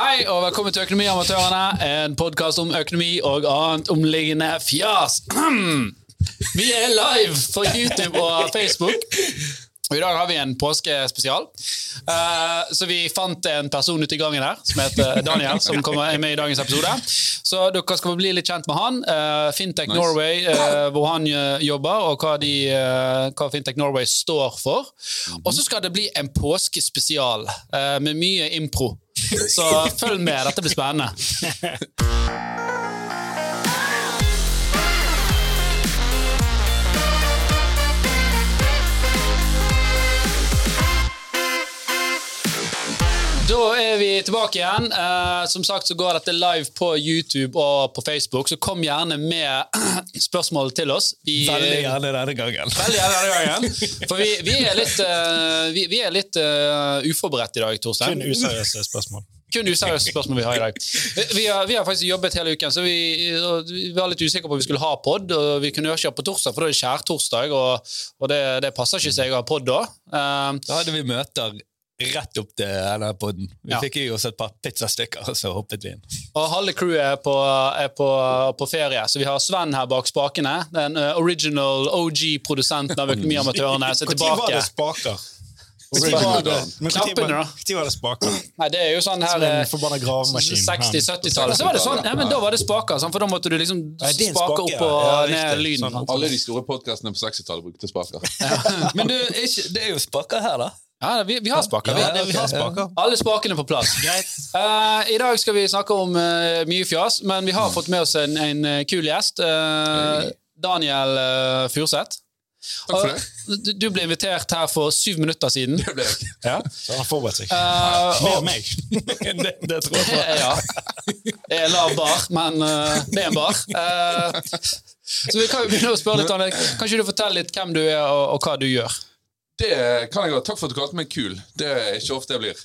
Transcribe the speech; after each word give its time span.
Hei 0.00 0.22
og 0.32 0.38
velkommen 0.46 0.72
til 0.72 0.86
Økonomiamatørene, 0.86 1.64
en 1.84 2.14
podkast 2.16 2.56
om 2.62 2.70
økonomi 2.72 3.18
og 3.20 3.44
annet 3.44 3.90
omliggende 3.92 4.46
fjas. 4.64 5.18
Vi 6.58 6.68
er 6.72 6.94
live 6.94 7.34
for 7.36 7.68
YouTube 7.68 8.16
og 8.16 8.48
Facebook. 8.54 9.04
Og 9.90 9.98
I 9.98 10.00
dag 10.00 10.16
har 10.16 10.28
vi 10.30 10.38
en 10.38 10.54
påskespesial. 10.58 11.44
Uh, 12.06 12.62
så 12.72 12.86
vi 12.86 13.10
fant 13.12 13.46
en 13.50 13.68
person 13.68 14.00
ute 14.00 14.14
i 14.14 14.20
gangen 14.20 14.40
her 14.40 14.56
som 14.62 14.80
heter 14.80 15.20
Daniel, 15.26 15.60
som 15.60 15.82
kommer 15.86 16.06
er 16.06 16.22
med 16.22 16.32
i 16.32 16.38
dagens 16.38 16.62
episode. 16.62 16.94
Så 17.50 17.66
dere 17.74 17.98
skal 17.98 18.16
bli 18.16 18.32
litt 18.38 18.48
kjent 18.48 18.70
med 18.70 18.78
han. 18.78 19.02
Uh, 19.04 19.50
Fintech 19.52 19.90
Nice. 19.90 19.98
Norway, 19.98 20.46
uh, 20.46 20.88
hvor 20.94 21.10
han 21.10 21.28
jobber, 21.60 22.06
og 22.08 22.24
hva, 22.24 22.38
de, 22.40 22.54
hva 23.34 23.50
Fintech 23.52 23.76
Norway 23.76 24.08
står 24.08 24.56
for. 24.62 24.94
Og 25.42 25.52
så 25.52 25.66
skal 25.66 25.84
det 25.84 25.92
bli 25.92 26.08
en 26.16 26.32
påskespesial 26.32 27.44
med 28.00 28.14
mye 28.14 28.48
impro. 28.62 28.94
Så 29.50 29.66
følg 30.00 30.20
med, 30.20 30.46
dette 30.48 30.64
blir 30.64 30.72
spennende. 30.72 31.10
Da 43.50 43.58
er 43.74 43.96
vi 43.98 44.08
tilbake 44.22 44.60
igjen. 44.60 44.84
Eh, 44.94 45.44
som 45.50 45.64
sagt 45.66 45.88
så 45.88 45.96
går 45.98 46.20
dette 46.20 46.34
live 46.36 46.68
på 46.78 46.92
YouTube 46.98 47.58
og 47.58 47.94
på 47.96 48.04
Facebook, 48.06 48.46
så 48.48 48.58
kom 48.62 48.84
gjerne 48.84 49.16
med 49.18 49.80
spørsmål 50.28 50.70
til 50.76 50.92
oss. 50.94 51.10
Vi, 51.26 51.40
Veldig 51.48 51.80
gjerne 51.80 52.12
denne 52.14 52.36
gangen. 52.38 52.70
Veldig 52.76 53.00
gjerne 53.00 53.16
denne 53.24 53.40
gangen. 53.48 54.06
For 54.06 54.22
vi, 54.22 54.28
vi 54.46 54.54
er 54.60 54.78
litt, 54.78 54.94
uh, 55.02 55.66
vi, 55.74 55.88
vi 55.90 55.98
er 55.98 56.14
litt 56.14 56.38
uh, 56.38 57.02
uforberedt 57.10 57.58
i 57.58 57.64
dag, 57.64 57.82
Torstein. 57.82 58.22
Kun 58.22 58.36
useriøse 58.36 58.84
spørsmål. 58.86 59.24
Kun 59.50 59.66
useriøse 59.72 60.12
spørsmål 60.12 60.38
vi 60.38 60.44
har 60.46 60.60
i 60.60 60.62
dag. 60.68 60.78
Vi 61.34 61.46
har, 61.50 61.66
vi 61.66 61.74
har 61.74 61.88
faktisk 61.88 62.06
jobbet 62.06 62.36
hele 62.38 62.54
uken, 62.54 62.70
så 62.70 62.84
vi, 62.86 62.94
vi 63.66 63.90
var 63.96 64.12
litt 64.12 64.22
usikre 64.22 64.46
på 64.46 64.54
om 64.54 64.62
vi 64.62 64.68
skulle 64.68 64.82
ha 64.84 64.92
pod. 65.02 65.34
og 65.34 65.58
Vi 65.64 65.72
kunne 65.74 65.90
jo 65.90 65.98
ikke 65.98 66.12
ha 66.12 66.18
på 66.20 66.26
torsdag, 66.28 66.54
for 66.54 66.62
da 66.62 66.70
er 66.70 66.76
det 66.76 66.78
skjærtorsdag, 66.84 67.56
og, 67.56 67.98
og 68.22 68.30
det, 68.30 68.40
det 68.68 68.70
passer 68.78 69.02
ikke 69.02 69.16
seg 69.18 69.34
å 69.34 69.40
ha 69.40 69.48
pod 69.50 69.66
da. 69.66 69.80
Um, 70.14 70.62
Da 70.62 70.78
hadde 70.78 70.94
vi 70.94 71.02
møter 71.10 71.58
rett 72.00 72.38
opp 72.40 72.52
til 72.56 72.66
denne 72.66 73.10
podden. 73.20 73.48
Vi 73.62 73.72
Ja. 73.72 73.80
fikk 73.80 73.96
i 74.00 74.10
oss 74.10 74.24
et 74.24 74.36
par 74.36 74.52
pizzastykker, 74.62 75.28
og 75.28 75.36
så 75.36 75.52
hoppet 75.52 75.84
vi 75.84 75.90
inn. 75.94 76.02
Og 76.34 76.48
halve 76.50 76.72
crewet 76.72 77.00
er 77.00 77.16
på, 77.16 77.34
er 77.76 77.88
på, 77.88 78.08
på 78.58 78.68
ferie, 78.70 79.02
så 79.08 79.18
vi 79.18 79.24
har 79.28 79.38
Sven 79.38 79.74
her 79.74 79.86
bak 79.86 80.06
spakene. 80.06 80.66
Den 80.72 80.96
eh, 80.96 81.12
original 81.20 81.88
OG-produsenten 81.88 82.98
av 82.98 83.12
Økonomiamatørene 83.16 83.94
som 83.98 84.08
er 84.08 84.14
tilbake. 84.16 84.62
spaker? 84.62 85.20
Når 85.90 86.10
var 86.12 86.42
det, 86.42 86.52
Dan. 86.54 86.68
Knappene, 86.86 87.28
da? 87.34 87.38
når 87.42 87.74
var 87.74 87.84
det 87.88 87.92
spaker? 87.92 88.34
Nei, 88.62 88.68
det 88.70 88.78
er 88.78 88.92
jo 88.94 89.00
sånn 89.02 89.24
her 89.26 89.32
Som 89.32 89.42
en 89.42 89.56
eh, 89.56 89.64
forbanna 89.66 89.96
gravemaskin. 89.98 90.60
60-70-tallet. 90.62 91.58
Så 91.58 91.64
var 91.66 91.74
det 91.74 91.80
sånn, 91.82 92.02
ja, 92.06 92.12
men 92.14 92.30
Da 92.30 92.38
var 92.38 92.54
det 92.54 92.60
spaker, 92.62 93.00
for 93.10 93.18
da 93.18 93.26
måtte 93.26 93.50
du 93.50 93.56
liksom 93.58 93.80
spake 93.98 94.28
spake, 94.30 94.68
opp 94.68 94.84
og 94.86 95.32
ja. 95.34 95.48
Ned 95.50 95.64
lyden. 95.64 95.90
Sånn. 95.90 96.06
Alle 96.14 96.30
de 96.30 96.38
store 96.38 96.62
podkastene 96.68 97.10
på 97.10 97.18
60-tallet 97.18 97.66
brukte 97.66 97.90
spaker. 97.90 98.22
Men 98.96 99.10
du, 99.10 99.16
ikke, 99.42 99.66
det 99.74 99.82
er 99.82 99.90
jo 99.90 99.98
spaker 99.98 100.46
her, 100.46 100.62
da. 100.62 100.70
Ja, 101.00 101.22
vi, 101.26 101.38
vi 101.40 101.50
har 101.50 101.62
spaker. 101.62 101.98
Ja, 101.98 102.10
vi, 102.14 102.32
vi 102.32 102.36
har 102.36 102.48
spaker. 102.48 102.90
Alle 103.02 103.16
spakene 103.16 103.56
på 103.56 103.64
plass. 103.64 103.94
Uh, 104.54 105.10
I 105.10 105.18
dag 105.18 105.38
skal 105.40 105.56
vi 105.56 105.68
snakke 105.68 105.96
om 105.96 106.16
uh, 106.16 106.62
mye 106.68 106.84
fjas, 106.88 107.22
men 107.22 107.48
vi 107.48 107.56
har 107.56 107.70
fått 107.72 107.88
med 107.88 108.04
oss 108.04 108.14
en, 108.20 108.36
en 108.36 108.64
eh, 108.68 108.82
kul 108.84 109.08
gjest. 109.08 109.40
Uh, 109.40 110.28
Daniel 110.60 111.16
uh, 111.16 111.68
Furseth. 111.72 112.20
Takk 112.60 113.00
for 113.00 113.08
det. 113.08 113.64
Du, 113.64 113.72
du 113.72 113.86
ble 113.88 114.04
invitert 114.04 114.52
her 114.52 114.66
for 114.68 114.92
syv 114.92 115.22
minutter 115.22 115.48
siden. 115.52 115.78
Det 115.80 115.94
ble 115.96 116.04
jeg. 116.04 116.32
Ja. 116.44 116.58
Så 116.68 116.92
han 116.92 117.00
har 117.00 117.08
forberedt 117.08 117.40
seg. 117.40 117.48
Uh, 117.48 118.20
Mer 118.26 118.42
meg. 118.44 118.68
det, 119.44 119.54
det 119.64 119.80
tror 119.86 119.96
jeg 119.96 120.08
på. 120.10 120.18
ja. 120.44 120.52
Det 121.48 121.56
er 121.56 121.64
en 121.64 121.72
lav 121.74 121.94
bar, 121.96 122.26
men 122.36 122.60
eh, 122.62 122.98
det 123.10 123.22
er 123.24 123.30
en 123.30 123.38
bar. 123.38 123.56
Eh, 123.80 124.40
så 125.10 125.38
vi 125.38 125.48
kan 125.50 125.64
jo 125.64 125.70
begynne 125.72 125.94
å 125.94 125.98
spørre 125.98 126.22
litt 126.22 126.30
Daniel. 126.30 126.52
Kan 126.78 126.86
ikke 126.86 127.00
du 127.00 127.08
fortelle 127.08 127.40
litt 127.40 127.54
hvem 127.56 127.72
du 127.74 127.80
er, 127.82 128.04
og, 128.04 128.36
og 128.36 128.44
hva 128.44 128.58
du 128.60 128.68
gjør? 128.68 129.00
Det 129.60 130.08
kan 130.12 130.24
jeg 130.24 130.32
godt. 130.32 130.46
Takk 130.48 130.58
for 130.58 130.68
at 130.68 130.72
du 130.72 130.78
kalte 130.78 130.96
meg 130.96 131.10
kul. 131.12 131.34
Det 131.58 131.68
er 131.68 131.98
ikke 131.98 132.16
ofte 132.16 132.32
jeg 132.32 132.40
blir. 132.40 132.60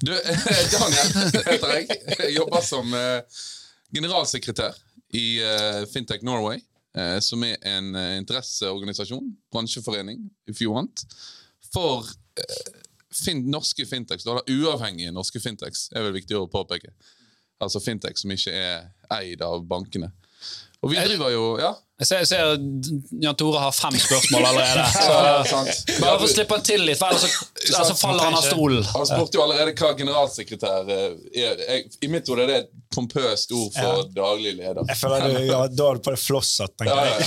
Du, 0.00 0.12
Daniel 0.72 1.10
heter 1.50 1.74
jeg. 1.74 1.98
Jeg 2.14 2.36
jobber 2.38 2.64
som 2.64 2.94
eh, 2.96 3.42
generalsekretær 3.92 4.78
i 5.20 5.24
eh, 5.44 5.82
Fintech 5.92 6.24
Norway, 6.24 6.62
eh, 6.96 7.18
som 7.20 7.44
er 7.44 7.60
en 7.68 7.92
interesseorganisasjon, 8.22 9.28
bransjeforening, 9.52 10.22
if 10.48 10.62
you 10.64 10.72
want, 10.72 11.04
for 11.74 12.08
fin 13.12 13.44
norske 13.50 13.84
fintechs, 13.86 14.24
Eller 14.24 14.48
uavhengige 14.48 15.12
norske 15.12 15.42
fintechs, 15.42 15.90
er 15.92 16.06
vel 16.06 16.16
viktig 16.16 16.38
å 16.38 16.48
påpeke. 16.48 16.94
Altså 17.60 17.82
fintech 17.84 18.16
som 18.16 18.32
ikke 18.32 18.54
er 18.56 18.88
eid 19.12 19.44
av 19.44 19.66
bankene. 19.68 20.08
Og 20.80 20.88
vi 20.92 20.96
driver 20.96 21.28
jo 21.34 21.58
Ja. 21.60 21.74
Jeg 22.00 22.06
ser, 22.08 22.22
jeg 22.22 22.28
ser 22.30 22.54
Jan 23.20 23.36
Tore 23.36 23.60
har 23.60 23.74
fem 23.76 23.92
spørsmål 24.00 24.46
allerede. 24.48 24.84
Så 24.96 25.02
sant. 25.50 25.68
Bare 26.00 26.14
for 26.14 26.24
å 26.24 26.30
slippe 26.32 26.56
han 26.56 26.62
til 26.64 26.80
litt, 26.88 26.96
for 26.96 27.12
ellers 27.12 27.24
så, 27.26 27.28
ellers 27.74 28.00
faller 28.00 28.24
han 28.24 28.36
av 28.38 28.44
stolen. 28.46 28.80
Han 28.94 29.04
spurte 29.10 29.36
jo 29.36 29.42
allerede 29.44 29.74
hva 29.76 29.90
generalsekretær 29.98 30.88
eh, 30.94 31.12
er. 31.42 31.60
Jeg, 31.60 31.84
I 32.00 32.08
mitt 32.08 32.24
hode 32.32 32.42
er 32.46 32.48
det 32.48 32.56
et 32.62 32.70
pompøst 32.96 33.52
ord 33.52 33.68
for 33.76 34.08
daglig 34.16 34.56
leder. 34.56 34.80
Jeg 34.88 34.96
føler 34.96 35.20
du, 35.26 35.44
ja, 35.50 35.68
Da 35.68 35.84
er 35.90 35.94
du 36.00 36.02
på 36.06 36.12
det 36.14 36.20
flosset, 36.22 36.72
tenker 36.80 36.96
ja. 36.96 37.04
jeg. 37.12 37.20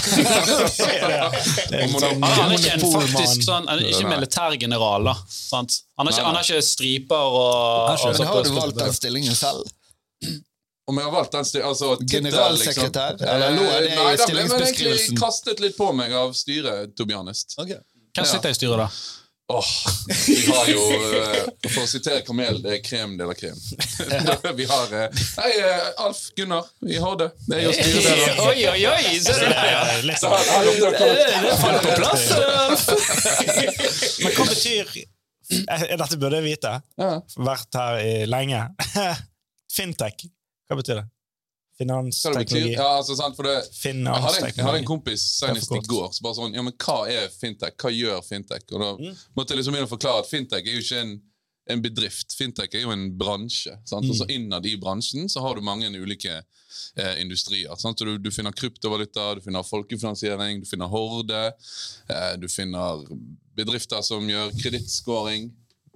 sånn 2.01 2.25
Han, 2.25 2.47
er 2.47 2.57
ikke 2.57 2.73
en 2.73 2.81
faktisk 2.95 3.45
sånn, 3.45 3.69
han 3.69 3.77
er 3.77 3.85
ikke 3.91 4.09
militærgeneral, 4.09 5.05
da. 5.11 5.15
Sant? 5.29 5.85
Han, 6.01 6.09
har 6.09 6.41
ikke, 6.41 6.49
ikke 6.49 6.65
striper 6.65 7.21
og, 7.29 7.93
og 7.93 8.01
sånt 8.07 8.25
har 8.25 8.41
du 8.49 8.57
valgt 8.57 8.81
den 8.81 8.89
stillingen 8.97 9.37
selv? 9.37 9.61
Om 10.85 10.97
jeg 10.99 11.05
har 11.07 11.11
valgt 11.13 11.31
den 11.31 11.45
stil, 11.47 11.61
altså, 11.63 11.95
tittel, 11.95 12.25
Generalsekretær? 12.27 13.11
liksom. 13.15 13.27
Eller 13.27 13.47
eller, 13.47 13.81
det 13.81 13.95
Nei, 13.95 14.15
da 14.19 14.25
ble 14.27 14.45
man 14.51 14.63
egentlig 14.67 15.17
kastet 15.19 15.61
litt 15.63 15.77
på 15.79 15.91
meg 15.95 16.11
av 16.19 16.33
styret, 16.35 16.91
to 16.97 17.07
be 17.07 17.15
honest. 17.15 17.55
Hvem 17.55 18.27
sitter 18.27 18.51
i 18.51 18.57
styret, 18.57 18.81
da? 18.83 18.89
Åh, 19.53 19.65
vi 20.27 20.51
har 20.51 20.67
jo, 20.71 20.83
eh, 21.23 21.47
For 21.67 21.83
å 21.83 21.87
sitere 21.87 22.21
Kamel, 22.23 22.61
det 22.63 22.77
er 22.77 22.83
krem 22.83 23.17
de 23.19 23.25
la 23.27 23.35
krem. 23.35 23.57
vi 24.59 24.67
har 24.69 24.93
Hei, 24.95 25.49
eh, 25.59 25.89
Alf 26.05 26.21
Gunnar 26.37 26.69
i 26.87 26.99
Horde. 27.03 27.27
Det 27.47 27.57
er 27.59 27.65
jo 27.65 27.73
styreleder. 27.75 28.39
Oi, 28.47 28.63
oi, 28.71 28.85
oi! 28.87 29.17
Der, 29.27 29.43
ja. 29.67 29.81
Det 29.99 30.15
er 30.15 30.21
Så 30.21 30.31
sånn. 30.31 30.79
Det 31.43 31.57
faller 31.59 31.83
på 31.83 31.97
plass. 31.99 32.29
Men 34.23 34.37
hva 34.39 34.47
betyr 34.47 34.95
Dette 35.53 36.17
burde 36.17 36.39
jeg 36.39 36.47
vite. 36.47 36.77
Ja. 37.03 37.11
Vært 37.51 37.77
her 37.81 37.99
i 37.99 38.13
lenge. 38.31 38.63
Fintech, 39.73 40.23
hva 40.73 40.81
betyr 40.81 40.99
det? 41.01 41.05
Finansteknologi? 41.77 42.73
Ja, 42.75 42.87
altså, 42.99 43.15
sant, 43.17 43.37
det, 43.41 43.53
jeg, 43.81 44.03
hadde 44.05 44.49
jeg 44.51 44.65
hadde 44.65 44.79
en 44.83 44.85
kompis 44.87 45.23
senest 45.39 45.71
i 45.73 45.79
går 45.89 46.11
som 46.13 46.25
bare 46.27 46.37
sånn 46.37 46.53
Ja, 46.53 46.61
men 46.65 46.75
hva 46.77 46.97
er 47.09 47.31
fintech? 47.33 47.73
Hva 47.81 47.89
gjør 47.93 48.19
fintech? 48.27 48.65
Og 48.71 48.79
da 48.83 48.89
Mm. 48.99 49.15
måtte 49.35 49.53
jeg 49.55 49.57
liksom 49.61 49.73
begynne 49.73 49.89
å 49.89 49.93
forklare 49.95 50.21
at 50.21 50.29
fintech 50.29 50.67
er 50.67 50.75
jo 50.77 50.83
ikke 50.83 50.99
en, 51.01 51.13
en 51.73 51.81
bedrift. 51.81 52.35
Fintech 52.37 52.75
er 52.75 52.83
jo 52.85 52.91
en 52.93 53.07
bransje. 53.17 53.73
Sant? 53.89 54.05
Og 54.05 54.15
så 54.15 54.27
Mm. 54.27 54.35
innad 54.35 54.65
i 54.69 54.75
bransjen 54.77 55.25
så 55.29 55.41
har 55.41 55.55
du 55.55 55.61
mange 55.61 55.89
ulike 55.89 56.43
eh, 56.97 57.21
industrier. 57.21 57.73
Sant? 57.79 57.97
Du, 57.97 58.17
du 58.19 58.29
finner 58.31 58.51
kryptovaluta, 58.51 59.33
du 59.35 59.41
finner 59.41 59.63
folkefinansiering, 59.65 60.59
du 60.61 60.65
finner 60.69 60.87
Horde. 60.87 61.53
Eh, 62.09 62.35
du 62.37 62.47
finner 62.47 63.01
bedrifter 63.55 64.01
som 64.03 64.21
gjør 64.29 64.51
kredittscoring 64.61 65.49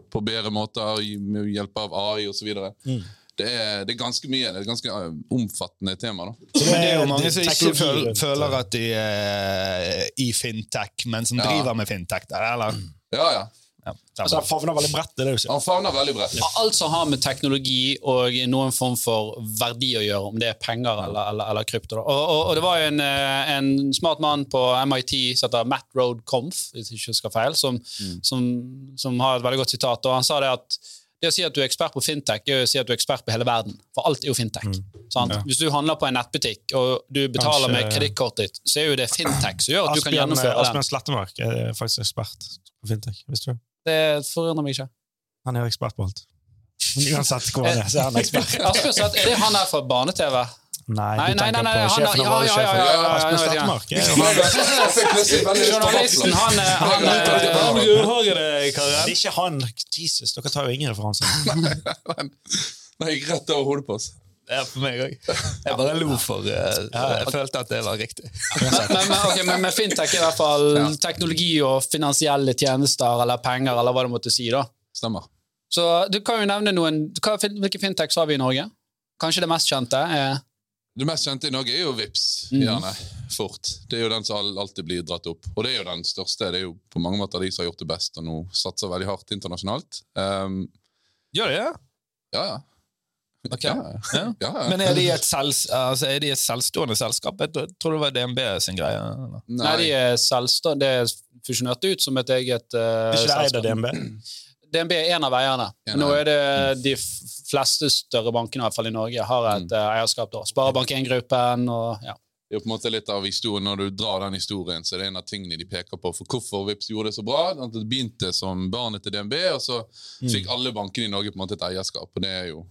på 0.09 0.21
bedre 0.25 0.49
måter 0.49 1.03
med 1.19 1.53
hjelp 1.53 1.77
av 1.77 1.93
AI 1.93 2.25
osv. 2.27 2.47
Mm. 2.85 3.03
Det, 3.37 3.47
er, 3.53 3.83
det 3.85 3.93
er 3.93 3.99
ganske 3.99 4.29
mye. 4.31 4.49
Det 4.49 4.61
er 4.61 4.65
et 4.65 4.71
ganske 4.71 4.89
eh, 4.89 5.11
omfattende 5.37 5.93
tema. 6.01 6.25
da. 6.31 6.33
Men 6.57 6.81
det 6.81 6.89
er 6.89 6.97
jo 7.01 7.05
mange 7.11 7.31
som 7.35 7.43
ikke 7.51 7.75
føl, 7.77 8.01
føler 8.17 8.57
at 8.63 8.71
de 8.73 8.83
er 8.97 10.09
i 10.25 10.31
fintech, 10.33 11.05
men 11.11 11.25
som 11.29 11.37
Ja. 11.41 11.45
driver 11.51 11.77
med 11.77 11.87
fintech. 11.89 12.25
Der, 12.31 12.49
eller? 12.55 12.81
Ja, 13.13 13.29
ja. 13.39 13.45
Ja, 13.87 13.93
Altså, 14.19 14.35
Han 14.41 14.45
favner 14.49 14.73
veldig 14.75 14.89
bredt, 14.91 15.11
det 15.15 15.23
er 15.23 15.29
det. 15.37 15.45
Han 15.47 15.61
favner 15.63 15.93
veldig 15.95 16.13
bredt. 16.17 16.33
Alt 16.59 16.75
som 16.75 16.89
har 16.91 17.05
med 17.07 17.21
teknologi 17.23 17.95
og 18.03 18.33
noen 18.51 18.73
form 18.75 18.97
for 18.99 19.37
verdi 19.61 19.93
å 19.95 20.01
gjøre, 20.03 20.31
om 20.33 20.39
det 20.41 20.49
er 20.49 20.57
penger 20.59 20.99
eller, 21.05 21.29
eller, 21.31 21.51
eller 21.53 21.63
krypto. 21.69 22.01
Og, 22.01 22.09
og, 22.33 22.41
og 22.49 22.57
det 22.57 22.63
var 22.65 22.81
jo 22.81 22.89
en, 22.89 22.99
eh, 23.05 23.51
en 23.53 23.69
smart 23.95 24.19
mann 24.19 24.43
på 24.51 24.59
MIT 24.91 25.13
som 25.39 25.47
heter 25.47 25.69
Matt 25.71 25.87
Road 25.95 26.25
Conf, 26.27 26.65
hvis 26.75 26.89
jeg 26.91 26.99
ikke 26.99 27.13
husker 27.13 27.35
feil, 27.37 27.55
som, 27.55 27.79
som, 28.27 28.43
som 28.99 29.21
har 29.23 29.37
et 29.39 29.45
veldig 29.47 29.61
godt 29.63 29.77
sitat. 29.77 30.03
og 30.09 30.17
Han 30.17 30.27
sa 30.27 30.41
det 30.43 30.51
at 30.57 30.79
det 31.21 31.31
å 31.31 31.33
si 31.33 31.43
at 31.45 31.53
du 31.55 31.61
er 31.63 31.65
ekspert 31.65 31.95
på 31.95 32.01
fintech, 32.05 32.43
er 32.45 32.61
å 32.61 32.67
si 32.69 32.77
at 32.77 32.85
du 32.85 32.91
er 32.93 32.97
ekspert 32.99 33.23
på 33.25 33.33
hele 33.33 33.45
verden. 33.47 33.73
For 33.95 34.05
alt 34.05 34.21
er 34.23 34.29
jo 34.29 34.35
fintech. 34.37 34.67
sant? 35.13 35.33
Ja. 35.33 35.39
Hvis 35.47 35.57
du 35.57 35.65
handler 35.73 35.97
på 35.97 36.05
en 36.07 36.13
nettbutikk 36.19 36.75
og 36.77 37.07
du 37.09 37.23
betaler 37.27 37.65
Kanskje- 37.67 37.73
med 37.73 37.91
kredittkortet 37.93 38.37
ditt, 38.45 38.59
så 38.69 38.81
er 38.83 38.85
jo 38.91 38.95
det 38.99 39.09
fintech 39.09 39.61
som 39.65 39.73
gjør 39.73 39.89
at 39.89 39.95
du 39.97 40.01
kan 40.05 40.13
gjennomføre 40.13 40.53
den. 40.53 40.61
Asbjørn 40.65 40.87
Slettemark 40.91 41.39
er 41.39 41.73
faktisk 41.73 42.03
ekspert 42.05 42.49
på 42.83 42.91
fintech. 42.93 43.23
Visste 43.27 43.55
du? 43.55 43.59
Det 43.87 43.99
forundrer 44.29 44.63
meg 44.67 44.75
ikke. 44.77 44.89
Han 45.47 45.55
er 45.55 45.65
jo 45.65 45.71
ekspert 45.71 45.95
på 45.97 46.05
alt. 46.05 46.25
Uansett 46.97 47.49
hvor 47.53 47.65
han 47.65 47.79
er, 47.81 47.89
så 47.91 47.99
er 47.99 48.03
han 48.11 48.21
ekspert. 48.21 48.53
Asbjørn 48.69 49.17
er 49.17 49.29
det 49.31 49.37
han 49.41 49.57
der 49.57 49.65
fra 49.71 49.81
barne-TV? 49.89 50.37
Nei, 50.87 51.17
Nei, 51.19 51.33
du 51.33 51.39
nei, 51.41 51.51
tenker 51.51 51.63
nei, 51.67 51.71
på 51.75 51.79
han- 51.83 51.89
sjefen 51.91 52.21
ja, 52.23 52.31
ja, 52.47 52.53
ja, 53.51 53.63
han. 53.67 53.79
Journalisten, 55.67 56.31
han, 56.31 56.59
eh, 56.59 56.65
han 56.65 57.03
eh, 57.03 57.09
Det 57.27 57.41
er 58.35 59.11
ikke 59.11 59.33
han. 59.35 59.59
Jesus, 59.97 60.31
dere 60.37 60.49
tar 60.53 60.69
jo 60.69 60.77
ingen 60.77 60.93
referanser. 60.93 61.27
Nei, 63.01 63.11
jeg 63.11 63.27
rett 63.29 63.51
over 63.53 63.67
hodet 63.67 63.85
på 63.89 63.97
oss. 63.99 64.07
Ja, 64.47 64.61
for 64.63 64.79
meg 64.79 65.01
òg. 65.03 65.13
Jeg 65.27 65.75
bare 65.75 65.97
lo 65.99 66.15
for 66.23 66.45
eh, 66.47 66.79
Jeg 66.87 67.33
følte 67.35 67.59
at 67.65 67.69
det 67.73 67.81
var 67.83 67.99
riktig. 67.99 68.31
Men, 68.61 68.71
men, 68.95 69.11
ok, 69.27 69.41
men 69.49 69.61
med 69.67 69.75
fintech 69.75 70.15
i 70.15 70.21
hvert 70.23 70.39
fall 70.39 70.69
teknologi 71.03 71.51
og 71.67 71.81
finansielle 71.83 72.55
tjenester 72.55 73.25
eller 73.25 73.43
penger, 73.43 73.75
eller 73.75 73.91
hva 73.91 74.07
du 74.07 74.13
måtte 74.15 74.31
si. 74.31 74.47
da. 74.55 74.63
Stemmer. 74.95 75.27
Så 75.67 75.83
du 76.09 76.21
kan 76.23 76.39
jo 76.39 76.47
nevne 76.47 76.71
noen, 76.71 77.03
Hvilke 77.19 77.79
fintechs 77.83 78.15
har 78.15 78.25
vi 78.31 78.37
i 78.37 78.41
Norge? 78.41 78.69
Kanskje 79.19 79.43
det 79.43 79.49
mest 79.51 79.67
kjente 79.67 79.99
er 79.99 80.37
Det 80.97 81.05
mest 81.05 81.27
kjente 81.27 81.47
i 81.47 81.53
Norge 81.53 81.73
er 81.75 81.83
jo 81.83 81.91
Vips, 81.93 82.23
Mhm. 82.51 82.61
gjerne. 82.63 82.93
Fort. 83.35 83.69
Det 83.89 83.99
er 83.99 84.03
jo 84.07 84.09
den 84.09 84.23
som 84.25 84.57
alltid 84.57 84.85
blir 84.87 85.03
dratt 85.05 85.27
opp. 85.29 85.45
Og 85.55 85.63
det 85.63 85.73
er 85.75 85.83
jo 85.83 85.89
den 85.91 86.01
største. 86.03 86.47
Det 86.51 86.61
er 86.61 86.65
jo 86.65 86.77
på 86.89 86.99
mange 87.03 87.19
måter 87.21 87.39
de 87.43 87.51
som 87.51 87.63
har 87.63 87.69
gjort 87.71 87.79
det 87.83 87.87
best, 87.91 88.17
og 88.17 88.23
nå 88.25 88.37
satser 88.55 88.89
veldig 88.89 89.05
hardt 89.05 89.31
internasjonalt. 89.35 90.01
Um, 90.15 90.67
Gjør 91.35 91.47
det? 91.53 91.59
ja, 92.33 92.43
ja. 92.47 92.57
Ok. 93.51 93.63
Ja, 93.63 93.75
ja. 93.75 93.99
Ja. 94.13 94.23
ja, 94.41 94.49
ja. 94.63 94.69
Men 94.69 94.81
er 94.81 94.93
de 94.97 95.05
et, 95.13 95.23
selv, 95.23 95.53
altså, 95.71 96.07
er 96.09 96.19
de 96.19 96.31
et 96.33 96.39
selvstående 96.41 96.95
selskap? 96.97 97.37
Jeg 97.39 97.53
tror 97.79 97.93
det 97.93 98.01
var 98.01 98.11
DNB 98.11 98.39
sin 98.59 98.75
greie. 98.75 98.97
eller? 98.97 99.41
Nei, 99.47 99.75
de 99.83 99.91
er 99.95 100.17
selvstående. 100.19 100.79
det 100.81 100.89
er 101.03 101.13
fusjonert 101.47 101.85
ut 101.85 102.01
som 102.03 102.17
et 102.17 102.29
eget 102.29 102.73
uh, 102.75 103.13
Er 103.13 103.13
ikke 103.13 103.27
det 103.27 103.45
eid 103.45 103.55
av 103.55 103.63
DNB? 103.63 103.87
DNB 104.73 104.93
er 104.97 105.15
en 105.15 105.25
av 105.27 105.35
eierne. 105.37 105.67
Nå 105.95 106.11
er 106.15 106.27
det 106.27 106.39
de 106.83 106.93
fleste 107.47 107.89
større 107.93 108.33
bankene 108.35 108.63
i 108.63 108.67
hvert 108.67 108.75
fall 108.75 108.89
i 108.89 108.93
Norge 108.93 109.27
har 109.31 109.49
et 109.55 109.67
mm. 109.71 109.75
eierskap. 109.81 110.31
da. 110.33 110.45
Sparebank 110.49 110.93
1-gruppen 110.99 111.67
og 111.71 112.07
ja. 112.07 112.17
Det 112.47 112.55
er 112.55 112.61
jo 112.61 112.63
på 112.63 112.69
en 112.69 112.71
måte 112.77 112.89
litt 112.93 113.09
av 113.11 113.25
historien, 113.27 113.65
Når 113.67 113.75
du 113.75 113.89
drar 113.91 114.21
den 114.23 114.37
historien, 114.37 114.83
så 114.87 114.95
er 114.95 115.01
det 115.01 115.07
en 115.09 115.19
av 115.19 115.25
tingene 115.27 115.57
de 115.59 115.65
peker 115.67 115.99
på 115.99 116.13
for 116.15 116.29
hvorfor 116.31 116.63
Vipps 116.69 116.87
gjorde 116.87 117.11
det 117.11 117.17
så 117.17 117.25
bra. 117.27 117.49
At 117.51 117.73
det 117.73 117.83
begynte 117.83 118.31
som 118.31 118.69
barnet 118.71 119.03
til 119.03 119.11
DNB, 119.11 119.35
og 119.51 119.59
så 119.59 119.81
fikk 120.21 120.47
alle 120.55 120.71
bankene 120.71 121.09
i 121.09 121.11
Norge 121.11 121.33
på 121.33 121.35
en 121.35 121.43
måte 121.43 121.57
et 121.59 121.65
eierskap. 121.73 122.07
og 122.07 122.23
det 122.23 122.31
er 122.31 122.47
jo... 122.53 122.63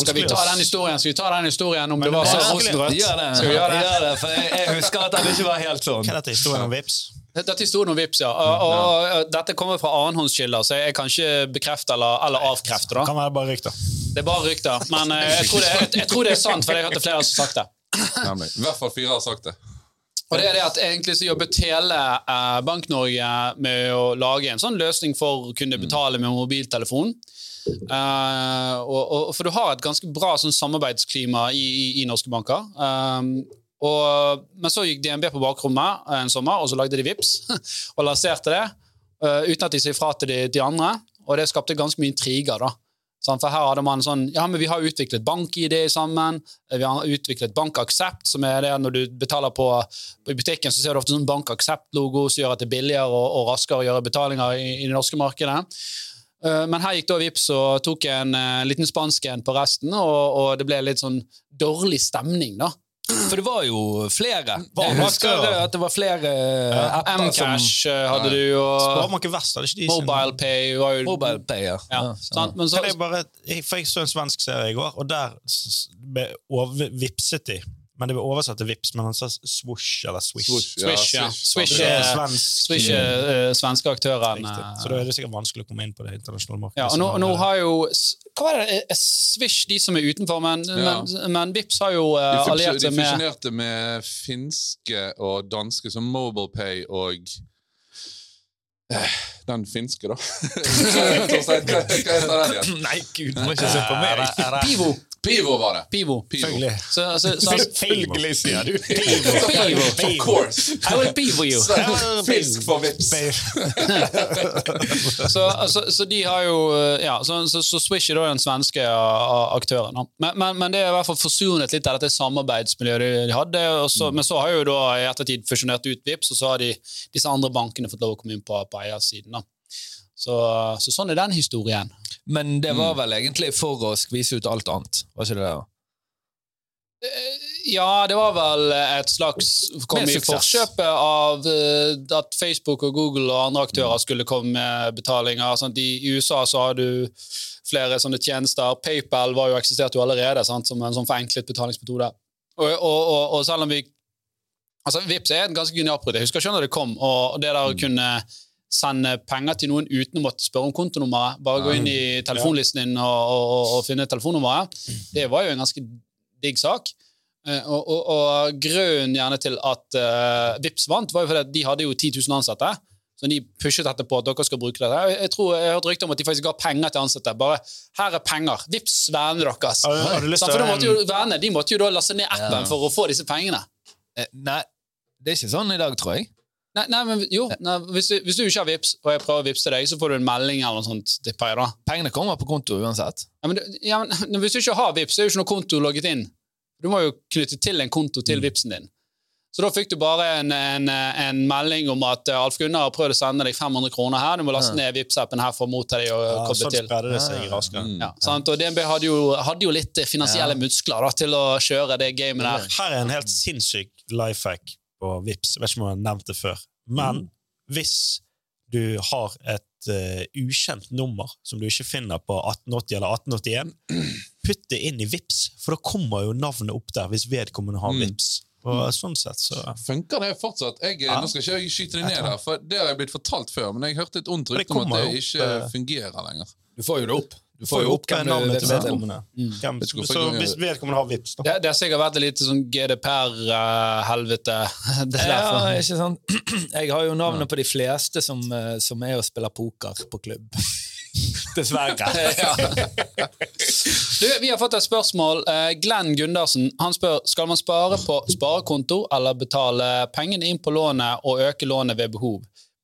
Skal 0.00 0.14
vi 0.16 0.22
ta 0.24 0.38
den 0.48 0.62
historien 0.62 0.98
Skal 0.98 1.10
vi 1.10 1.16
ta 1.18 1.30
den 1.34 1.44
historien 1.44 1.92
om 1.92 2.00
det 2.00 2.12
var 2.14 2.24
så 2.24 2.38
rosenrødt? 2.54 2.94
Gjør 2.96 3.18
det. 3.20 3.26
Skal 3.36 3.50
vi 3.50 3.58
gjøre 3.58 3.74
det? 3.74 3.98
Det, 4.06 4.14
for 4.22 4.32
jeg, 4.32 4.46
jeg 4.62 4.76
husker 4.78 5.02
at 5.08 5.18
den 5.18 5.28
ikke 5.34 5.48
var 5.50 5.60
helt 5.66 5.90
sånn. 5.90 6.06
Hva 6.06 6.14
er 6.14 6.20
dette 6.22 6.36
historien 6.38 6.64
om 6.64 6.72
Vips? 6.72 7.00
Dette 7.34 7.66
sto 7.66 7.82
noen 7.82 7.98
vips, 7.98 8.20
ja. 8.22 8.30
Og, 8.30 8.62
og, 8.62 9.06
og 9.18 9.30
Dette 9.34 9.56
kommer 9.58 9.78
fra 9.82 9.90
annenhåndskilder, 10.04 10.62
så 10.62 10.78
jeg 10.78 10.94
kan 10.94 11.10
ikke 11.10 11.30
bekrefte 11.56 11.96
eller, 11.96 12.20
eller 12.28 12.46
avkrefte. 12.52 12.94
da. 12.94 13.02
Kan 13.08 13.18
være 13.18 13.34
bare 13.34 13.50
rykter. 13.50 13.78
Det 14.14 14.22
er 14.22 14.26
bare 14.28 14.46
rykter. 14.46 14.84
Men 14.94 15.14
eh, 15.16 15.30
jeg 15.40 15.48
tror 15.50 15.64
det, 15.64 15.70
jeg, 15.72 15.88
jeg 15.98 16.10
tror 16.12 16.28
det 16.28 16.34
er 16.36 16.42
sant, 16.44 16.66
for 16.66 16.78
jeg 16.78 16.86
har 16.86 16.94
hørt 16.94 17.02
flere 17.02 17.24
som 17.26 17.42
har 17.42 17.48
sagt 17.48 17.58
det. 17.58 17.66
Nemlig. 18.22 18.50
I 18.54 18.66
hvert 18.66 18.78
fall 18.78 18.92
fire 18.94 19.10
har 19.16 19.24
sagt 19.24 19.48
det. 19.50 19.56
Og 20.30 20.40
det 20.40 20.46
er 20.48 20.56
det 20.56 20.62
at 20.64 20.78
egentlig 20.82 21.14
så 21.18 21.26
jobbet 21.28 21.58
hele 21.62 21.98
eh, 22.22 22.60
Bank-Norge 22.66 23.32
med 23.66 23.90
å 23.94 24.04
lage 24.18 24.50
en 24.50 24.62
sånn 24.62 24.78
løsning 24.80 25.18
for 25.18 25.50
å 25.50 25.56
kunne 25.58 25.78
betale 25.82 26.22
med 26.22 26.32
mobiltelefon. 26.34 27.12
Eh, 27.66 28.76
og, 28.78 29.02
og, 29.02 29.28
for 29.34 29.46
du 29.46 29.52
har 29.54 29.74
et 29.74 29.84
ganske 29.84 30.08
bra 30.14 30.34
sånn 30.40 30.54
samarbeidsklima 30.54 31.48
i, 31.52 31.64
i, 31.64 31.86
i 32.02 32.08
norske 32.08 32.32
banker. 32.32 32.66
Um, 32.78 33.36
og, 33.84 34.44
men 34.60 34.72
så 34.72 34.86
gikk 34.86 35.02
DNB 35.04 35.28
på 35.34 35.42
bakrommet 35.42 36.06
en 36.18 36.32
sommer, 36.32 36.62
og 36.62 36.70
så 36.70 36.78
lagde 36.78 36.98
de 36.98 37.06
VIPS 37.06 37.34
og 37.96 38.06
lanserte 38.06 38.54
det. 38.54 38.64
Uh, 39.24 39.44
uten 39.48 39.66
at 39.66 39.74
de 39.74 39.80
sier 39.80 39.96
fra 39.96 40.12
til 40.18 40.32
de, 40.32 40.40
de 40.52 40.62
andre. 40.62 40.96
Og 41.24 41.38
det 41.40 41.48
skapte 41.48 41.76
ganske 41.76 42.00
mye 42.02 42.12
intriger. 42.12 42.60
da. 42.60 42.72
Sånn, 43.24 43.40
For 43.40 43.48
her 43.48 43.70
hadde 43.70 43.84
man 43.84 44.02
sånn 44.04 44.26
Ja, 44.34 44.44
men 44.50 44.60
vi 44.60 44.68
har 44.68 44.84
utviklet 44.84 45.24
bank-ID 45.24 45.76
sammen. 45.92 46.42
Vi 46.72 46.84
har 46.84 47.08
utviklet 47.16 47.54
BankAksept, 47.56 48.26
som 48.28 48.44
er 48.44 48.66
det 48.66 48.72
når 48.84 48.96
du 48.96 49.02
betaler 49.20 49.54
på, 49.56 49.68
på 50.26 50.36
butikken, 50.36 50.72
så 50.72 50.82
ser 50.82 50.92
du 50.92 51.00
ofte 51.00 51.14
sånn 51.14 51.28
BankAksept-logo 51.28 52.26
som 52.28 52.42
gjør 52.42 52.56
at 52.56 52.60
det 52.60 52.68
er 52.68 52.74
billigere 52.76 53.08
og, 53.08 53.38
og 53.38 53.52
raskere 53.54 53.80
å 53.80 53.86
gjøre 53.86 54.04
betalinger 54.04 54.58
i, 54.60 54.66
i 54.82 54.84
det 54.84 54.92
norske 54.92 55.20
markedet. 55.20 55.62
Eh, 56.44 56.66
Men 56.68 56.84
her 56.84 56.98
gikk 56.98 57.08
da 57.08 57.18
Vips 57.22 57.48
og 57.54 57.80
tok 57.86 58.08
en 58.12 58.36
uh, 58.36 58.64
liten 58.68 58.88
spansk 58.88 59.30
en 59.32 59.44
på 59.44 59.56
resten, 59.56 59.94
og, 59.96 60.40
og 60.40 60.48
det 60.60 60.68
ble 60.68 60.82
litt 60.84 61.00
sånn 61.00 61.22
dårlig 61.48 62.02
stemning, 62.04 62.58
da. 62.60 62.68
For 63.28 63.36
det 63.40 63.44
var 63.46 63.62
jo 63.66 63.78
flere. 64.12 64.56
Jeg 64.78 64.96
husker 64.98 65.36
det? 65.44 65.52
at 65.64 65.72
det 65.72 65.80
var 65.80 65.92
flere 65.92 66.32
eh, 66.32 66.98
apper 66.98 67.22
Mcash 67.24 67.86
eh, 67.90 68.02
hadde 68.10 68.30
du, 68.32 68.56
og 68.60 68.80
Sparebanken 68.84 69.32
Vest, 69.34 69.56
hadde 69.58 69.70
ikke 69.70 69.80
de 69.80 69.88
MobilePay 69.92 70.74
var 70.80 70.92
jo 70.98 71.04
Mobile. 71.08 71.40
Ja, 71.50 71.76
Ja, 71.92 72.02
sant? 72.20 72.56
Men 72.56 72.68
så, 72.68 72.76
Kan 72.82 72.90
jeg 72.90 72.98
bare, 72.98 73.24
jeg- 73.48 73.64
for 73.64 73.76
jeg 73.76 73.86
så 73.90 74.00
en 74.04 74.10
svensk 74.10 74.40
serie 74.44 74.70
i 74.70 74.76
går, 74.76 74.92
og 74.98 75.08
der 75.08 75.34
vipset 77.00 77.46
de. 77.46 77.60
Men 77.94 78.10
det 78.10 78.16
var 78.16 78.24
oversatt 78.26 78.58
til 78.58 78.66
vips, 78.66 78.90
men 78.98 79.06
han 79.06 79.14
sa 79.14 79.28
swoosh 79.30 80.02
eller 80.10 80.18
swish. 80.24 80.48
Swoosh, 80.48 80.72
Swish, 80.82 81.12
ja. 81.14 81.28
Swish 81.30 81.76
ja. 81.78 81.92
er- 82.00 82.08
svensk. 82.08 82.46
Swish 82.66 82.88
er 82.90 83.28
eh, 83.30 83.52
svenske 83.54 83.86
aktører. 83.92 84.40
Eh, 84.42 84.72
Så 84.82 84.90
da 84.90 84.98
er 84.98 85.04
det 85.06 85.14
sikkert 85.14 85.30
vanskelig 85.36 85.62
å 85.62 85.68
komme 85.68 85.86
inn 85.86 85.92
på 85.94 86.02
det 86.08 86.16
internasjonale 86.18 86.58
markedet. 86.64 86.82
Ja, 86.82 86.88
og 86.90 86.98
nå, 86.98 87.12
nå 87.22 87.28
har 87.38 87.60
jo 87.60 87.70
Hva 88.34 88.50
er 88.50 88.64
det? 88.66 88.98
Swish 88.98 89.68
de 89.70 89.78
som 89.78 89.94
er 90.00 90.08
utenfor, 90.10 90.42
men, 90.42 90.66
Ja. 90.66 90.74
men, 91.04 91.30
men 91.38 91.54
Vips 91.54 91.78
har 91.84 91.94
jo 91.94 92.08
uh, 92.18 92.20
De, 92.42 92.50
alliert 92.56 92.80
de 92.82 92.88
seg 92.88 92.96
med 92.98 93.06
fusjonerte 93.06 93.54
med 93.62 94.10
finske 94.10 95.04
og 95.22 95.46
danske 95.54 95.94
som 95.94 96.02
MobilePay 96.10 96.82
og 96.90 97.22
eh, 98.90 99.14
Den 99.46 99.66
finske, 99.70 100.08
da. 100.10 100.18
Hva 100.18 101.46
heter 101.46 101.62
den 101.70 102.54
igjen? 102.58 102.78
Nei, 102.84 102.98
gud, 103.14 103.34
du 103.36 103.42
må 103.44 103.54
ikke 103.54 103.70
se 103.70 103.82
på 103.86 103.98
meg. 104.02 104.26
Pivo. 104.66 104.94
Pivo 105.24 105.56
var 105.58 105.74
det. 105.74 105.82
Pivo. 105.90 106.22
Pivo. 106.22 106.46
Selvfølgelig. 106.46 106.78
Så, 106.90 107.04
så, 107.18 107.32
så, 107.40 107.56
Selvfølgelig, 107.58 108.36
sier 108.36 108.62
du. 108.68 108.78
Pivo. 108.88 109.80
Of 109.80 110.18
course! 110.20 110.76
I 110.90 110.96
will 110.98 111.12
pivo 111.16 111.44
you. 111.44 111.60
Fisk 112.26 112.64
for 112.66 112.78
vips. 112.84 113.10
Så, 115.32 115.44
så, 115.68 115.84
så 115.92 116.04
de 116.04 116.22
har 116.22 116.42
jo 116.46 116.58
eh, 116.76 117.04
Ja, 117.04 117.18
så, 117.24 117.46
så, 117.48 117.62
så 117.62 117.80
Swish 117.80 118.10
er 118.12 118.20
da 118.20 118.28
den 118.28 118.42
svenske 118.42 118.84
aktøren. 118.84 119.96
Men, 120.18 120.36
men, 120.38 120.58
men 120.60 120.74
det 120.74 120.82
er 120.84 120.92
i 120.92 120.94
hvert 120.96 121.08
fall 121.08 121.18
forsonet 121.18 121.72
litt 121.74 121.88
av 121.88 121.98
dette 121.98 122.12
samarbeidsmiljøet 122.14 123.02
de, 123.02 123.10
de 123.30 123.36
hadde. 123.36 123.64
Og 123.84 123.90
så, 123.92 124.10
Men 124.14 124.26
så 124.26 124.40
har 124.42 124.54
jo 124.54 124.68
da 124.68 124.78
i 125.00 125.08
ettertid 125.08 125.48
fusjonert 125.48 125.86
ut 125.88 126.04
Vips, 126.04 126.32
og 126.34 126.40
så 126.40 126.52
har 126.52 126.62
de, 126.62 126.72
disse 127.14 127.30
andre 127.30 127.50
bankene 127.54 127.90
fått 127.90 128.02
lov 128.04 128.16
å 128.16 128.20
komme 128.20 128.36
inn 128.36 128.44
på, 128.44 128.60
på 128.70 128.84
eiersiden. 128.84 129.40
Så, 130.14 130.34
så 130.80 130.92
sånn 130.94 131.10
er 131.12 131.18
den 131.18 131.34
historien. 131.34 131.90
Men 132.30 132.60
det 132.64 132.72
var 132.76 132.94
vel 132.96 133.12
egentlig 133.18 133.52
for 133.56 133.82
å 133.90 133.94
skvise 133.98 134.38
ut 134.40 134.48
alt 134.48 134.68
annet, 134.72 135.04
var 135.14 135.28
ikke 135.28 135.40
det? 135.40 135.52
da? 135.52 135.64
Ja, 137.64 138.06
det 138.08 138.16
var 138.16 138.32
vel 138.36 138.72
et 138.72 139.10
slags 139.12 139.50
Kom 139.88 140.08
i 140.08 140.20
forkjøpet 140.20 140.84
av 140.84 141.46
eh, 141.48 141.96
at 142.16 142.36
Facebook 142.36 142.84
og 142.86 142.96
Google 142.96 143.26
og 143.28 143.48
andre 143.48 143.64
aktører 143.68 144.00
skulle 144.00 144.26
komme 144.28 144.52
med 144.56 144.96
betalinger. 144.96 145.56
Sant? 145.60 145.78
I 145.80 146.14
USA 146.14 146.42
så 146.48 146.66
har 146.66 146.78
du 146.78 147.08
flere 147.68 147.98
sånne 148.00 148.20
tjenester. 148.20 148.76
PayPal 148.84 149.36
var 149.36 149.52
jo 149.52 149.58
eksisterte 149.58 149.98
jo 149.98 150.04
allerede 150.04 150.44
sant? 150.44 150.68
som 150.68 150.80
en 150.80 150.96
sånn 150.96 151.08
forenklet 151.08 151.48
betalingsmetode. 151.48 152.10
Og, 152.60 152.70
og, 152.70 153.00
og, 153.00 153.22
og 153.38 153.44
selv 153.48 153.66
om 153.66 153.72
vi 153.72 153.82
Altså, 154.84 155.00
Vips 155.08 155.30
er 155.32 155.46
et 155.46 155.54
ganske 155.56 155.72
genialt 155.72 156.02
produkt. 156.04 156.18
Jeg 156.20 156.28
husker 156.28 156.42
ikke 156.42 156.50
når 156.58 156.66
det 156.66 156.74
kom. 156.74 156.90
Og 157.00 157.38
det 157.40 157.48
der 157.48 157.56
å 157.56 157.76
kunne 157.80 158.08
sende 158.74 159.14
penger 159.30 159.54
til 159.60 159.70
noen 159.70 159.86
uten 159.90 160.18
å 160.20 160.24
måtte 160.26 160.44
spørre 160.46 160.68
om 160.70 160.74
kontonummeret, 160.74 161.38
bare 161.46 161.62
gå 161.64 161.74
inn 161.78 161.86
i 161.90 161.98
telefonlisten 162.26 162.82
din 162.82 162.96
og, 162.98 163.32
og, 163.34 163.74
og 163.78 163.84
finne 163.86 164.06
telefonnummeret, 164.10 164.74
det 165.14 165.28
var 165.30 165.46
jo 165.46 165.54
en 165.54 165.62
ganske 165.62 165.84
digg 166.42 166.58
sak. 166.60 166.90
Eh, 167.46 167.60
Og, 167.68 167.82
og, 167.92 168.00
og 168.08 168.58
grunnen 168.64 169.14
gjerne 169.14 169.36
til 169.38 169.58
at 169.60 169.98
uh, 170.00 170.56
Vips 170.64 170.86
vant, 170.88 171.12
var 171.12 171.26
jo 171.26 171.28
fordi 171.30 171.52
de 171.58 171.64
hadde 171.68 171.84
jo 171.86 171.92
10 171.94 172.14
000 172.18 172.38
ansatte. 172.38 172.70
Så 173.20 173.28
de 173.30 173.36
pushet 173.62 173.86
dette 173.86 174.02
på 174.10 174.18
at 174.18 174.26
dere 174.26 174.44
skal 174.48 174.58
bruke 174.58 174.80
dette. 174.80 174.96
Jeg, 175.06 175.18
jeg 175.22 175.30
tror 175.30 175.50
jeg 175.54 175.68
har 175.68 175.76
hørt 175.76 175.86
rykter 175.86 176.08
om 176.08 176.14
at 176.16 176.18
de 176.18 176.24
faktisk 176.26 176.44
ga 176.48 176.52
penger 176.58 176.88
til 176.90 177.00
ansatte. 177.04 177.34
Bare 177.38 177.58
'her 177.98 178.16
er 178.18 178.22
penger, 178.26 178.64
vips 178.72 178.96
vennene 179.14 179.44
deres'. 179.46 179.84
Til 179.84 180.36
for 180.50 180.58
da 180.58 180.66
måtte 180.72 180.88
jo 180.88 180.96
Vennene 181.06 181.38
de 181.44 181.50
måtte 181.54 181.76
jo 181.76 181.78
da 181.84 181.90
laste 181.94 182.16
ned 182.18 182.26
appen 182.26 182.64
Ja. 182.64 182.68
for 182.72 182.88
å 182.88 182.90
få 182.90 183.06
disse 183.12 183.24
pengene. 183.28 183.60
Eh, 184.18 184.26
Nei, 184.34 184.62
det 185.22 185.32
er 185.32 185.36
ikke 185.38 185.52
sånn 185.54 185.70
i 185.72 185.78
dag, 185.78 185.94
tror 186.00 186.16
jeg. 186.16 186.26
Nei, 186.74 186.84
nei 186.90 187.02
men 187.06 187.20
jo, 187.30 187.44
nei, 187.62 187.76
hvis, 187.94 188.08
du, 188.10 188.16
hvis 188.26 188.38
du 188.38 188.44
ikke 188.44 188.64
har 188.64 188.70
Vips, 188.72 188.96
og 189.04 189.12
jeg 189.14 189.22
prøver 189.22 189.44
å 189.44 189.46
vippse 189.46 189.70
deg, 189.70 189.86
så 189.86 189.98
får 190.00 190.10
du 190.10 190.16
en 190.16 190.26
melding 190.26 190.64
eller 190.64 190.80
noe 190.80 190.86
sånt. 190.86 191.18
tipper 191.22 191.52
jeg 191.52 191.60
da. 191.60 191.68
Pengene 191.86 192.10
kommer 192.14 192.40
på 192.40 192.48
konto 192.48 192.80
uansett. 192.82 193.28
Ja, 193.44 193.50
men, 193.50 193.60
ja, 193.78 194.00
men 194.02 194.40
Hvis 194.42 194.56
du 194.56 194.62
ikke 194.64 194.74
har 194.80 194.96
Vips, 194.96 195.14
så 195.14 195.22
er 195.22 195.28
jo 195.28 195.34
ikke 195.34 195.42
noe 195.44 195.52
konto 195.52 195.80
logget 195.82 196.10
inn. 196.10 196.26
Du 196.82 196.90
må 196.90 197.04
jo 197.04 197.14
knytte 197.32 197.60
til 197.62 197.80
en 197.80 197.92
konto 197.94 198.24
til 198.26 198.42
Vipsen 198.42 198.74
din. 198.74 198.90
Så 199.54 199.62
da 199.62 199.68
fikk 199.70 199.92
du 199.92 199.94
bare 199.94 200.24
en, 200.40 200.50
en, 200.50 200.88
en 200.90 201.42
melding 201.46 201.86
om 201.92 202.00
at 202.08 202.26
eh, 202.26 202.34
Alf 202.34 202.56
Gunnar 202.58 202.88
har 202.88 202.94
prøvd 202.96 203.14
å 203.14 203.18
sende 203.20 203.46
deg 203.46 203.54
500 203.54 203.92
kroner 203.94 204.18
her. 204.18 204.40
Du 204.42 204.48
må 204.48 204.50
laste 204.50 204.74
ned 204.74 204.96
Vips-appen 204.98 205.38
her 205.38 205.54
for 205.54 205.68
å 205.68 205.70
motta 205.70 206.00
deg 206.02 206.10
og 206.10 206.24
Ja, 206.26 206.40
koble 206.48 206.58
sånn 206.58 206.74
til. 206.74 206.88
det 206.90 207.20
seg 207.22 207.46
raskere. 207.52 207.84
Ja, 208.02 208.10
sant? 208.18 208.50
Og 208.50 208.58
DNB 208.58 208.82
hadde 208.82 209.06
jo, 209.06 209.20
hadde 209.38 209.68
jo 209.68 209.70
litt 209.70 209.94
finansielle 209.94 210.10
finansielle 210.10 210.58
muskler 210.58 211.06
da, 211.06 211.12
til 211.22 211.38
å 211.38 211.44
kjøre 211.62 212.00
det 212.02 212.10
gamet 212.18 212.48
der. 212.48 212.66
Her 212.80 212.96
er 212.96 213.04
en 213.04 213.14
helt 213.14 213.30
sinnssyk 213.30 213.94
life 214.10 214.42
hack 214.50 214.74
på 215.04 215.14
Vips. 215.28 215.54
Jeg 215.56 215.64
vet 215.64 215.74
ikke 215.74 215.82
om 215.82 215.88
jeg 215.90 215.96
har 215.98 216.04
nevnt 216.08 216.30
det 216.30 216.36
før. 216.38 216.64
Men 217.00 217.26
hvis 217.72 217.96
du 218.72 218.96
har 219.10 219.34
et 219.54 219.90
uh, 219.92 220.22
ukjent 220.40 220.88
nummer 220.96 221.30
som 221.46 221.60
du 221.60 221.66
ikke 221.68 221.86
finner 221.86 222.22
på 222.24 222.38
1880 222.40 222.96
eller 222.98 223.12
1881, 223.20 223.74
putt 224.46 224.64
det 224.72 224.80
inn 224.88 225.04
i 225.04 225.08
Vips, 225.08 225.44
for 225.62 225.76
da 225.76 225.84
kommer 225.92 226.26
jo 226.26 226.34
navnet 226.36 226.74
opp 226.74 226.90
der 226.96 227.12
hvis 227.12 227.28
vedkommende 227.30 227.82
har 227.84 227.94
Mm. 227.94 228.08
Vips. 228.08 228.32
Og 228.64 228.86
sånn 228.96 229.12
sett, 229.12 229.36
så 229.36 229.60
Funker 229.84 230.22
det 230.24 230.30
fortsatt? 230.40 230.78
Jeg, 230.80 231.02
Ja. 231.04 231.18
Nå 231.20 231.28
skal 231.28 231.42
ikke 231.42 231.58
jeg 231.60 231.72
skyte 231.74 231.98
det 232.00 232.06
ned 232.06 232.24
her, 232.24 232.38
for 232.40 232.56
det 232.56 232.78
har 232.80 232.86
jeg 232.94 233.00
blitt 233.02 233.12
fortalt 233.12 233.52
før, 233.52 233.74
men 233.76 233.84
jeg 233.90 233.98
hørte 233.98 234.22
et 234.24 234.30
ondt 234.32 234.54
rykte 234.54 234.72
om 234.72 234.86
at 234.86 234.94
det 234.94 235.08
opp, 235.10 235.18
ikke 235.20 235.48
eh, 235.48 235.66
fungerer 235.74 236.28
lenger. 236.30 236.54
Du 236.74 236.82
får 236.86 237.02
jo 237.02 237.10
det 237.10 237.18
opp. 237.18 237.36
Du 237.54 237.68
får 237.70 237.84
jo 237.84 237.92
opp 237.94 238.06
hvem 238.10 238.26
navnet 238.26 238.56
til 238.58 238.66
vipser 238.66 238.82
vedkommende. 238.82 239.18
Mm. 239.38 239.82
Så 239.86 240.22
hvis 240.34 240.54
vedkommende 240.58 240.98
har 240.98 241.06
vips, 241.06 241.36
da. 241.38 241.44
Det, 241.46 241.54
det 241.62 241.70
har 241.70 241.76
sikkert 241.78 242.02
vært 242.02 242.18
litt 242.24 242.42
sånn 242.42 242.64
GDPR-helvete. 242.74 244.56
det 245.12 245.20
er 245.22 245.30
Ja, 245.30 245.60
ikke 245.78 245.98
sant? 246.00 246.34
Jeg 246.74 246.90
har 246.90 247.06
jo 247.06 247.14
navnet 247.18 247.50
på 247.50 247.58
de 247.60 247.66
fleste 247.68 248.24
som, 248.24 248.42
eh, 248.50 248.74
som 248.82 249.02
er 249.06 249.20
og 249.20 249.26
spiller 249.26 249.54
poker 249.54 250.02
på 250.10 250.22
klubb. 250.26 250.48
Dessverre. 251.56 251.94
Du, 254.20 254.28
vi 254.40 254.48
har 254.48 254.58
fått 254.58 254.74
et 254.78 254.84
spørsmål. 254.84 255.42
Eh, 255.50 255.72
Glenn 255.82 256.14
Gundersen 256.16 256.70
han 256.78 256.94
spør 256.94 257.18
skal 257.28 257.48
man 257.50 257.58
spare 257.58 257.98
på 258.00 258.16
sparekonto 258.30 259.02
eller 259.12 259.36
betale 259.36 259.88
pengene 260.14 260.48
inn 260.48 260.60
på 260.62 260.72
lånet 260.72 261.26
og 261.26 261.42
øke 261.44 261.66
lånet 261.68 261.98
ved 261.98 262.14
behov. 262.14 262.38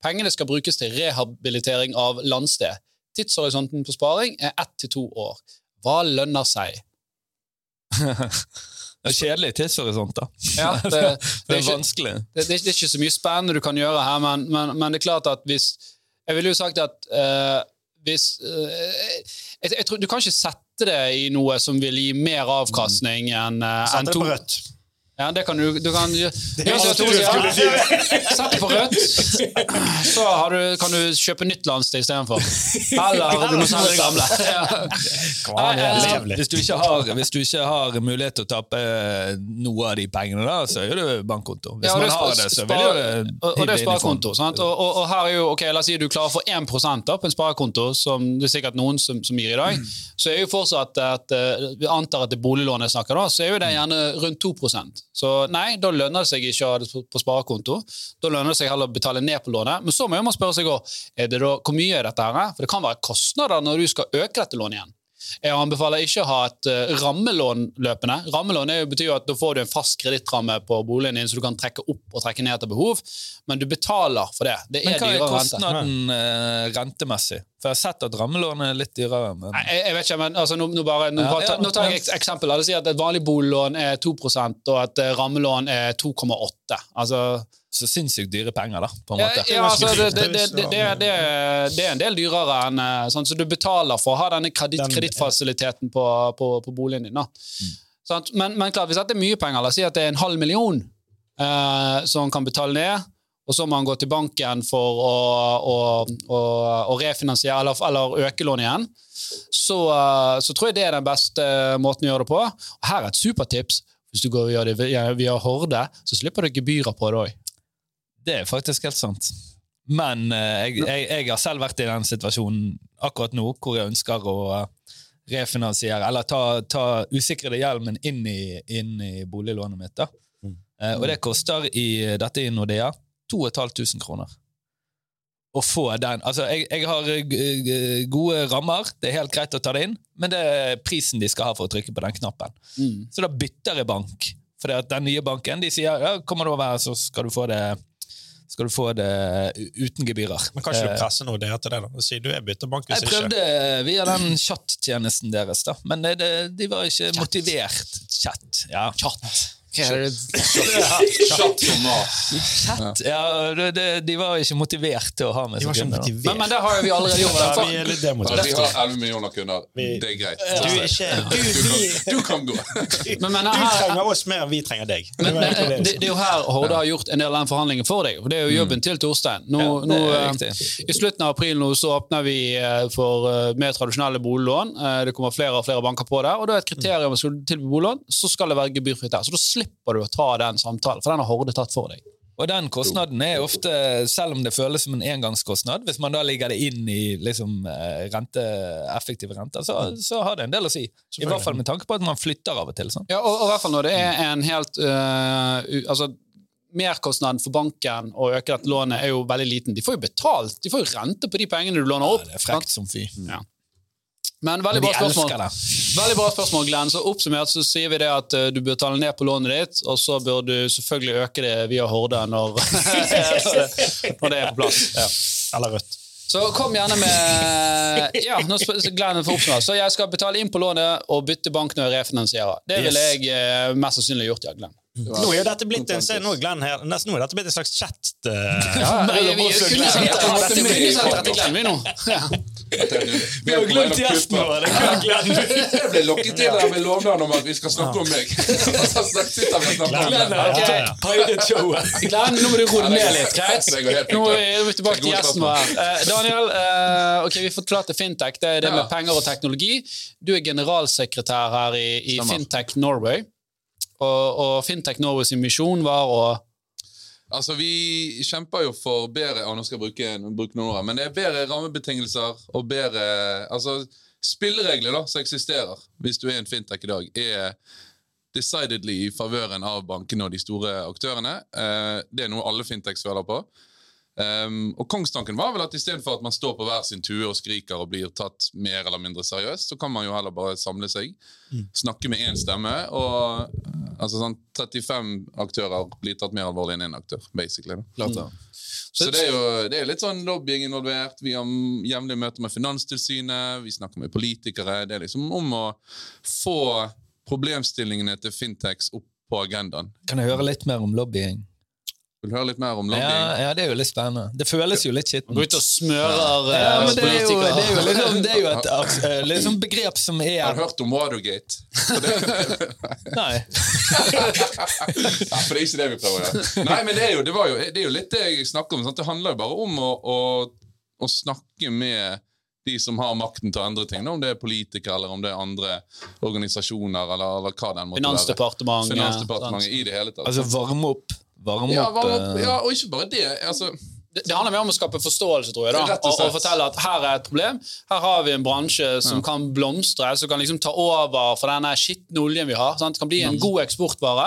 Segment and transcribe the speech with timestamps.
[0.04, 2.76] Pengene skal brukes til rehabilitering av landsted.
[3.20, 5.40] Tidshorisonten på sparing er ett til to år.
[5.84, 6.80] Hva lønner seg?
[9.00, 10.26] Det er kjedelig tidshorisont, da.
[10.58, 12.10] Ja, det, Det det, er er ikke, vanskelig.
[12.36, 15.00] det, det er ikke så mye spennende du kan gjøre her, men, men, men det
[15.00, 15.72] er klart at hvis
[16.28, 17.62] Jeg ville jo sagt at uh,
[18.04, 18.68] hvis uh,
[19.62, 23.32] jeg, jeg tror, Du kan ikke sette det i noe som vil gi mer avkastning
[23.32, 23.72] enn to...
[23.88, 24.58] Sett enn det på rødt.
[25.20, 26.30] Ja, det kan du, du kan, du
[28.30, 28.94] Sett på rødt,
[30.14, 32.40] så har du, kan du kjøpe nytt landsted istedenfor.
[32.40, 34.24] Eller du må selge det gamle.
[34.48, 34.62] Ja.
[36.36, 39.98] Hvis du, ikke har, hvis du ikke har mulighet til å tape eh, noe av
[40.00, 41.76] de pengene, da, så er det bankkonto.
[41.82, 43.06] Hvis Ja, man har det, så vil jo det
[43.42, 44.32] og, det er sparekonto.
[44.38, 44.62] Sant?
[44.64, 47.18] Og, og, og her er jo, ok, La oss si du klarer for 1 da,
[47.20, 49.84] på en sparekonto, som det er sikkert noen som, som gir i dag.
[50.16, 53.28] Så er jo fortsatt at eh, Vi antar at det er boliglånet jeg snakker da,
[53.28, 54.54] så er jo det gjerne rundt 2
[55.12, 57.80] Så nei, da lønner det seg ikke å ha det på, sparekonto.
[58.22, 59.82] Da lønner det seg heller å betale ned på lånet.
[59.82, 62.54] Men så må man spørre seg også, er det da, hvor mye er dette her?
[62.54, 64.96] For det kan være kostnader når du skal øke dette lånet igjen.
[65.44, 68.14] Jeg anbefaler ikke å ha et uh, rammelån løpende.
[68.32, 71.42] Rammelån betyr jo at da får du en fast kredittramme på boligen din, så du
[71.44, 73.02] kan trekke opp og trekke ned etter behov,
[73.50, 74.56] men du betaler for det.
[74.72, 76.16] Det Men hva er kostnaden rente.
[76.16, 77.42] eh, rentemessig?
[77.60, 79.34] For jeg har sett at rammelån er litt dyrere.
[79.36, 79.50] Men...
[79.52, 81.60] Nei, jeg, jeg vet ikke, men altså, nå, nå, bare, nå, Ja, bare ta, ja,
[81.60, 82.48] nå tar jeg et eksempel.
[82.48, 86.78] La sier at et vanlig boliglån er 2 og et eh, rammelån er 2,8.
[87.02, 87.20] Altså,
[87.70, 89.44] Så sinnssykt dyre penger, da, på en måte.
[89.52, 91.12] ja, altså, det, det, det, det, det, det,
[91.76, 94.50] det er en del dyrere enn eh, sånn, Så du betaler for å ha denne
[94.56, 96.06] kredit- kredittfasiliteten på,
[96.40, 97.20] på, på boligen din.
[97.20, 97.26] Da.
[98.08, 98.32] Sant?
[98.32, 100.22] Men, men klart, hvis dette er mye penger, la oss si at det er en
[100.24, 103.10] halv million eh, som kan betale ned,
[103.48, 105.14] og så må man gå til banken for å,
[105.58, 105.76] å,
[106.30, 106.40] å,
[106.92, 108.84] å refinansiere eller, eller øke lånet igjen,
[109.50, 111.46] så, eh, så tror jeg det er den beste
[111.82, 112.42] måten å gjøre det på.
[112.44, 113.82] Og her er et supertips.
[114.10, 114.88] Hvis du går og gjør det
[115.20, 117.58] via, Horde, så slipper du gebyrer på det òg.
[118.26, 119.28] Det er faktisk helt sant.
[119.90, 122.72] Men eh, jeg, jeg, jeg har selv vært i den situasjonen
[123.06, 124.96] akkurat nå hvor jeg ønsker å eh,
[125.30, 128.40] refinansiere, eller ta, ta usikrede hjelmen inn i,
[128.78, 129.94] inn i boliglånet mitt.
[129.98, 130.10] da.
[130.40, 130.56] Mm.
[130.96, 132.88] og det koster i dette i Nordea
[133.30, 134.36] 2500 kroner.
[135.50, 139.62] Å få den Altså, jeg, jeg har eh, gode rammer, det er helt greit å
[139.62, 142.14] ta det inn, men det er prisen de skal ha for å trykke på den
[142.20, 142.54] knappen.
[142.76, 143.08] Mm.
[143.10, 144.28] Så da bytter jeg bank.
[144.60, 147.48] For den nye banken de sier ja, kommer du over her, så skal du få
[147.50, 147.62] det
[148.50, 149.10] skal du få det
[149.78, 150.48] uten gebyrer.
[150.54, 151.78] Men kan ikke du Eh, presse noe der til det?
[151.84, 152.02] da?
[152.02, 153.12] Si du er bytterbank hvis ikke.
[153.14, 153.30] jeg ikke.
[153.30, 157.94] prøvde via den chattjenesten deres, da, men det, det, de var ikke motivert.
[158.10, 158.64] Chat.
[158.72, 158.88] Ja.
[158.98, 159.59] Chat.
[159.72, 162.14] Kjapt som mas.
[162.66, 163.00] Chat.
[163.04, 166.02] Ja, det, det, de var ikke motivert til å ha med De ikke kunder.
[166.24, 167.38] Men, men det har vi allerede gjort.
[167.38, 168.46] Ja, vi er litt Altså, demotivert.
[168.46, 169.66] vi har 11 millioner kunder.
[169.76, 170.40] Det er greit.
[170.40, 172.56] Du er ikke du, Du kan, du kan gå.
[173.20, 175.08] Men, men du trenger oss mer enn vi trenger deg.
[175.18, 176.06] Det men, men, det, det.
[176.06, 178.20] er jo her Horde har gjort en del av den forhandlingen for deg.
[178.30, 179.44] Det er jo jobben til Torstein.
[179.52, 180.62] Nå, nå, eh.
[180.86, 184.72] I slutten av april nå så åpner vi eh, for eh, mer tradisjonelle boliglån.
[185.06, 186.40] Det kommer flere og flere banker på der.
[186.40, 189.26] og da er et kriterium Skal du tilby boliglån, så skal det være gebyrfritt der.
[189.26, 192.02] Så da slipper du å ta den samtalen, for den har Horde tatt for deg.
[192.40, 193.70] Og den kostnaden er ofte,
[194.08, 197.66] selv om det føles som en engangskostnad, hvis man da ligger det inn i liksom,
[197.68, 198.44] eh, rente,
[198.94, 200.86] effektive renter, så, så har det en del å si.
[201.20, 202.88] I hvert fall med tanke på at man flytter av og til.
[202.94, 203.04] Sånn.
[203.12, 206.08] Ja, og, og i hvert fall når det er en helt uh, altså,
[206.80, 209.74] Merkostnaden for banken å øke dette lånet er jo veldig liten.
[209.76, 212.22] De får jo betalt, de får jo rente på de pengene du låner opp.
[212.24, 213.08] Ja, Det er frekt som fy.
[213.26, 213.40] Ja.
[214.42, 215.32] Men veldig bra spørsmål.
[216.00, 216.90] Veldig bra spørsmål, Glenn.
[216.92, 219.82] Så Oppsummert så sier vi det at uh, du bør ta ned på lånet ditt,
[219.84, 222.56] og så bør du selvfølgelig øke det via Horde når,
[224.22, 224.80] når det er på plass.
[224.96, 225.08] Ja.
[225.58, 225.98] Eller rødt.
[226.30, 228.56] Så kom gjerne med Ja, nå
[228.94, 229.64] Glenn får oppsummert.
[229.66, 232.62] Så jeg skal betale inn på lånet og bytte bank når jeg refinansierer.
[232.70, 234.76] Det ville jeg uh, mest sannsynlig gjort, ja, Glenn.
[235.00, 237.50] Nå er jo dette blitt en, nå er Glenn her, nesten, nå er dette blitt
[237.50, 238.14] en slags chat.
[238.24, 238.32] Uh,
[238.80, 238.94] Ja,
[239.36, 241.76] vi, kunne det- dette Glenn, vi nå.
[243.44, 244.64] Vi har Glemt gjesten vår!
[245.10, 248.30] Jeg ble lokket til der med lovnaden om at vi skal snakke om meg.
[252.10, 253.66] Glenn, nå må du roe ned litt, greit?
[254.14, 255.72] Nå er vi tilbake til gjesten vår.
[255.74, 258.38] Eh, Daniel, eh, ok, vi forklarte Fintech.
[258.42, 259.80] Det er det med penger og teknologi.
[260.22, 263.26] Du er generalsekretær her i, i Fintech Norway.
[264.00, 266.22] Og, og Fintech Norways misjon var å
[267.30, 270.98] Altså, Vi kjemper jo for bedre ja, nå skal jeg bruke, bruke noen ord, men
[270.98, 273.04] det er bedre rammebetingelser og bedre
[273.50, 273.80] altså,
[274.24, 277.54] spilleregler da, som eksisterer hvis du er en fintech i dag, er
[278.36, 281.40] decidedly i favøren av bankene og de store aktørene.
[281.50, 283.40] Eh, det er noe alle fintechs føler på.
[284.20, 287.36] Um, og Kongstanken var vel at istedenfor at man står på hver sin tue og
[287.38, 290.90] skriker og blir tatt mer eller mindre seriøst, så kan man jo heller bare samle
[290.92, 291.14] seg,
[291.72, 292.72] snakke med én stemme.
[292.96, 297.78] Og eh, altså sånn 35 aktører blir tatt mer alvorlig enn én aktør, basically.
[297.96, 298.34] Mm.
[298.92, 301.22] Så det er jo det er litt sånn lobbying involvert.
[301.24, 301.46] Vi har
[301.88, 304.82] jevnlige møter med Finanstilsynet, vi snakker med politikere.
[304.90, 305.66] Det er liksom om å
[306.26, 306.60] få
[307.30, 309.92] problemstillingene til Fintex opp på agendaen.
[310.10, 311.44] Kan jeg høre litt mer om lobbying?
[312.20, 314.26] Vil du høre litt mer om Ja, ja, det er jo litt spennende.
[314.36, 315.32] Det føles jo litt skittent.
[315.32, 316.18] Går ut og smører
[316.52, 318.66] Ja, eh, men det er jo, det er jo, liksom, det er jo et
[319.08, 321.62] eh, liksom begrep som Har Jeg du hørt om Watergate?
[323.16, 323.32] Nei.
[323.40, 326.66] Ja, for det er ikke det vi prøver å gjøre.
[326.68, 328.76] Nei, men det er jo, det var jo, det er jo litt det jeg snakker
[328.76, 328.84] om.
[328.84, 329.00] Sant?
[329.00, 330.18] Det handler jo bare om å, å,
[331.00, 332.20] å snakke med
[332.68, 334.04] de som har makten til å endre ting.
[334.04, 335.78] Om det er politikere eller om det er andre
[336.26, 338.04] organisasjoner eller, eller hva den måtte være.
[338.04, 338.96] Finansdepartementet.
[338.98, 340.26] Finansdepartementet i det hele tatt.
[340.28, 341.16] Altså varme opp.
[341.44, 343.24] Varme ja, opp, varme opp, eh, ja, og ikke bare det.
[343.48, 343.70] altså...
[344.12, 345.74] det, det handler mer om å skape forståelse, tror jeg.
[345.76, 347.60] da, og og, fortelle at her er et problem.
[347.92, 351.70] Her har vi en bransje som kan blomstre, som kan liksom ta over for denne
[351.78, 352.74] skitne oljen vi har.
[352.80, 352.98] Sant?
[352.98, 354.26] Det kan bli en god eksportvare.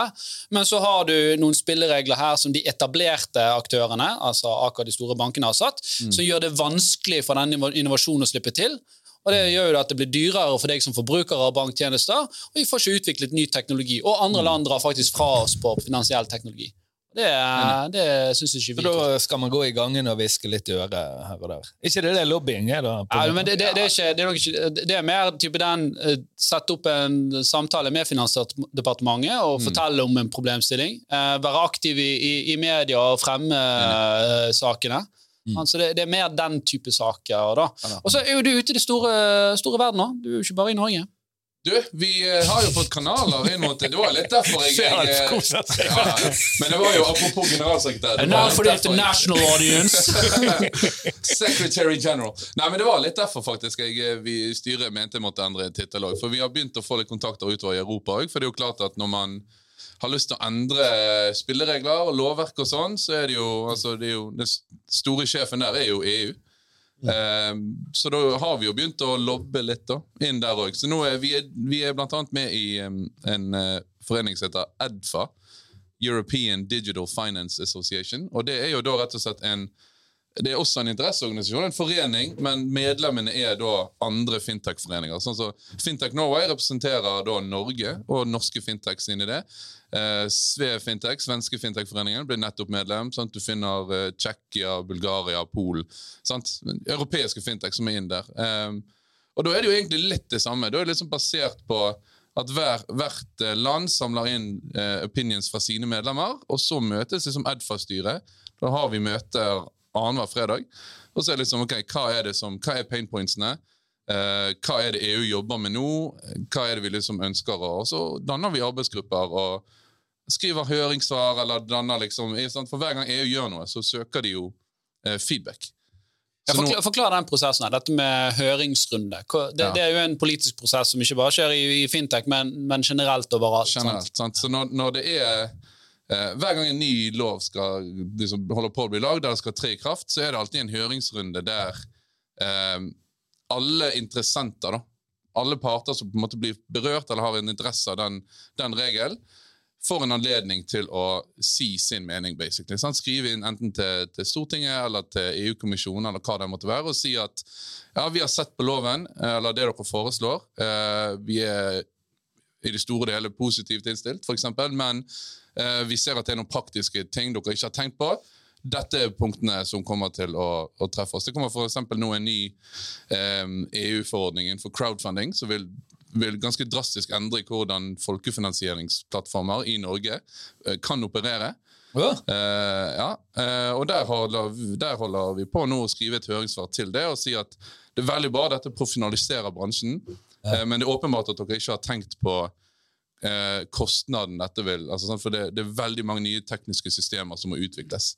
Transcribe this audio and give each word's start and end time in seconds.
Men 0.56 0.66
så 0.66 0.80
har 0.82 1.04
du 1.10 1.14
noen 1.42 1.54
spilleregler 1.54 2.16
her 2.18 2.36
som 2.40 2.56
de 2.56 2.64
etablerte 2.66 3.44
aktørene, 3.60 4.08
altså 4.24 4.50
akkurat 4.70 4.88
de 4.88 4.96
store 4.96 5.18
bankene, 5.20 5.52
har 5.52 5.58
satt, 5.60 5.84
Mm. 5.84 6.12
som 6.16 6.24
gjør 6.26 6.40
det 6.48 6.54
vanskelig 6.58 7.22
for 7.28 7.36
denne 7.36 7.70
innovasjonen 7.76 8.24
å 8.24 8.30
slippe 8.32 8.52
til. 8.56 8.80
Og 9.26 9.32
Det 9.32 9.42
gjør 9.54 9.70
jo 9.72 9.80
at 9.80 9.90
det 9.92 9.98
blir 10.00 10.10
dyrere 10.12 10.60
for 10.60 10.68
deg 10.68 10.82
som 10.84 10.94
forbruker 10.96 11.36
av 11.40 11.54
banktjenester, 11.56 12.24
og 12.24 12.56
vi 12.56 12.66
får 12.68 12.80
ikke 12.82 12.98
utviklet 13.00 13.32
ny 13.36 13.46
teknologi. 13.48 14.02
Og 14.04 14.18
andre 14.20 14.42
Mm. 14.42 14.46
land 14.46 14.66
drar 14.66 14.80
faktisk 14.80 15.16
fra 15.16 15.44
oss 15.44 15.56
på 15.56 15.76
finansiell 15.84 16.26
teknologi. 16.26 16.72
Det, 17.14 17.28
det 17.94 18.06
syns 18.38 18.56
ikke 18.58 18.78
vi. 18.80 18.86
Så 18.86 18.94
da 18.98 19.20
skal 19.22 19.42
man 19.42 19.52
gå 19.54 19.64
i 19.68 19.74
gangen 19.76 20.10
og 20.10 20.18
hviske 20.20 20.50
litt 20.52 20.70
i 20.72 20.76
øret 20.76 20.96
her 20.98 21.40
og 21.40 21.52
der. 21.52 21.72
ikke 21.86 22.04
det 22.06 22.16
det 22.18 22.26
lobbying 22.28 22.72
er, 22.72 22.82
da? 22.86 22.96
Ja, 23.14 23.26
men 23.36 23.46
det, 23.46 23.58
det, 23.62 23.72
det, 23.78 23.86
er 23.86 23.92
ikke, 23.92 24.14
det, 24.18 24.26
er 24.26 24.40
ikke, 24.40 24.70
det 24.82 24.98
er 24.98 25.08
mer 25.08 25.34
type 25.40 25.62
den 25.62 25.88
eh, 26.02 26.20
Sette 26.44 26.76
opp 26.76 26.90
en 26.92 27.18
samtale 27.46 27.92
med 27.94 28.08
Finansdepartementet 28.10 29.38
og 29.46 29.62
fortelle 29.64 30.04
om 30.04 30.18
en 30.20 30.32
problemstilling. 30.34 31.00
Eh, 31.08 31.36
være 31.44 31.66
aktiv 31.70 32.00
i, 32.02 32.12
i, 32.18 32.34
i 32.54 32.58
media 32.60 33.00
og 33.14 33.22
fremme 33.22 33.54
uh, 33.56 34.50
sakene. 34.56 35.04
Altså 35.58 35.80
det, 35.80 35.90
det 35.98 36.06
er 36.06 36.12
mer 36.12 36.32
den 36.32 36.62
type 36.66 36.92
saker. 36.92 37.56
da. 37.60 37.68
Og 38.02 38.12
så 38.12 38.22
er 38.22 38.38
jo 38.38 38.44
du 38.46 38.54
ute 38.56 38.72
i 38.72 38.78
det 38.78 38.84
store, 38.84 39.12
store 39.60 39.80
verden 39.82 40.00
nå. 40.00 40.08
Du 40.24 40.30
er 40.30 40.38
jo 40.40 40.46
ikke 40.46 40.60
bare 40.60 40.72
i 40.72 40.78
Norge. 40.78 41.04
Du, 41.64 41.72
vi 41.96 42.10
eh, 42.28 42.44
har 42.50 42.64
jo 42.66 42.72
fått 42.76 42.90
kanaler 42.92 43.46
inn 43.54 43.62
mot 43.64 43.80
det. 43.80 43.88
Det 43.94 43.96
var 43.96 44.12
litt 44.12 44.28
derfor 44.32 44.66
jeg, 44.68 44.74
jeg, 44.84 45.06
jeg 45.08 45.30
eh, 45.32 45.40
seg. 45.48 45.86
ja. 45.88 46.04
Men 46.60 46.74
det 46.74 46.80
var 46.82 46.98
jo 46.98 47.06
apropos 47.08 47.54
generalsekretær. 47.54 48.26
now 48.28 48.50
for 48.52 48.68
the 48.68 48.74
jeg- 48.74 48.82
international 48.84 49.40
audience. 49.54 50.12
Secretary 51.40 51.96
General. 52.04 52.36
Nei, 52.60 52.70
men 52.70 52.78
Det 52.82 52.86
var 52.90 53.00
litt 53.00 53.16
derfor 53.16 53.46
faktisk 53.48 53.80
jeg, 53.80 53.96
vi 54.26 54.34
vi 54.44 54.54
styret 54.60 54.92
mente 54.94 55.16
jeg 55.20 55.24
måtte 55.24 55.46
endre 55.46 55.70
tittel 55.72 56.04
òg. 56.10 56.18
For 56.20 56.28
vi 56.34 56.42
har 56.44 56.52
begynt 56.52 56.78
å 56.80 56.84
få 56.84 57.00
litt 57.00 57.12
kontakter 57.12 57.48
utover 57.48 57.78
i 57.78 57.82
Europa 57.84 58.20
òg. 58.20 58.28
For 58.32 58.44
det 58.44 58.50
er 58.50 58.52
jo 58.52 58.60
klart 58.60 58.84
at 58.84 59.00
når 59.00 59.12
man 59.16 59.40
har 60.04 60.12
lyst 60.12 60.34
til 60.34 60.36
å 60.40 60.44
endre 60.50 60.88
spilleregler 61.38 62.10
og 62.10 62.18
lovverk 62.20 62.60
og 62.60 62.68
sånn, 62.68 62.98
så 63.00 63.22
er 63.22 63.30
det 63.32 63.38
jo 63.38 63.50
altså 63.72 63.96
det 63.96 64.10
er 64.12 64.18
jo 64.18 64.26
Den 64.36 64.50
store 65.00 65.24
sjefen 65.30 65.64
der 65.64 65.80
er 65.80 65.88
jo 65.94 66.02
EU. 66.04 66.34
Eh, 67.04 67.54
så 67.94 68.10
da 68.10 68.22
har 68.40 68.58
vi 68.58 68.70
jo 68.70 68.74
begynt 68.76 69.02
å 69.04 69.18
lobbe 69.20 69.64
litt 69.64 69.86
da, 69.90 70.00
inn 70.24 70.42
der 70.44 70.60
òg. 70.60 70.76
Så 70.78 70.88
nå 70.88 71.02
er 71.08 71.18
vi, 71.22 71.34
vi 71.68 71.84
er 71.84 71.96
blant 71.98 72.14
annet 72.16 72.36
med 72.36 72.54
i 72.56 72.80
um, 72.86 73.02
en 73.28 73.50
uh, 73.58 73.80
forening 74.08 74.38
som 74.40 74.48
heter 74.50 74.70
EDFA. 74.86 75.28
European 76.04 76.66
Digital 76.68 77.08
Finance 77.08 77.64
Association. 77.64 78.28
Og 78.32 78.48
det 78.48 78.58
er 78.60 78.74
jo 78.74 78.82
da 78.84 78.98
rett 79.00 79.16
og 79.16 79.24
slett 79.24 79.44
en 79.48 79.68
det 80.42 80.50
er 80.50 80.58
også 80.58 80.82
en 80.82 80.90
interesseorganisasjon, 80.90 81.68
en 81.68 81.76
forening, 81.76 82.32
men 82.42 82.64
medlemmene 82.74 83.30
er 83.38 83.54
da 83.60 83.74
andre 84.02 84.40
fintech-foreninger. 84.42 85.20
Sånn 85.22 85.38
så 85.38 85.52
Fintech 85.78 86.16
Norway 86.18 86.48
representerer 86.50 87.22
da 87.28 87.36
Norge 87.46 87.92
og 88.08 88.26
norske 88.26 88.64
fintechs 88.66 89.12
inn 89.14 89.22
i 89.22 89.28
det. 89.30 89.44
Eh, 89.94 90.24
Sve 90.34 90.72
Fintech, 90.82 91.22
svenske 91.22 91.60
fintech-foreningen, 91.62 92.26
ble 92.26 92.40
nettopp 92.42 92.74
medlem. 92.74 93.12
Sant? 93.14 93.36
Du 93.36 93.44
finner 93.44 93.94
eh, 93.94 94.08
Tsjekkia, 94.18 94.80
Bulgaria, 94.90 95.44
Polen. 95.46 95.86
Europeiske 96.90 97.44
fintech 97.46 97.78
som 97.78 97.92
er 97.92 98.02
inn 98.02 98.10
der. 98.10 98.34
Eh, 98.34 98.82
og 99.38 99.46
da 99.46 99.54
er 99.54 99.62
det 99.62 99.70
jo 99.70 99.78
egentlig 99.78 100.02
litt 100.16 100.28
det 100.34 100.42
samme. 100.42 100.72
Da 100.74 100.82
er 100.82 100.88
det 100.88 100.96
liksom 100.96 101.14
basert 101.14 101.62
på 101.70 101.80
at 102.42 102.50
hver, 102.50 102.82
hvert 102.90 103.46
eh, 103.46 103.54
land 103.54 103.92
samler 103.94 104.32
inn 104.34 104.50
eh, 104.74 105.06
opinions 105.06 105.52
fra 105.54 105.62
sine 105.62 105.86
medlemmer, 105.90 106.40
og 106.50 106.62
så 106.62 106.82
møtes 106.82 107.30
liksom 107.30 107.46
EDFA-styret. 107.54 108.36
Da 108.62 108.74
har 108.74 108.90
vi 108.90 109.02
møter 109.04 109.68
annenhver 109.96 110.30
fredag. 110.32 110.66
Og 111.14 111.22
så 111.24 111.32
er 111.32 111.38
det 111.38 111.44
liksom, 111.46 111.62
ok, 111.66 111.76
hva 111.94 112.08
er, 112.18 112.24
det 112.30 112.36
som, 112.38 112.58
hva 112.60 112.80
er 112.80 112.88
pain 112.90 113.08
pointsene? 113.08 113.54
Eh, 114.10 114.50
hva 114.66 114.80
er 114.84 114.96
det 114.98 115.04
EU 115.14 115.22
jobber 115.30 115.62
med 115.64 115.76
nå? 115.78 115.86
Hva 116.52 116.66
er 116.72 116.76
det 116.80 116.84
vi 116.88 116.94
liksom 116.98 117.22
ønsker? 117.24 117.62
Og 117.64 117.86
så 117.88 118.02
danner 118.26 118.52
vi 118.52 118.64
arbeidsgrupper 118.66 119.38
og 119.44 119.64
skriver 120.32 120.66
høringssvar, 120.68 121.40
eller 121.44 121.64
danner 121.68 122.02
liksom? 122.04 122.34
For 122.70 122.78
hver 122.82 122.98
gang 122.98 123.08
EU 123.12 123.26
gjør 123.30 123.50
noe, 123.54 123.68
så 123.70 123.84
søker 123.86 124.24
de 124.26 124.34
jo 124.38 124.50
eh, 125.08 125.20
feedback. 125.20 125.70
Så 126.44 126.58
nå- 126.60 126.82
forklar, 126.84 127.14
den 127.16 127.24
prosessen. 127.30 127.64
her, 127.64 127.72
Dette 127.72 127.94
med 127.96 128.34
høringsrunde. 128.36 129.22
Det, 129.56 129.64
Ja. 129.64 129.70
det 129.72 129.82
er 129.86 129.92
jo 129.94 130.00
en 130.04 130.18
politisk 130.20 130.58
prosess 130.60 130.92
som 130.92 131.00
ikke 131.02 131.16
bare 131.16 131.32
skjer 131.32 131.54
i, 131.56 131.84
i 131.84 131.88
fintech, 131.88 132.26
men, 132.28 132.50
men 132.68 132.84
generelt 132.84 133.32
overalt. 133.32 133.72
Generelt. 133.72 134.10
Sant? 134.18 134.36
Så 134.42 134.50
når, 134.52 134.66
når 134.76 134.92
det 134.98 135.06
er 135.22 135.54
Hver 136.14 136.58
gang 136.58 136.68
en 136.70 136.80
ny 136.80 137.12
lov 137.18 137.40
skal 137.46 137.86
liksom, 138.20 138.48
holder 138.54 138.74
på 138.76 138.88
å 138.88 138.92
bli 138.94 139.02
lagd, 139.04 139.24
der 139.26 139.38
skal 139.40 139.56
tre 139.58 139.74
i 139.76 139.80
kraft, 139.80 140.12
så 140.12 140.24
er 140.24 140.34
det 140.34 140.42
alltid 140.42 140.64
en 140.64 140.74
høringsrunde 140.74 141.44
der 141.46 141.80
eh, 142.42 142.90
alle 143.54 143.94
interessenter, 144.00 144.78
da, 144.78 144.82
alle 145.40 145.58
parter 145.58 145.96
som 145.98 146.12
på 146.12 146.18
en 146.18 146.26
måte 146.26 146.40
blir 146.40 146.58
berørt 146.70 147.10
eller 147.10 147.26
har 147.26 147.40
en 147.40 147.50
interesse 147.50 147.92
av 147.92 147.98
den, 147.98 148.22
den 148.60 148.76
regelen, 148.78 149.18
får 149.84 150.04
en 150.06 150.16
anledning 150.16 150.64
til 150.70 150.88
å 150.88 151.24
si 151.44 151.74
sin 151.82 152.06
mening, 152.08 152.38
basically. 152.40 152.78
Sant? 152.80 152.96
Skrive 152.96 153.34
inn 153.34 153.44
enten 153.44 153.74
til, 153.76 154.08
til 154.16 154.28
Stortinget 154.28 154.78
eller 154.86 155.04
til 155.12 155.42
EU-kommisjonen 155.42 156.08
eller 156.08 156.24
hva 156.24 156.38
det 156.40 156.48
måtte 156.52 156.70
være, 156.70 156.94
og 156.94 156.98
si 156.98 157.18
at 157.20 157.44
ja, 157.98 158.08
vi 158.14 158.24
har 158.24 158.32
sett 158.32 158.56
på 158.56 158.64
loven, 158.64 159.08
eh, 159.18 159.38
eller 159.40 159.56
det 159.56 159.66
dere 159.66 159.88
foreslår. 159.88 160.46
Eh, 160.64 161.10
vi 161.28 161.42
er 161.44 161.82
i 162.66 162.74
det 162.74 162.82
store 162.84 163.12
og 163.12 163.18
hele 163.18 163.34
positivt 163.34 163.88
innstilt, 163.90 164.26
for 164.26 164.38
eksempel, 164.38 164.74
men 164.76 165.04
eh, 165.60 165.84
vi 165.90 165.98
ser 166.00 166.20
at 166.20 166.28
det 166.28 166.36
er 166.36 166.42
noen 166.42 166.52
praktiske 166.52 167.06
ting 167.14 167.36
dere 167.36 167.56
ikke 167.56 167.70
har 167.70 167.76
tenkt 167.76 168.00
på. 168.02 168.14
Dette 168.64 169.02
er 169.06 169.16
punktene 169.16 169.58
som 169.68 169.84
kommer 169.84 170.14
til 170.16 170.38
å, 170.40 170.50
å 170.72 170.88
treffe 170.88 171.18
oss. 171.18 171.28
Det 171.28 171.34
kommer 171.36 171.52
for 171.52 171.68
eksempel 171.68 172.00
nå 172.00 172.14
en 172.16 172.24
ny 172.24 172.38
eh, 173.12 173.58
EU-forordning 173.84 174.48
innenfor 174.48 174.72
crowdfunding 174.76 175.36
som 175.36 175.52
vil, 175.52 175.68
vil 176.16 176.40
ganske 176.40 176.68
drastisk 176.72 177.12
endre 177.16 177.44
hvordan 177.50 177.94
folkefinansieringsplattformer 178.06 179.68
i 179.68 179.78
Norge 179.84 180.22
eh, 180.22 180.80
kan 180.84 181.04
operere. 181.04 181.54
Ja. 181.94 182.10
Uh, 182.26 182.90
ja, 182.98 183.12
Uh, 183.34 183.74
og 183.80 183.88
der 183.90 184.04
holder, 184.06 184.52
der 184.78 184.96
holder 184.98 185.32
vi 185.38 185.46
på 185.50 185.64
nå 185.66 185.80
å 185.82 185.90
skrive 185.90 186.20
et 186.20 186.28
høringssvar 186.30 186.68
til 186.70 186.92
det 186.94 187.02
og 187.10 187.16
si 187.18 187.32
at 187.34 187.56
det 187.94 188.04
er 188.04 188.10
veldig 188.12 188.30
bra, 188.34 188.44
dette 188.54 188.70
profesjonaliserer 188.74 189.50
bransjen, 189.54 189.96
eh, 190.48 190.66
men 190.66 190.80
det 190.80 190.88
er 190.88 190.94
åpenbart 190.94 191.32
at 191.34 191.42
dere 191.42 191.60
ikke 191.60 191.76
har 191.76 191.84
tenkt 191.84 192.18
på 192.24 192.36
eh, 193.24 193.64
kostnaden 193.74 194.40
dette 194.42 194.66
vil 194.66 194.90
altså, 194.92 195.18
For 195.22 195.34
det, 195.34 195.50
det 195.56 195.64
er 195.64 195.76
veldig 195.78 196.06
mange 196.06 196.26
nye 196.26 196.44
tekniske 196.46 196.92
systemer 196.94 197.40
som 197.40 197.54
må 197.54 197.62
utvikles. 197.64 198.14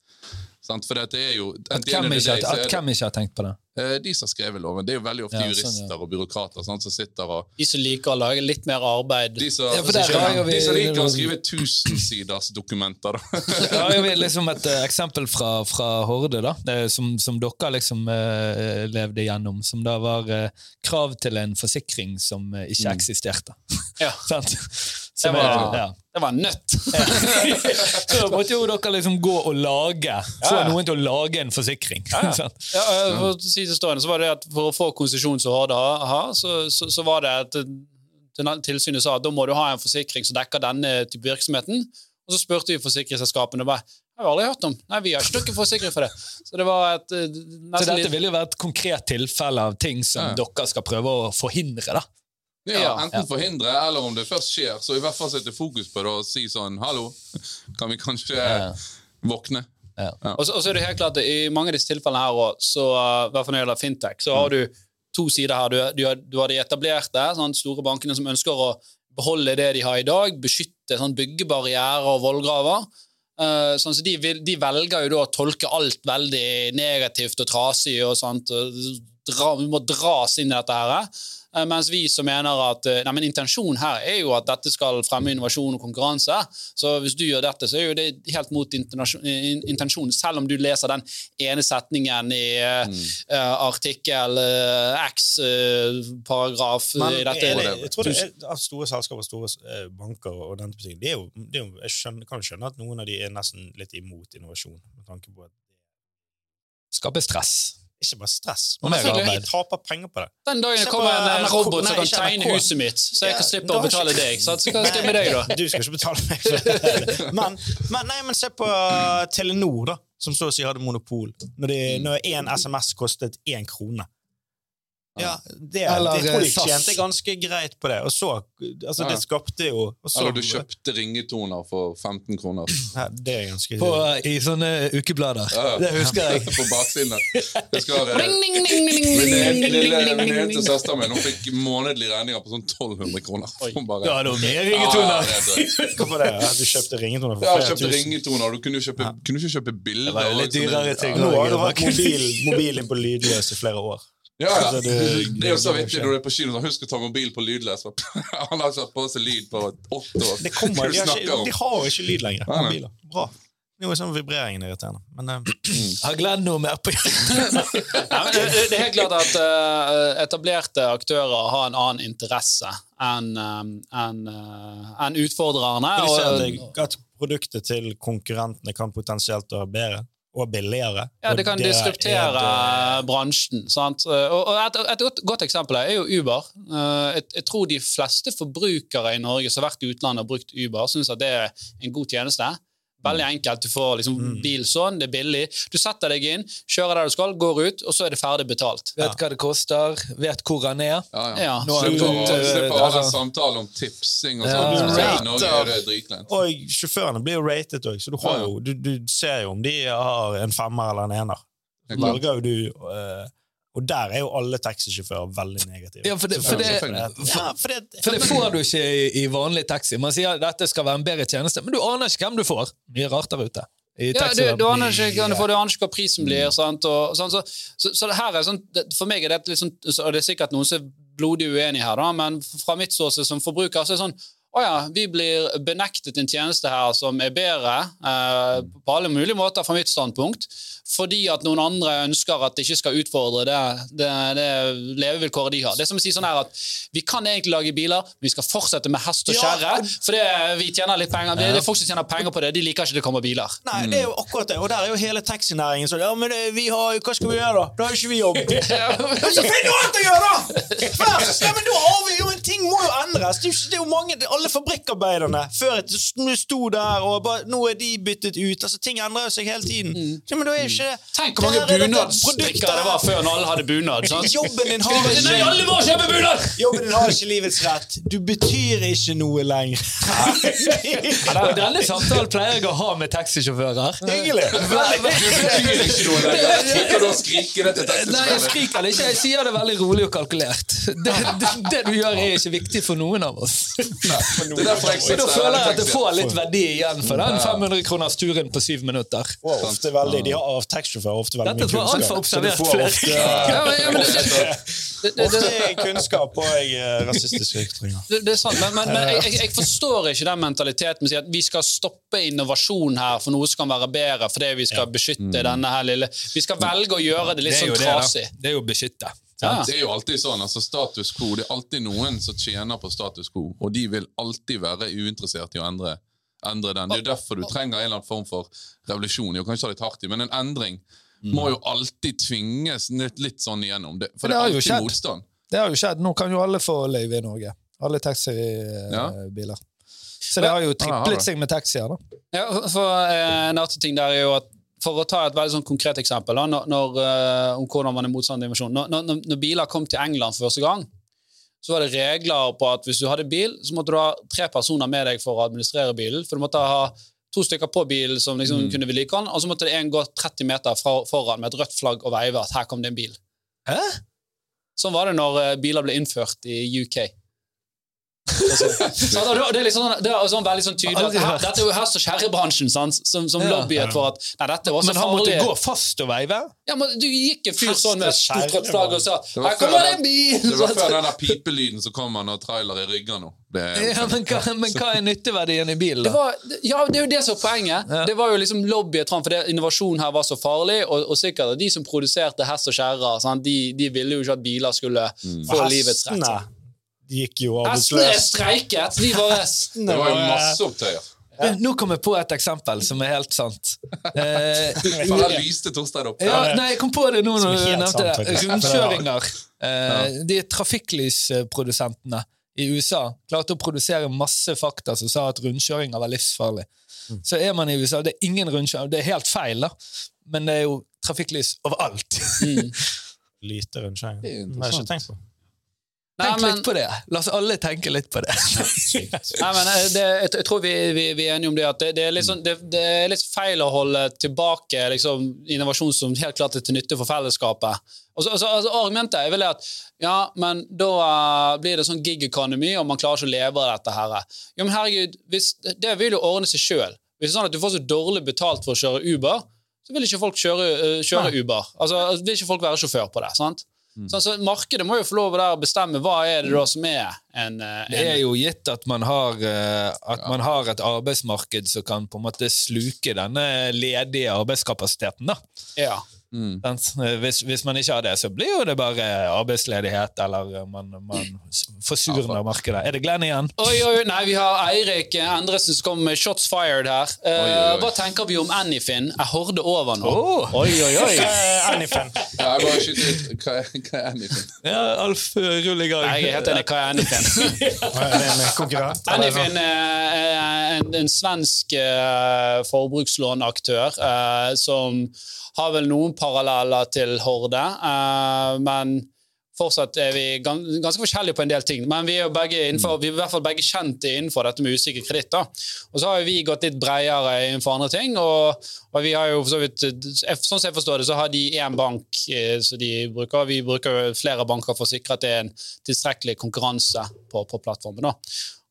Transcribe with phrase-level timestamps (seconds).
[0.65, 0.85] Sant?
[0.89, 3.43] For det er jo At at hvem ikke, er at hvem ikke har tenkt på
[3.45, 3.53] det?
[3.77, 4.85] Eh, De som har skrevet loven.
[4.87, 5.97] Det er jo veldig ofte Ja, sånn, jurister ja.
[5.99, 9.35] og byråkrater sant, som sitter og De som liker å lage litt mer arbeid.
[9.35, 13.41] De som, Ja, der vi- de som liker å skrive tusensiders dokumenter, da.
[13.71, 16.55] Da har vi liksom et uh, eksempel fra, fra Horde, da,
[16.89, 19.61] som, som dere liksom uh, levde gjennom.
[19.63, 20.49] Som da var uh,
[20.87, 22.91] krav til en forsikring som ikke Mm.
[22.95, 23.53] eksisterte.
[23.99, 24.11] Ja.
[24.29, 24.55] Sant?
[25.15, 25.85] Det var, ja.
[26.13, 26.73] det var nøtt.
[28.11, 30.65] Så måtte jo dere liksom gå og lage Få Ja.
[30.67, 32.03] noen til å lage en forsikring.
[32.11, 35.39] Ja, eh, for å si det stående, så var det at For å få konsesjon
[35.39, 39.45] som Horde har, så, så, så var det at eh, tilsynet sa at da må
[39.47, 41.85] du ha en forsikring som dekker denne type virksomheten.
[42.25, 43.85] Og så spurte vi forsikringsselskapene og bare
[44.17, 44.75] har vi aldri hørt om.
[44.89, 46.11] Nei, vi har ikke noen forsikring for det.
[46.47, 47.39] Så det var et eh,
[47.79, 50.35] Så dette ville jo være et konkret tilfelle av ting som Ja.
[50.43, 51.99] dere skal prøve å forhindre.
[52.01, 52.03] da.
[52.65, 52.91] Ja, Ja.
[53.03, 56.11] enten forhindre, eller om det først skjer, så i hvert fall sette fokus på det
[56.11, 57.11] og si sånn Hallo,
[57.79, 58.73] kan vi kanskje Ja.
[59.23, 59.65] våkne?
[59.97, 62.33] Og så, og så er det helt klart at I mange av disse tilfellene her
[62.35, 62.85] også, så,
[63.27, 64.67] i hvert fall når det gjelder fintech, så har du
[65.15, 65.69] to sider her.
[65.71, 68.73] Du, du, har- du har de etablerte, sånn, store bankene som ønsker å
[69.15, 72.83] beholde det de har i dag, beskytte sånn, byggebarrierer og vollgraver.
[73.39, 77.47] Uh, sånn, så de, vil, de velger jo da å tolke alt veldig negativt og
[77.47, 77.95] trasig.
[78.03, 78.75] og sånt, og
[79.27, 81.07] dra, Vi må dras inn i dette her.
[81.55, 84.73] Uh, mens vi som mener at uh, nei, men intensjonen her er jo at dette
[84.73, 86.37] skal fremme innovasjon og konkurranse.
[86.75, 90.57] Så hvis du gjør dette, så er jo det helt mot intensjonen, selv om du
[90.59, 91.05] leser den
[91.47, 92.95] ene setningen i mm.
[93.31, 97.45] uh, artikkel uh, X, uh, paragraf i dette.
[97.45, 100.89] er det, jeg tror det er, av store selskaper, store eh, banker og den type
[100.89, 103.17] ting, det er jo, det er jo, jeg skjønner, kan skjønne at noen av de
[103.21, 104.79] er nesten litt imot innovasjon.
[104.95, 105.53] med tanke på at
[106.95, 107.84] Skape stress.
[108.03, 109.45] Ikke bare stress, Og men mer arbeid.
[109.47, 110.27] taper penger på det.
[110.49, 113.31] Den dagen det kommer en, en eh, robot som kan tegne huset mitt, så jeg
[113.31, 114.41] Ja, kan slippe å betale ikke- deg.
[114.43, 115.43] Så skal jeg med deg, da.
[115.59, 117.31] Du skal ikke betale meg for det.
[117.39, 117.57] Men,
[117.89, 121.31] men, nei, men se på uh, Telenor, da, som så å si hadde monopol.
[121.57, 121.73] Når,
[122.25, 124.05] én en SMS kostet én krone.
[125.15, 128.01] Ja, det, Eller, det tror de eh, tjente ganske greit på det.
[128.03, 128.43] Og så,
[128.87, 129.09] altså Ja.
[129.13, 133.45] Det skapte jo og så, Eller du kjøpte ringetoner for 15 kroner Ja, Det er
[133.53, 133.91] ganske På,
[134.27, 135.47] I sånne ukeblader.
[135.55, 135.77] Ja.
[135.79, 136.43] Det husker jeg.
[136.59, 137.15] på baksiden.
[137.31, 138.27] Jeg eh,
[140.19, 143.55] Min eneste søster min hun fikk månedlige regninger på sånn 1200 kroner.
[143.71, 145.15] Hun bare, Ja, det var mer ringetoner.
[145.23, 145.31] er.
[146.01, 146.27] Hvorfor det?
[146.41, 148.51] Ja, Du kjøpte ringetoner for Ja, flere kjøpte ringetoner.
[148.51, 150.11] Du kunne jo kjøpe, kunne ikke kjøpe bilder.
[150.11, 151.15] Det var litt dyrere ting.
[151.23, 154.03] Nå har du hatt mobil, mobilen på lydløs i flere år.
[154.37, 154.55] Ja, ja.
[154.67, 156.59] Altså, det- Det er jo så vittig når du er på kino.
[156.59, 157.85] Husk å ta mobil på lydløs.
[158.51, 160.43] Han har ikke hatt på seg lyd på åtte år.
[160.43, 162.45] Det kommer, de, har ikke, de har jo ikke lyd lenger.
[162.51, 162.91] Mobiler.
[163.13, 163.29] Bra.
[163.75, 165.01] Nå er sånn vibreringen irriterende.
[165.17, 165.55] Men uh,
[166.05, 167.01] Har Glenn noe mer på det,
[168.71, 172.71] er helt klart at uh, etablerte aktører har en annen interesse
[173.03, 175.91] enn um, en, uh, en utfordrerne.
[176.07, 179.99] vil du og- at produktet til konkurrentene kan potensielt være bedre
[180.35, 181.07] og billigere?
[181.23, 183.65] Ja, det kan diskutere disruptere det- bransjen.
[183.71, 184.05] Sant?
[184.05, 186.43] Og et, et godt- eksempel er jo Uber.
[186.67, 190.27] Eh, Jeg, jeg tror de fleste forbrukere i Norge som har vært i utlandet og
[190.27, 191.49] brukt Uber, syns at det er
[191.81, 192.43] en god tjeneste.
[193.05, 193.61] Veldig enkelt.
[193.61, 195.43] Du får liksom bil sånn, det er billig.
[195.71, 198.47] Du setter deg inn, kjører der du skal, går ut, og så er det ferdig
[198.49, 198.91] betalt.
[198.97, 201.01] Vet hva det koster, vet hvor han er.
[201.13, 201.35] Ja, ja.
[201.45, 201.55] Ja.
[201.67, 204.53] Nå har jeg Slipper å ha den altså- samtalen om tipsing og Ja.
[204.55, 204.73] sånn.
[204.75, 204.87] Ja.
[204.89, 206.31] Spesielt i Norge er det dritkleint.
[206.31, 208.45] Og sjåførene blir jo rated òg, så du, har Ja, ja.
[208.45, 211.37] jo, du, du ser jo om de har en femmer eller en ener.
[211.89, 211.97] Er.
[212.01, 212.55] Velger jo du
[212.91, 213.27] eh,
[213.75, 216.03] Og der er jo alle taxisjåfører veldig negative.
[216.07, 217.71] Ja, for det, for det, for
[218.05, 219.99] for det får du ikke i, i vanlig taxi.
[220.01, 222.45] Man sier at dette skal være en bedre tjeneste, men du aner ikke hvem du
[222.47, 222.71] får.
[222.95, 223.65] Mye rart der ute.
[223.99, 226.47] I Ja, du, du aner ikke hvem du får, du aner ikke hva prisen blir.
[226.55, 226.87] Sant?
[226.87, 227.35] Og, sant?
[227.35, 227.43] Så,
[227.79, 230.23] så, så det her er sånn, det, For meg er det litt sånn, og det
[230.23, 233.85] er sikkert noen som er blodig uenig her, da, men fra mitt ståsted som forbruker
[233.87, 234.17] så er det sånn
[234.55, 237.73] å ja, vi blir benektet en tjeneste her som er bedre
[238.07, 240.47] eh, på alle mulige måter fra mitt standpunkt,
[240.85, 243.57] fordi at noen andre ønsker at det ikke skal utfordre det,
[243.99, 244.45] det, det
[245.01, 245.73] levevilkåret de har.
[245.75, 246.51] Det er som å si sånn her at
[246.95, 249.73] vi kan egentlig lage biler, men vi skal fortsette med hest og kjerre,
[250.05, 250.21] for det,
[250.61, 251.35] vi tjener litt penger.
[251.39, 253.57] Det, det er folk som tjener penger på det, de liker ikke det kommer biler.
[253.67, 254.59] Nei, det er jo akkurat det.
[254.61, 257.65] Og der er jo hele taxinæringen sånn Ja, men vi har, hva skal vi gjøre,
[257.65, 257.65] da?
[257.81, 258.39] Da har jo ikke vi jobb.
[258.75, 258.87] Ja,
[259.35, 260.89] så finn noe annet å gjøre, da!
[260.95, 263.41] Først, ja, men da har vi jo en ting må jo endres.
[263.41, 265.79] Det er jo, mange, det- Alle fabrikkarbeiderne før
[266.21, 268.63] nå sto der og bare, Nå er de byttet ut.
[268.63, 270.21] altså Ting endrer seg hele tiden.
[270.29, 273.47] Ja, men da er ikke Tenk hvor mange er bunadsstrikkere det var før når alle
[273.49, 274.07] hadde bunad.
[274.11, 274.29] sant?
[274.33, 276.45] Jobben din har ikke Nei, alle må kjøpe bunad!
[276.61, 277.97] Jobben din har ikke livets rett.
[278.11, 279.81] Du betyr ikke noe lenger.
[280.85, 284.01] ja, Denne samtalen pleier jeg å ha med taxisjåfører.
[284.05, 284.45] Hyggelig.
[284.53, 284.59] Du
[287.65, 287.81] du
[288.11, 289.09] Nei, jeg skriker det ikke.
[289.09, 290.77] Jeg sier det veldig rolig og kalkulert.
[290.85, 293.57] Det, det, det du gjør, er ikke viktig for noen av oss.
[294.35, 297.21] Det er derfor jeg Så da føler jeg at jeg får litt verdi igjen for
[297.21, 299.31] den 500 kroners turen på syv minutter.
[299.45, 302.25] Wow, ofte veldig, de har taxisjåfør ofte veldig Dette mye tror jeg kunnskap.
[302.25, 304.13] Så du observert flere ofte, Ja, men- ja, men det,
[305.05, 307.99] det, det, ofte det, kunnskap og eh, rasistiske ytringer.
[308.09, 311.09] det, det er sant, men, men, men jeg, jeg, jeg forstår ikke den mentaliteten med
[311.09, 314.53] å si at vi skal stoppe innovasjon her for noe som kan være bedre, fordi
[314.61, 317.67] vi skal beskytte denne her lille Vi skal velge å gjøre det Det litt er
[317.67, 318.25] sånn det, trasig.
[318.41, 319.11] Det er jo å beskytte.
[319.41, 319.63] Ja.
[319.67, 322.89] Det er jo alltid sånn, altså status quo, Det er alltid noen som tjener på
[322.91, 325.97] status quo, og de vil alltid være uinteressert i å endre,
[326.45, 326.89] endre den.
[326.89, 328.47] Det er jo derfor du trenger en eller annen form for
[328.87, 329.35] revolusjon.
[329.43, 330.79] kan ikke ta litt hardt i, men en endring
[331.33, 333.99] må jo alltid tvinges litt, litt sånn igjennom.
[333.99, 335.23] Det, for Det det er alltid motstand.
[335.51, 335.99] Det har jo skjedd.
[335.99, 337.53] Nå kan jo alle få løyve i Norge.
[337.81, 339.57] Alle taxibiler.
[340.25, 341.97] Så det har jo Ja, triplet seg med taxier, da.
[342.33, 344.47] Ja, for- eh, En annen ting der er jo at
[344.83, 348.07] for å ta et veldig sånn konkret eksempel da, når, når, eh, om hvordan man
[348.07, 348.75] er motstander av invasjon.
[348.75, 350.85] Når, når, når biler kom til England for første gang,
[351.65, 354.47] så var det regler på at hvis du hadde bil, så måtte du ha tre
[354.53, 356.25] personer med deg for å administrere bilen.
[356.27, 356.91] For du måtte ha
[357.33, 360.03] to stykker på bilen som liksom kunne vedlikeholde den, og så måtte det en gå
[360.13, 362.99] 30 meter fra, foran med et rødt flagg og veive at her kom det en
[362.99, 363.15] bil.
[363.67, 363.79] Hæ?
[364.77, 366.99] Sånn var det når eh, biler ble innført i UK.
[368.25, 368.65] Altså,
[369.35, 371.37] det, det er liksom det er sånn veldig sånn tydelig at her.
[371.43, 373.51] Dette er jo hest- og kjerrebransjen som, som Ja.
[373.51, 375.45] lobbyet for at Nei, dette er også Men han måtte farlig.
[375.45, 376.39] gå fast og veive?
[376.67, 379.93] Ja, men Du gikk en fyr sånn med stort flagg og sa Her kommer det
[379.99, 380.41] en bil!
[380.41, 383.31] Det var før den pipelyden som kommer når trailer i ryggen nå.
[383.55, 386.33] Ja, men, hva, men hva er nytteverdien i bilen, Det var,
[386.65, 387.93] ja, det er jo det som er poenget.
[387.93, 388.01] Ja.
[388.09, 390.81] Det var jo liksom lobbyet fram, for det, innovasjon her var så farlig.
[390.89, 394.35] Og, og sikkert at de som produserte hest og kjerrer, de, de ville jo ikke
[394.35, 395.05] at biler skulle
[395.47, 396.25] få livets rett.
[397.05, 398.27] Hestene de gikk jo Hestene er arbeidsløse.
[398.29, 398.95] streiket!
[399.01, 399.43] De bare
[399.89, 401.11] det var jo masse opptøyer.
[401.35, 401.49] Ja.
[401.59, 403.73] Nå kom jeg på et eksempel som er helt sant.
[404.15, 404.71] Eh,
[405.09, 406.21] For her lyste Torstein opp.
[406.23, 408.37] ja, nei, jeg kom på det nå når du nevnte sant, det.
[408.45, 409.27] Rundkjøringer.
[409.65, 412.21] Eh, de trafikklysprodusentene
[412.55, 416.63] i USA klarte å produsere masse fakta som sa at rundkjøringer var livsfarlig.
[417.11, 417.19] Mm.
[417.27, 418.89] Så er man i USA, det er ingen rundkjøring.
[418.93, 419.69] Det er helt feil, da.
[420.31, 422.21] Men det er jo trafikklys overalt.
[423.45, 424.21] Lite rundkjøring.
[424.23, 425.17] Det har jeg ikke tenkt på.
[426.15, 426.87] Nei, Tenk men- litt på det.
[427.11, 428.31] La oss alle tenke litt på det.
[429.41, 431.81] Nei, men eh, det, jeg, jeg tror vi, vi, vi er enige om det at
[431.81, 436.15] det, det, er sånn, det, det er litt feil å holde tilbake liksom, innovasjon som
[436.15, 437.91] helt klart er til nytte for fellesskapet.
[438.15, 439.67] Og så, altså, altså, argumentet er vel at
[439.99, 443.65] ja, men da uh, blir det sånn gig economy, og man klarer ikke å leve
[443.65, 444.17] av dette her.
[444.55, 445.51] Jo, men herregud, hvis,
[445.83, 446.95] det vil jo ordne seg sjøl.
[447.19, 449.43] Hvis det er sånn at du får så dårlig betalt for å kjøre Uber,
[449.83, 451.73] så vil ikke folk kjøre, uh, kjøre Uber.
[451.75, 453.35] Altså, vil ikke folk være sjåfør på det.
[453.35, 453.67] sant?
[453.95, 457.13] Sånn, så Markedet må jo få lov å bestemme hva er det da som er
[457.31, 461.69] en, en Det er jo gitt at man har, eh, at man har et arbeidsmarked
[461.71, 465.31] som kan på en måte sluke denne ledige arbeidskapasiteten.
[465.31, 465.39] da.
[465.79, 465.95] ja.
[466.33, 470.65] Eh, Hvis, hvis man ikke har det, så blir jo det bare arbeidsledighet, eller eh,
[470.67, 471.27] man, man
[471.85, 472.81] forsurner markedet.
[472.85, 473.49] Er det Glenn igjen?
[473.61, 477.13] Oi, oi, nei, vi har Eirik Endresen som kommer med shots fired her.
[477.23, 477.77] Eh, Oi, oi, oi.
[477.83, 479.11] Hva tenker vi om Anyfin?
[479.13, 480.11] Jeg Horde over nå?
[480.11, 480.55] Oh.
[480.61, 481.13] Oi, oi, oi.
[481.71, 482.11] Anyfin.
[482.39, 483.45] Ja, jeg bare skyter ut.
[483.45, 484.49] Hva er, hva er Anyfin?
[484.65, 486.07] Ja, Alf, eh, rull i gang.
[486.09, 486.61] Nei, jeg heter.
[486.65, 487.23] Hva er Anyfin?
[489.15, 495.05] Anyfin er en, en svensk eh, forbrukslånaktør eh, som
[495.55, 498.97] har vel noen paralleller til Horde, uh, men
[499.55, 501.85] fortsatt er vi gan- ganske forskjellige på en del ting.
[501.87, 505.05] Men vi er innenfor, vi er i hvert fall begge kjente innenfor dette med usikker
[505.07, 505.37] kreditt.
[505.93, 508.17] Og så har vi gått litt bredere innenfor andre ting.
[508.17, 511.45] og, og vi har jo så vidt, Sånn som jeg forstår det, så har de
[511.55, 513.47] én bank eh, som de bruker.
[513.47, 515.53] Vi bruker flere banker for å sikre at det er en
[515.87, 518.11] tilstrekkelig konkurranse på, på plattformen.
[518.11, 518.13] da.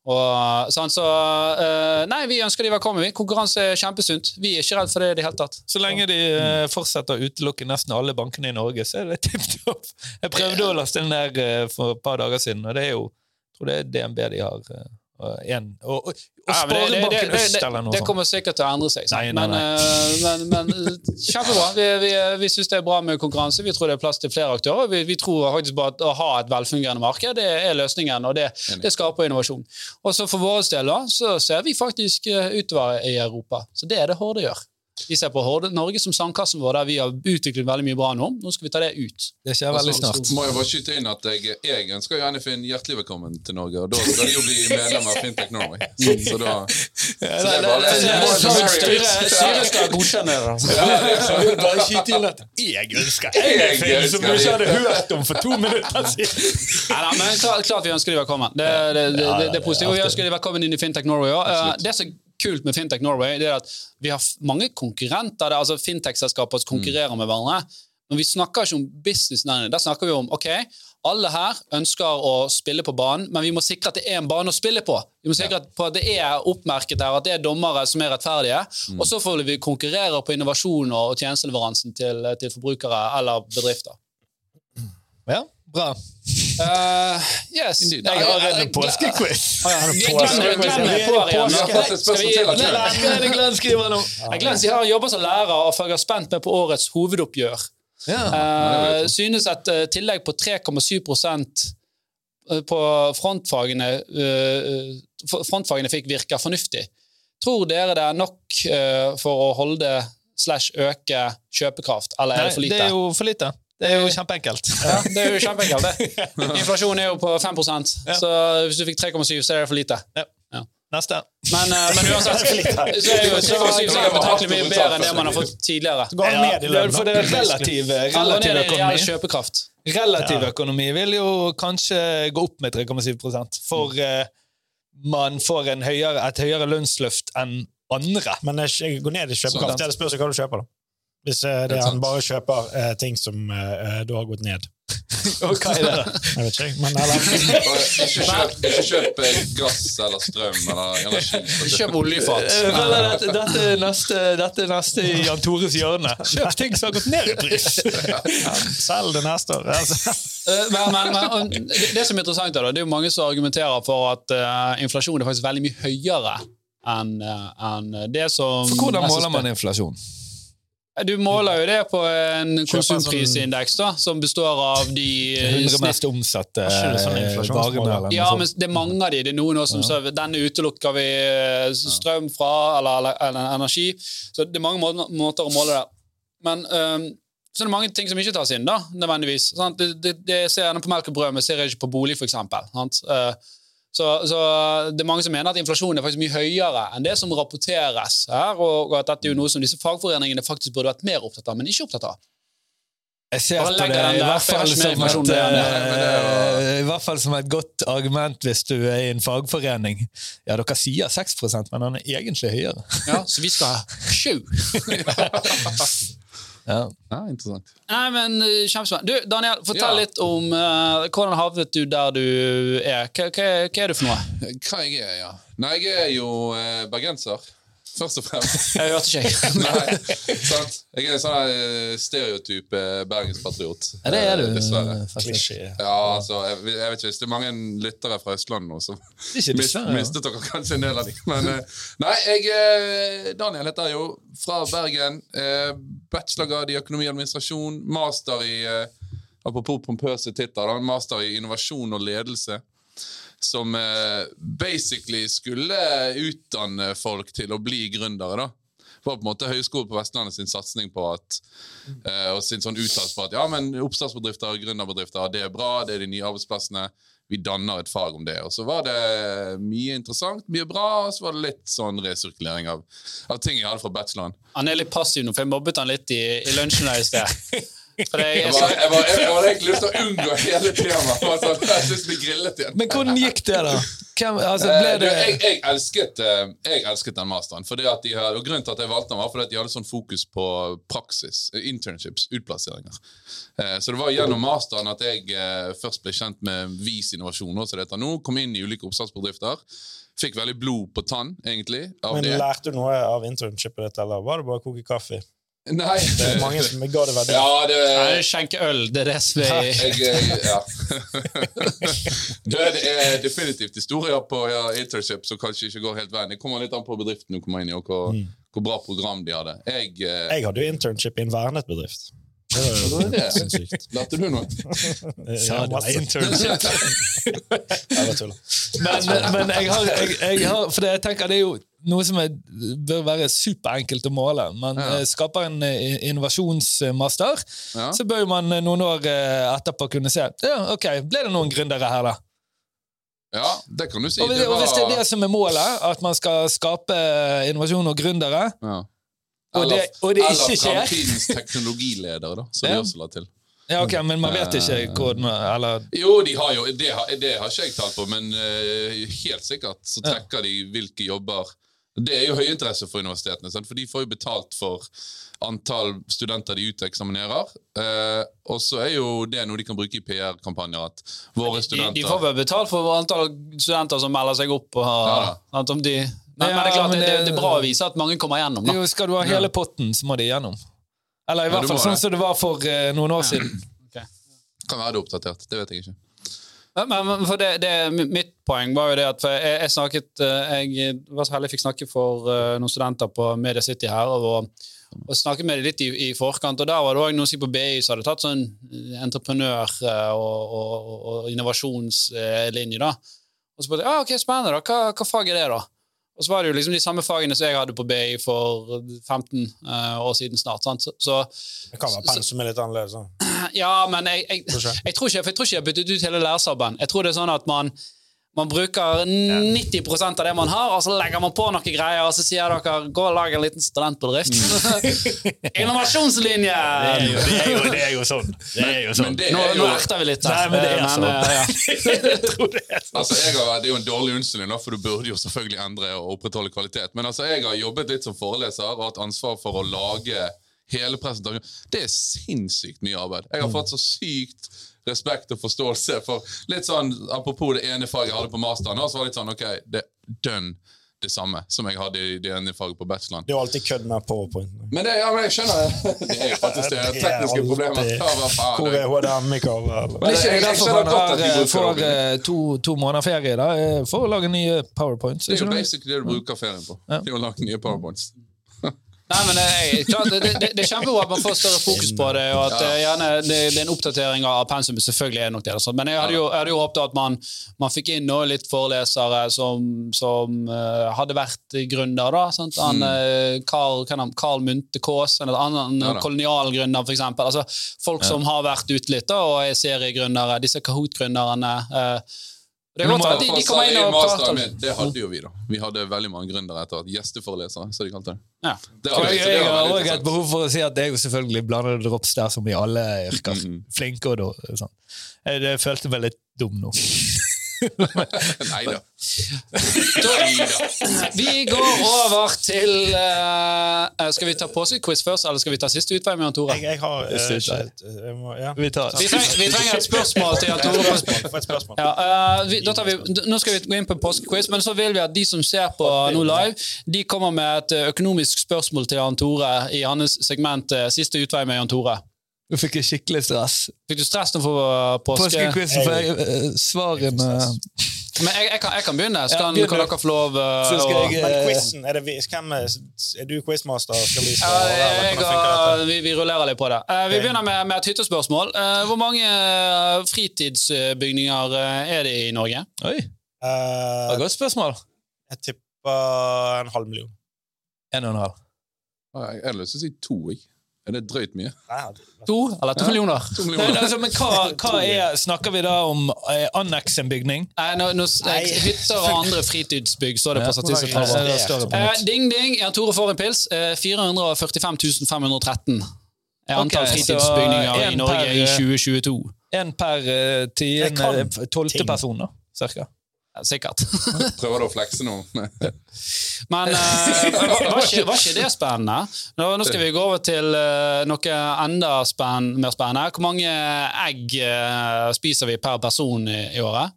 [0.05, 3.01] Og, sånn, så uh, Nei, vi ønsker de velkommen.
[3.01, 3.13] vi.
[3.15, 4.35] Konkurranse er kjempesunt.
[4.37, 5.57] Vi er ikke redd for det i det hele tatt.
[5.65, 9.23] Så lenge de uh, fortsetter å utelukke nesten alle bankene i Norge, så er det
[9.27, 9.89] tipp topp.
[10.21, 12.93] Jeg prøvde å laste den der uh, for et par dager siden, og det er
[12.93, 14.71] jo jeg tror det er DNB de har.
[15.23, 18.89] Eh, og, og, og, Ja, Sparebanken Øst eller noe Det kommer sikkert til å endre
[18.93, 19.07] seg.
[19.09, 21.71] Nei, nei, Men, eh, men, men eh, kjempebra.
[21.77, 22.11] Vi, vi,
[22.43, 23.65] vi syns det er bra med konkurranse.
[23.65, 24.91] Vi tror det er plass til flere aktører.
[24.91, 28.37] Vi, vi tror faktisk bare at å ha et velfungerende marked det er løsningen, og
[28.37, 28.51] det,
[28.83, 29.65] det skaper innovasjon.
[30.03, 33.65] Og så For vår del da, så ser vi faktisk eh, utover i Europa.
[33.73, 34.61] Så det er det Horde gjør.
[35.07, 38.13] Vi ser på Horde, Norge som sandkassen vår, der vi har utviklet veldig mye bra
[38.15, 38.29] nå.
[38.41, 39.25] Nå skal vi ta det ut.
[39.45, 40.29] Det skjer veldig snart.
[40.31, 43.83] Må jeg bare skyte inn at jeg, jeg ønsker Janne Finn hjertelig velkommen til Norge.
[43.83, 45.83] Og da skal de jo bli medlem av Fintech Norway.
[46.25, 47.91] Så da så det er bare
[48.39, 50.55] Styret skal godkjenne det.
[50.55, 50.71] altså.
[50.79, 55.25] Jeg vil bare skyte inn at jeg ønsker Anifan, som du ikke hadde hørt om
[55.27, 56.53] for to minutter siden!
[56.95, 58.55] Nei, men klart, klart vi ønsker de velkommen.
[58.55, 59.91] Det, det, det, det, det er positivt.
[59.91, 62.15] Og vi ønsker de velkommen inn i Fintech Norway òg.
[62.41, 63.69] Kult med Fintech Norway, det er at
[64.03, 65.47] vi har mange konkurrenter.
[65.47, 67.61] Det er altså Fintech-selskaper som konkurrerer med hverandre.
[68.09, 69.45] Men vi snakker ikke om business.
[69.47, 69.69] Nei, nei.
[69.73, 70.45] Der snakker vi om ok,
[71.09, 74.29] alle her ønsker å spille på banen, men vi må sikre at det er en
[74.29, 74.97] bane å spille på.
[75.25, 78.61] Vi må sikre at, det er oppmerket her, at det er dommere som er rettferdige.
[78.97, 83.97] Og så får vi konkurrere på innovasjon og tjenesteleveransen til, til forbrukere eller bedrifter.
[85.29, 85.41] Ja,
[85.73, 85.93] bra.
[86.61, 87.81] Eh, yes.
[87.81, 88.05] Indeed.
[88.05, 89.43] Jeg har en påskequiz.
[89.65, 90.41] Glenn
[92.63, 94.01] er er skriver nå?
[94.39, 97.65] Glenn sier han jobber som lærer og følger spent med på årets hovedoppgjør.
[98.07, 98.21] Ja.
[98.37, 102.79] Eh, synes et eh, tillegg på 3,7 eh, på
[103.17, 104.91] frontfagene, eh,
[105.31, 106.85] frontfagene fikk virke fornuftig.
[107.43, 108.61] Tror dere det er nok
[109.19, 109.89] for å holde
[110.39, 112.77] slash øke kjøpekraft, eller er det for lite?
[112.77, 113.51] det er jo for lite.
[113.79, 114.69] Det er jo kjempeenkelt.
[114.71, 116.27] Ja, det er jo kjempeenkelt, det.
[116.61, 118.29] Inflasjonen er jo på 5% så
[118.69, 119.99] hvis du fikk 3,7, så er det for lite.
[120.93, 121.17] Neste.
[121.51, 122.39] Men, eh, men uansett
[123.05, 126.07] så er jo 3,7 sikkert betraktelig mye bedre enn det man har fått tidligere.
[126.13, 129.01] Går ned i lønn, for det er relativ, Eller relativ økonomi.
[129.07, 129.63] kjøpekraft.
[129.95, 131.27] Relativ økonomi vil jo
[131.59, 131.99] kanskje
[132.33, 134.23] gå opp med 3,7 for uh,
[135.05, 138.37] man får en høyere, et høyere lønnsløft enn andre.
[138.47, 139.81] Men eh, jeg går ned i kjøpekraft.
[139.81, 140.69] Det spørs hva du kjøper, da.
[141.25, 144.67] Hvis eh, det er han bare kjøper eh, ting som eh, da har gått ned.
[145.45, 146.19] Og hva er det.
[146.35, 151.39] Jeg vet ikke, men eller, Ikke kjøp, ikke kjøp eh, gass eller strøm eller energi.
[151.73, 152.45] Kjøp oljefat.
[152.45, 156.11] Eh, vel, Dette, dette, er neste, dette er neste i Jan Tores hjørne.
[156.21, 157.65] Kjøp ting som har gått ned i pris!
[158.87, 159.71] Selg det neste år.
[159.73, 160.13] Altså.
[160.45, 163.81] Eh, Men, men, men det, som er interessant, er det er jo mange som argumenterer
[163.87, 166.35] for at uh, inflasjon er faktisk veldig mye høyere
[166.85, 169.97] enn uh, en det som For hvordan måler man inflasjon?
[171.03, 175.07] Du måler jo det på en konsumprisindeks da, som består av de
[175.41, 178.13] eh, 100 snitt mest omsatte sånn eh, varene?
[178.15, 179.19] Ja, men det er mange av de.
[179.27, 179.99] Det er noen også som Ja.
[179.99, 183.89] sier denne utelukker vi eh, strøm fra, eller, eller, eller energi.
[183.99, 185.85] Så det er mange måter, måter å måle det.
[186.45, 187.05] Men um,
[187.55, 189.49] så er det mange ting som ikke tas inn, da, nødvendigvis.
[189.55, 189.79] Sant?
[189.79, 192.17] Det, det, det jeg ser gjerne på melk og brød, men jeg ikke på bolig,
[192.19, 192.67] for eksempel.
[192.75, 192.99] Sant?
[193.07, 193.53] Eh,
[193.95, 194.37] så, så
[194.91, 198.25] det er mange som mener at inflasjonen er faktisk mye høyere enn det som rapporteres
[198.31, 201.47] her, og, at dette er jo noe som disse fagforeningene faktisk burde vært mer opptatt
[201.47, 202.23] av, men ikke opptatt av.
[203.33, 207.33] Jeg ser på det i hvert, fall som et, er eh, I hvert fall som
[207.35, 210.05] et godt argument hvis du er i en fagforening.
[210.45, 212.85] Ja, dere sier 6% men den er egentlig høyere.
[213.09, 214.39] Ja, så vi skal ha sju.
[216.65, 216.89] Ja.
[217.11, 217.73] Ja, interessant.
[217.91, 219.11] Nei, men eh, kjempespennende.
[219.21, 219.99] Du, Daniel, fortell Ja.
[220.01, 222.23] litt om uh, hvordan havnet du der du
[222.81, 223.05] er.
[223.13, 224.55] Hva, hva, hva er du for noe?
[224.65, 225.29] Hva jeg er, ja.
[225.61, 227.45] Nei, jeg er jo uh, bergenser,
[227.99, 228.69] først og fremst.
[228.79, 229.51] Jeg hørte ikke.
[229.65, 230.81] Nei, sant?
[230.95, 233.87] Jeg er en sånn stereotype stereotyp eh, bergenspatriot.
[234.03, 234.97] Ja, det er du, eh, Dessverre.
[235.15, 235.59] Klisjé.
[235.79, 237.51] Ja, altså, jeg, jeg vet ikke, Hvis det er mange
[237.83, 238.95] lyttere fra Østlandet nå, så
[239.39, 241.21] Ikke mist, mistet dere kanskje en del av dem.
[241.29, 244.05] Men eh, nei, jeg Daniel heter jeg jo,
[244.41, 245.19] fra Bergen.
[245.35, 245.73] Eh,
[246.11, 247.81] Bachelorgrad i økonomi og administrasjon.
[247.85, 248.61] Master i
[249.45, 252.57] Apropos pompøse titler, master i innovasjon og ledelse.
[253.45, 255.77] Som eh, basically skulle
[256.17, 258.47] utdanne folk til å bli gründere.
[258.47, 258.51] da
[259.05, 261.39] var på en måte Høgskolen på Vestlandet sin satsing på at
[262.09, 265.83] eh, og sin sånn uttalelse på at ja, men oppstartsbedrifter og gründerbedrifter, det er bra,
[265.85, 266.87] det er de nye arbeidsplassene.
[267.25, 268.35] Vi danner et fag om det.
[268.45, 272.69] Og så var det mye interessant, mye bra, og så var det litt sånn resirkulering
[272.69, 272.83] av,
[273.33, 274.35] av ting jeg hadde fra bacheloren.
[274.53, 277.07] Han er litt passiv nå, for jeg mobbet han litt i, i lunsjen der i
[277.07, 277.65] sted.
[277.95, 280.71] For det, Jeg jeg, var, jeg var, jeg var egentlig lyst til å unngå hele
[280.75, 281.21] temaet.
[281.45, 282.75] Sånn, jeg synes det blir grillet igjen.
[282.81, 283.75] Men hvordan gikk det, da?
[284.15, 287.65] Hvem, altså, Eh, ble det jeg, jeg, elsket, eh, jeg elsket den masteren.
[287.67, 289.59] Fordi at de hadde, og Grunnen til at jeg valgte den, var fordi at de
[289.59, 290.45] hadde sånn fokus på
[290.91, 291.49] praksis.
[291.55, 292.99] eh, Internships, utplasseringer.
[293.59, 297.55] Eh, Så det var gjennom masteren at jeg eh, først ble kjent med Vis innovasjon.
[297.57, 299.59] også det heter nå, Kom inn i ulike oppstartsbedrifter.
[300.15, 301.89] Fikk veldig blod på tann, egentlig.
[302.03, 302.37] av Men det.
[302.39, 305.19] lærte du noe av internshipet ditt, eller var det bare å koke kaffe?
[305.65, 307.33] Nei, Det er mange som ga det verdi.
[307.33, 309.63] Ja, det Nei, skjenke øl, det er det er
[309.97, 310.59] jeg, ja.
[312.53, 312.59] det,
[312.91, 316.29] er- definitivt historier på ja, internship som kanskje ikke går helt veien.
[316.35, 318.13] Det kommer litt an på bedriften du kommer inn i, og hvor,
[318.53, 319.57] hvor bra program de hadde.
[319.65, 322.11] Jeg, eh, Jeg hadde jo internship i en vernet bedrift.
[322.55, 323.23] Det jo det?
[323.35, 323.87] sinnssykt.
[323.95, 324.45] Lærte du noe?
[325.47, 326.65] Ja, det var internship?
[327.25, 328.35] Jeg bare tuller.
[328.81, 332.01] Men, men jeg har, jeg, jeg har For det, jeg tenker det er jo noe
[332.07, 332.31] som er,
[332.89, 334.47] bør være superenkelt å måle.
[334.57, 334.87] Man Ja.
[334.99, 337.43] eh, skaper en eh, innovasjonsmaster,
[337.77, 337.91] Ja.
[337.93, 341.89] så bør man eh, noen år etterpå kunne se ja, ok, ble det noen gründere
[341.91, 342.15] her, da?
[343.35, 344.21] Ja, det kan du si.
[344.23, 346.95] Og hvis, Det og hvis det er det som er målet, at man skal skape
[347.49, 348.77] innovasjon og gründere ja.
[349.55, 350.79] Og det- Eller, og det eller ikke skjer.
[350.85, 352.75] fremtidens teknologileder, da, som Ja.
[352.75, 353.27] de også la til.
[353.69, 355.25] Ja, ok, Men man vet ikke hvordan
[355.55, 359.05] Eller Jo, de har jo, det, har, det har ikke jeg tall på, men uh,
[359.25, 360.11] helt sikkert så Ja.
[360.13, 361.45] trekker de hvilke jobber
[361.97, 363.65] Det er jo høyinteresse for universitetene, sant?
[363.67, 364.83] for de får jo betalt for
[365.41, 367.45] antall studenter de uteksaminerer.
[367.77, 370.85] Uh, og så er jo det noe de kan bruke i PR-kampanjer.
[370.85, 371.01] At
[371.37, 374.75] våre studenter de får vel betalt for antall studenter som melder seg opp.
[374.75, 374.83] Og,
[375.53, 375.95] Ja om de,
[376.37, 377.95] men, Ja, men det er klart, men det, det- det er bra å vise at
[377.99, 378.65] mange kommer gjennom.
[378.65, 378.73] Da.
[378.75, 380.55] Jo, skal du ha hele potten, så må de igjennom.
[381.31, 383.49] Eller i hvert fall sånn som det var for uh, noen år siden.
[384.69, 385.45] kan være det oppdatert.
[385.49, 385.95] Det vet jeg ikke.
[386.75, 387.71] Men, men for det, det,
[388.11, 391.53] mitt poeng var jo det at jeg, jeg snakket eh, Jeg var så heldig jeg
[391.53, 394.09] fikk snakke for eh, noen studenter på Media City her.
[394.11, 394.49] og,
[395.07, 397.39] og snakket med dem litt i, i forkant, og der var det også noen som
[397.45, 402.79] på BI som hadde tatt sånn eh, entreprenør- eh, og, og, og innovasjonslinje.
[402.81, 402.91] da.
[403.55, 404.61] Og så spurte jeg ah, ok, spennende, da.
[404.65, 405.61] Hva, hva fag er det, da?
[406.15, 408.77] Og så var det jo liksom de samme fagene som jeg hadde på BI for
[409.07, 410.63] 15 uh, år siden snart.
[410.63, 410.83] sant?
[410.83, 411.17] Så, så
[411.71, 412.95] Det kan være pensum er litt annerledes.
[413.61, 414.45] ja, men jeg, jeg,
[414.85, 416.79] jeg, tror ikke, for jeg tror ikke jeg har byttet ut hele lærersabben.
[416.79, 417.73] Jeg tror det er sånn at man,
[418.35, 422.11] man bruker 90% av det man har, og så legger man på noen greier, og
[422.15, 424.35] så sier dere gå og lag en liten studentbedrift.
[425.61, 426.55] Innovasjonslinje!
[426.55, 428.33] Det er jo, det er jo, det er jo sånn.
[428.51, 429.07] Det er jo sånn.
[429.07, 430.35] Men det Nå, er nå erter vi litt her.
[430.35, 431.07] Nei, men det er sånn.
[431.07, 431.45] eh, ja.
[431.79, 432.99] jeg det er sånn.
[433.01, 435.95] Altså, jeg har, Det er jo en dårlig unnskyldning, for du burde jo selvfølgelig endre
[435.99, 436.91] og opprettholde kvalitet.
[436.97, 440.27] Men altså, jeg har jobbet litt som foreleser og hatt ansvar for å lage
[440.75, 441.45] hele presentasjonen.
[441.71, 443.27] Det er sinnssykt mye arbeid.
[443.31, 444.49] Jeg har fått så sykt
[444.87, 448.99] respekt og forståelse for litt sånn, Apropos det ene faget jeg hadde på masteren, så
[448.99, 450.55] var det litt sånn, ok, det er dønn
[451.03, 453.25] det samme som jeg hadde i det ene faget på bacheloren.
[453.27, 454.53] Det er jo alltid kødd med powerpoint.
[454.71, 455.93] Men det, ja, men jeg skjønner det.
[456.09, 456.79] Det er jo faktisk det.
[456.95, 457.91] Det Tekniske problemet.
[458.57, 459.75] Hvor er HDMI-cover?
[459.83, 459.99] eller?
[459.99, 461.89] Men det er derfor skjønner godt har, at de eh, bruker får det.
[462.13, 462.37] eh, to,
[462.69, 465.27] to måneder ferie da, eh, for å lage nye powerpoints.
[465.29, 466.79] Det er jo basic basically det du bruker ferien på.
[466.89, 467.01] Ja.
[467.03, 468.07] Det er å lage nye powerpoints.
[469.05, 471.91] Nei, men det, er, klart, det, det, det er kjempebra at man får større fokus
[471.93, 472.71] på det, og at ja.
[472.81, 474.79] gjerne det, det er en oppdatering av pensum.
[474.81, 475.53] Selvfølgelig er det nok det.
[475.59, 475.73] Altså.
[475.77, 477.19] Men jeg hadde jo, jeg hadde jo håpet at man,
[477.61, 482.17] man fikk inn noen litt forelesere som, som uh, hadde vært gründer.
[482.17, 482.57] da, sant?
[482.57, 483.45] Han, mm.
[483.45, 487.29] Carl, han, Carl Munthe Kaas, en annen Ja kolonialgründer, eksempel.
[487.29, 487.45] Altså,
[487.85, 490.41] folk som har vært ute litt da, og er seriegründere.
[490.43, 491.53] Disse Kahoot-gründerne.
[491.69, 492.23] eh,
[492.75, 494.33] det er godt må- at de, de kommer inn og prater.
[494.35, 495.29] Med, Det hadde jo vi, da.
[495.47, 498.19] Vi hadde veldig mange gründere etter at Gjesteforelesere, som de kalte det.
[498.43, 498.55] Ja.
[498.83, 500.99] det hadde det jeg har også et behov for å si at det er jo
[500.99, 503.35] selvfølgelig blandede drops der, som i alle yrker.
[503.39, 503.61] Mhm.
[503.77, 504.35] Flinke og.
[504.59, 504.73] Sånn.
[505.25, 506.71] Jeg, jeg følte meg litt dum nå.
[508.51, 508.75] Nei da.
[508.75, 508.81] Da.
[511.19, 515.95] Vi går over til uh, Skal vi ta påskequiz først, eller skal vi ta siste
[515.95, 516.53] utvei med Jan Tore?
[516.55, 517.69] Jeg, jeg har uh, jeg.
[518.15, 518.53] må, ja.
[518.57, 520.79] Vi tar Vi trenger, vi trenger et spørsmål til Jan Tore.
[521.77, 522.93] Ja, uh, vi, da tar vi,
[523.27, 525.43] nå skal vi gå inn på en påskequiz, men så vil vi at de som
[525.43, 526.53] ser på nå live,
[526.87, 531.55] de kommer med et økonomisk spørsmål til Jan Tore i hans segment Siste utvei med
[531.59, 531.95] Jan Tore.
[532.51, 533.53] Nå fikk jeg skikkelig stress.
[533.89, 535.31] Fikk du stress nå for eh, påske?
[535.31, 537.29] Påskequizen, for jeg, eh, svarene
[538.21, 540.69] Men jeg, jeg, kan, jeg kan begynne, så kan, ja, kan dere få lov Uh,
[540.69, 542.67] skal jeg- Men Eh, quizen, er, det, vi- hvem er,
[543.19, 543.97] er du quizmaster?
[543.97, 544.69] Skal vi Ja, svare?
[544.71, 546.79] eller jeg, hvordan vi, vi rullerer litt på det.
[546.87, 548.53] Uh, vi begynner med, med et hyttespørsmål.
[548.55, 549.25] Uh, hvor mange
[550.13, 551.57] fritidsbygninger
[551.97, 552.65] er det i Norge?
[552.85, 553.11] Oi, det
[553.45, 554.73] Eh, var et godt spørsmål.
[555.29, 557.09] jeg tipper en halv million.
[557.93, 558.35] En og en halv.
[559.15, 560.17] Jeg har lyst til å si to.
[560.31, 560.39] Jeg.
[560.85, 561.49] Er det drøyt mye?
[562.29, 563.23] To eller to millioner?
[563.35, 563.79] To Nei, millioner.
[563.81, 567.47] altså, men hva, hva er Snakker vi da om eh, anneks en bygning?
[567.57, 572.59] Nei, nå, nå, Hytter og andre fritidsbygg, står det på Statistisk Eh, ding, ding.
[572.59, 573.45] Jan Tore får en pils.
[573.53, 575.81] Eh, 445 513
[576.45, 579.15] er antall okay, fritidsbygninger i Norge per, i eh, 2022.
[579.57, 582.29] En per uh, tiende, eh, tolvte person, da.
[582.55, 582.85] Cirka.
[583.43, 583.81] Sikkert.
[584.39, 585.17] Prøver du å flekse nå?
[586.53, 586.77] Men uh,
[587.35, 588.99] var, ikke, var ikke det spennende?
[589.39, 593.09] Nå, nå skal vi gå over til uh, noe enda spenn, mer spennende.
[593.11, 593.51] Hvor mange
[594.05, 596.95] egg uh, spiser vi per person i, i året?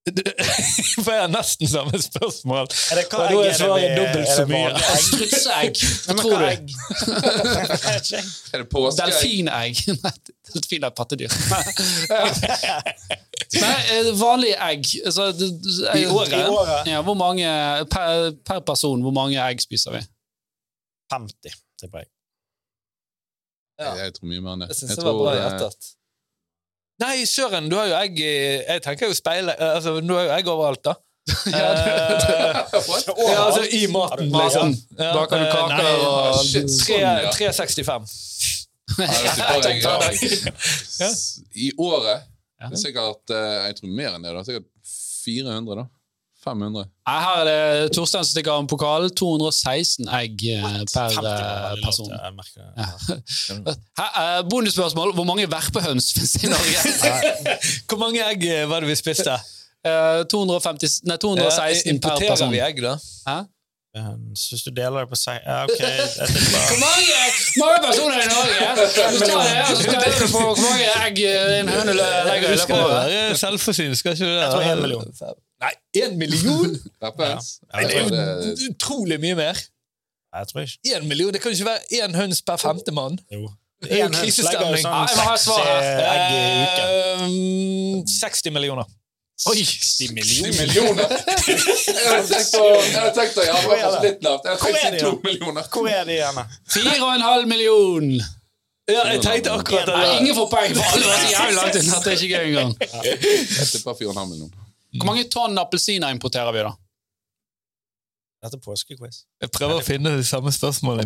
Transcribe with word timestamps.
For 1.04 1.12
jeg 1.12 1.20
har 1.20 1.28
nesten 1.30 1.68
samme 1.68 1.98
spørsmål. 2.00 2.66
Er 2.90 2.94
det 3.00 3.04
hva 3.12 3.18
Og 3.20 3.24
da 3.34 3.40
er 3.50 3.54
svaret 3.58 3.90
dobbelt 3.98 4.28
så 4.32 4.44
mye. 4.48 4.60
vanlige 4.64 4.88
egg? 4.88 5.02
Strutseegg. 5.06 5.74
Nei, 6.08 6.14
Tror 6.20 6.38
du? 6.40 6.46
Er 8.54 8.58
det 8.62 8.68
påskeegg? 8.72 9.12
Delfinegg. 9.12 9.74
Nei, 10.04 10.14
delfin 10.54 10.82
er 10.88 10.92
pattedyr. 10.96 11.30
Nei, 13.60 13.78
eh, 13.92 14.08
vanlige 14.18 14.56
egg. 14.70 14.82
Altså, 15.04 15.22
I 15.36 15.38
året? 16.06 16.32
I 16.32 16.34
året 16.48 16.86
Ja, 16.94 17.00
hvor 17.06 17.16
mange 17.20 17.46
per, 17.92 18.30
per 18.46 18.60
person, 18.66 19.02
hvor 19.04 19.12
mange 19.14 19.36
egg 19.42 19.60
spiser 19.62 19.90
vi? 19.98 20.02
50, 21.12 21.54
tipper 21.82 21.98
jeg. 22.04 22.08
Ja. 23.80 23.90
Jeg 24.04 24.10
tror 24.16 24.26
mye 24.32 24.42
mer 24.44 24.52
enn 24.56 24.62
det. 24.64 24.68
Jeg 24.74 24.78
syns 24.82 24.96
det 24.98 25.04
var 25.06 25.14
bra 25.18 25.30
eh, 25.34 25.38
gjettet. 25.44 25.80
Nei, 27.00 27.24
søren, 27.28 27.68
du 27.70 27.76
har 27.78 27.86
jo 27.88 27.94
egg 27.96 28.18
i 28.20 28.32
Jeg 28.66 28.82
tenker 28.84 29.08
jo 29.08 29.14
speile 29.16 29.54
altså, 29.56 29.94
Du 30.04 30.12
har 30.16 30.26
jo 30.28 30.32
egg 30.38 30.50
overalt, 30.52 30.82
da. 30.84 30.94
Eh, 31.30 32.56
What? 32.88 33.06
ja, 33.06 33.44
altså 33.46 33.62
i 33.76 33.84
maten, 33.92 34.32
liksom. 34.34 34.72
Ja, 34.98 35.12
kan 35.30 35.42
du 35.44 35.46
kake 35.46 35.68
kaker 35.68 35.84
nei, 35.84 35.92
og 36.08 36.40
shit, 36.44 36.66
sånn, 36.74 37.30
tre- 37.36 37.52
365. 37.52 38.08
Ja, 38.98 39.06
jeg 39.06 39.62
tipper 39.76 40.04
jeg, 40.10 40.54
ja. 41.00 41.10
I 41.54 41.70
året 41.78 42.26
det 42.60 42.74
er 42.74 42.80
sikkert 42.82 43.30
eh, 43.32 43.60
Jeg 43.70 43.76
tror 43.78 43.92
mer 43.96 44.16
enn 44.18 44.24
det. 44.26 44.32
da 44.36 44.42
Sikkert 44.44 44.66
400, 45.24 45.76
da. 45.78 45.84
500. 46.44 46.88
Nei, 47.06 47.16
Her 47.20 47.40
er 47.40 47.48
det 47.48 47.92
Torstein 47.96 48.24
som 48.24 48.30
stikker 48.32 48.54
av 48.54 48.62
en 48.62 48.68
pokal. 48.70 49.10
216 49.12 50.08
egg 50.20 50.44
eh, 50.54 50.66
per 50.88 51.12
50 51.12 51.20
var 51.20 51.76
eh, 51.76 51.84
person. 51.84 52.10
Ja. 52.10 52.88
Her, 54.00 54.10
eh, 54.22 54.40
bonusspørsmål. 54.48 55.14
Hvor 55.18 55.28
mange 55.28 55.48
verpehøns 55.52 56.12
finnes 56.16 56.36
i 56.40 56.52
Norge? 56.52 56.76
Hvor 57.88 58.00
mange 58.00 58.24
egg 58.24 58.46
var 58.70 58.84
det 58.84 58.92
vi 58.94 59.00
spiste? 59.00 59.38
Eh, 59.80 60.26
250, 60.28 61.06
nei, 61.08 61.14
216 61.16 61.24
per 61.24 61.70
person. 61.72 61.94
importerer 61.94 62.34
person. 62.34 62.50
vi 62.52 62.58
egg, 62.60 62.82
da? 62.84 62.90
Hæ? 63.24 63.36
Så 64.36 64.50
Hvis 64.52 64.66
du 64.66 64.70
deler 64.76 64.98
det 65.00 65.08
på 65.08 65.16
seg 65.16 65.38
ja, 65.40 65.62
Ok. 65.64 65.80
Hvor 65.80 66.76
mange, 66.82 67.16
mange 67.62 67.78
personer 67.86 68.20
i 68.20 68.28
Norge? 68.28 68.68
Du 68.76 69.24
tar 69.24 69.40
det, 69.48 69.62
og 69.64 69.80
så 69.80 70.28
på 70.36 70.42
hvor 70.44 70.60
mange 70.66 70.90
egg 71.06 71.22
en 71.24 71.72
høne 71.72 71.96
legger 71.96 72.52
i 72.52 72.58
løpet 72.60 72.76
av 72.76 72.84
året. 72.90 73.40
selvforsynt, 73.40 73.98
skal 73.98 74.18
ikke 74.18 74.28
du 74.28 74.34
det? 74.34 74.42
Jeg 74.42 74.52
tror 74.52 74.68
en 74.68 74.84
million. 74.84 75.40
Nei, 75.60 75.72
én 76.02 76.16
million?! 76.16 76.76
Rappens. 77.04 77.58
Ja. 77.72 77.82
Det 77.84 77.96
er 77.96 78.44
jo 78.48 78.70
utrolig 78.70 79.18
mye 79.20 79.36
mer. 79.38 79.58
Jeg 80.36 80.46
tror 80.52 80.62
ikke. 80.64 80.78
Én 80.94 81.08
million? 81.10 81.32
Det 81.34 81.40
kan 81.42 81.52
jo 81.52 81.58
ikke 81.58 81.70
være 81.70 82.04
én 82.06 82.16
høns 82.16 82.40
per 82.46 82.56
femte 82.62 82.94
mann. 82.96 83.18
Jo. 83.32 83.50
Det 83.82 83.92
er 83.92 83.98
jo 84.02 84.06
En 84.06 84.14
høns 84.14 84.38
legger 84.44 84.60
jo 84.60 84.70
krisestemning. 84.70 84.82
sånn 84.84 84.96
jeg 85.08 85.16
må 85.18 85.26
ha 85.26 85.36
seks 85.40 85.66
eh, 85.66 86.08
egg 86.14 86.24
i 86.32 86.40
uken. 86.64 86.88
Ehm, 87.26 88.08
60 88.20 88.56
millioner. 88.56 88.88
Oi! 89.48 89.56
10 89.64 90.08
10 90.08 90.10
millioner! 90.12 90.52
millioner! 90.60 91.06
Jeg 91.88 92.08
hadde 92.10 93.12
tenkt 93.14 93.38
å 93.40 93.44
ja, 93.46 93.54
det 93.64 94.02
litt 94.04 94.26
lavt. 94.26 94.48
Hvor 94.60 94.76
er 94.76 94.96
de, 94.98 95.12
millioner. 95.24 95.70
Hvor 95.72 95.88
er 95.88 96.04
de 96.04 96.18
igjen? 96.18 96.36
da? 96.36 96.44
Fire 96.74 96.98
og 97.00 97.14
en 97.14 97.24
halv 97.24 97.48
million. 97.48 98.10
Ja, 98.90 99.04
jeg 99.14 99.22
tenkte 99.22 99.52
akkurat 99.54 99.88
Nei, 99.88 100.00
det. 100.02 100.14
ingen 100.20 100.36
får 100.36 100.48
poeng, 100.50 100.74
for 100.76 100.96
alle 100.96 101.08
var 101.12 101.22
så 101.22 101.30
jævlig 101.30 101.56
langt 101.56 101.78
inn 101.80 101.90
at 101.94 102.04
det 102.04 102.12
er 102.12 102.18
ikke 102.18 102.30
gøy 102.34 102.48
engang. 102.50 102.72
Jeg 103.06 103.68
tipper 103.70 103.96
4,5 104.02 104.28
millioner. 104.32 104.59
Hvor 104.98 105.06
mange 105.06 105.24
tonn 105.30 105.58
appelsiner 105.58 106.10
importerer 106.14 106.52
vi, 106.52 106.62
da? 106.66 106.72
Dette 108.42 108.56
er 108.56 108.62
påskequiz. 108.64 109.24
Jeg 109.44 109.50
prøver 109.52 109.80
å 109.82 109.84
finne 109.84 110.14
det 110.16 110.24
samme 110.26 110.48
spørsmålet. 110.50 111.04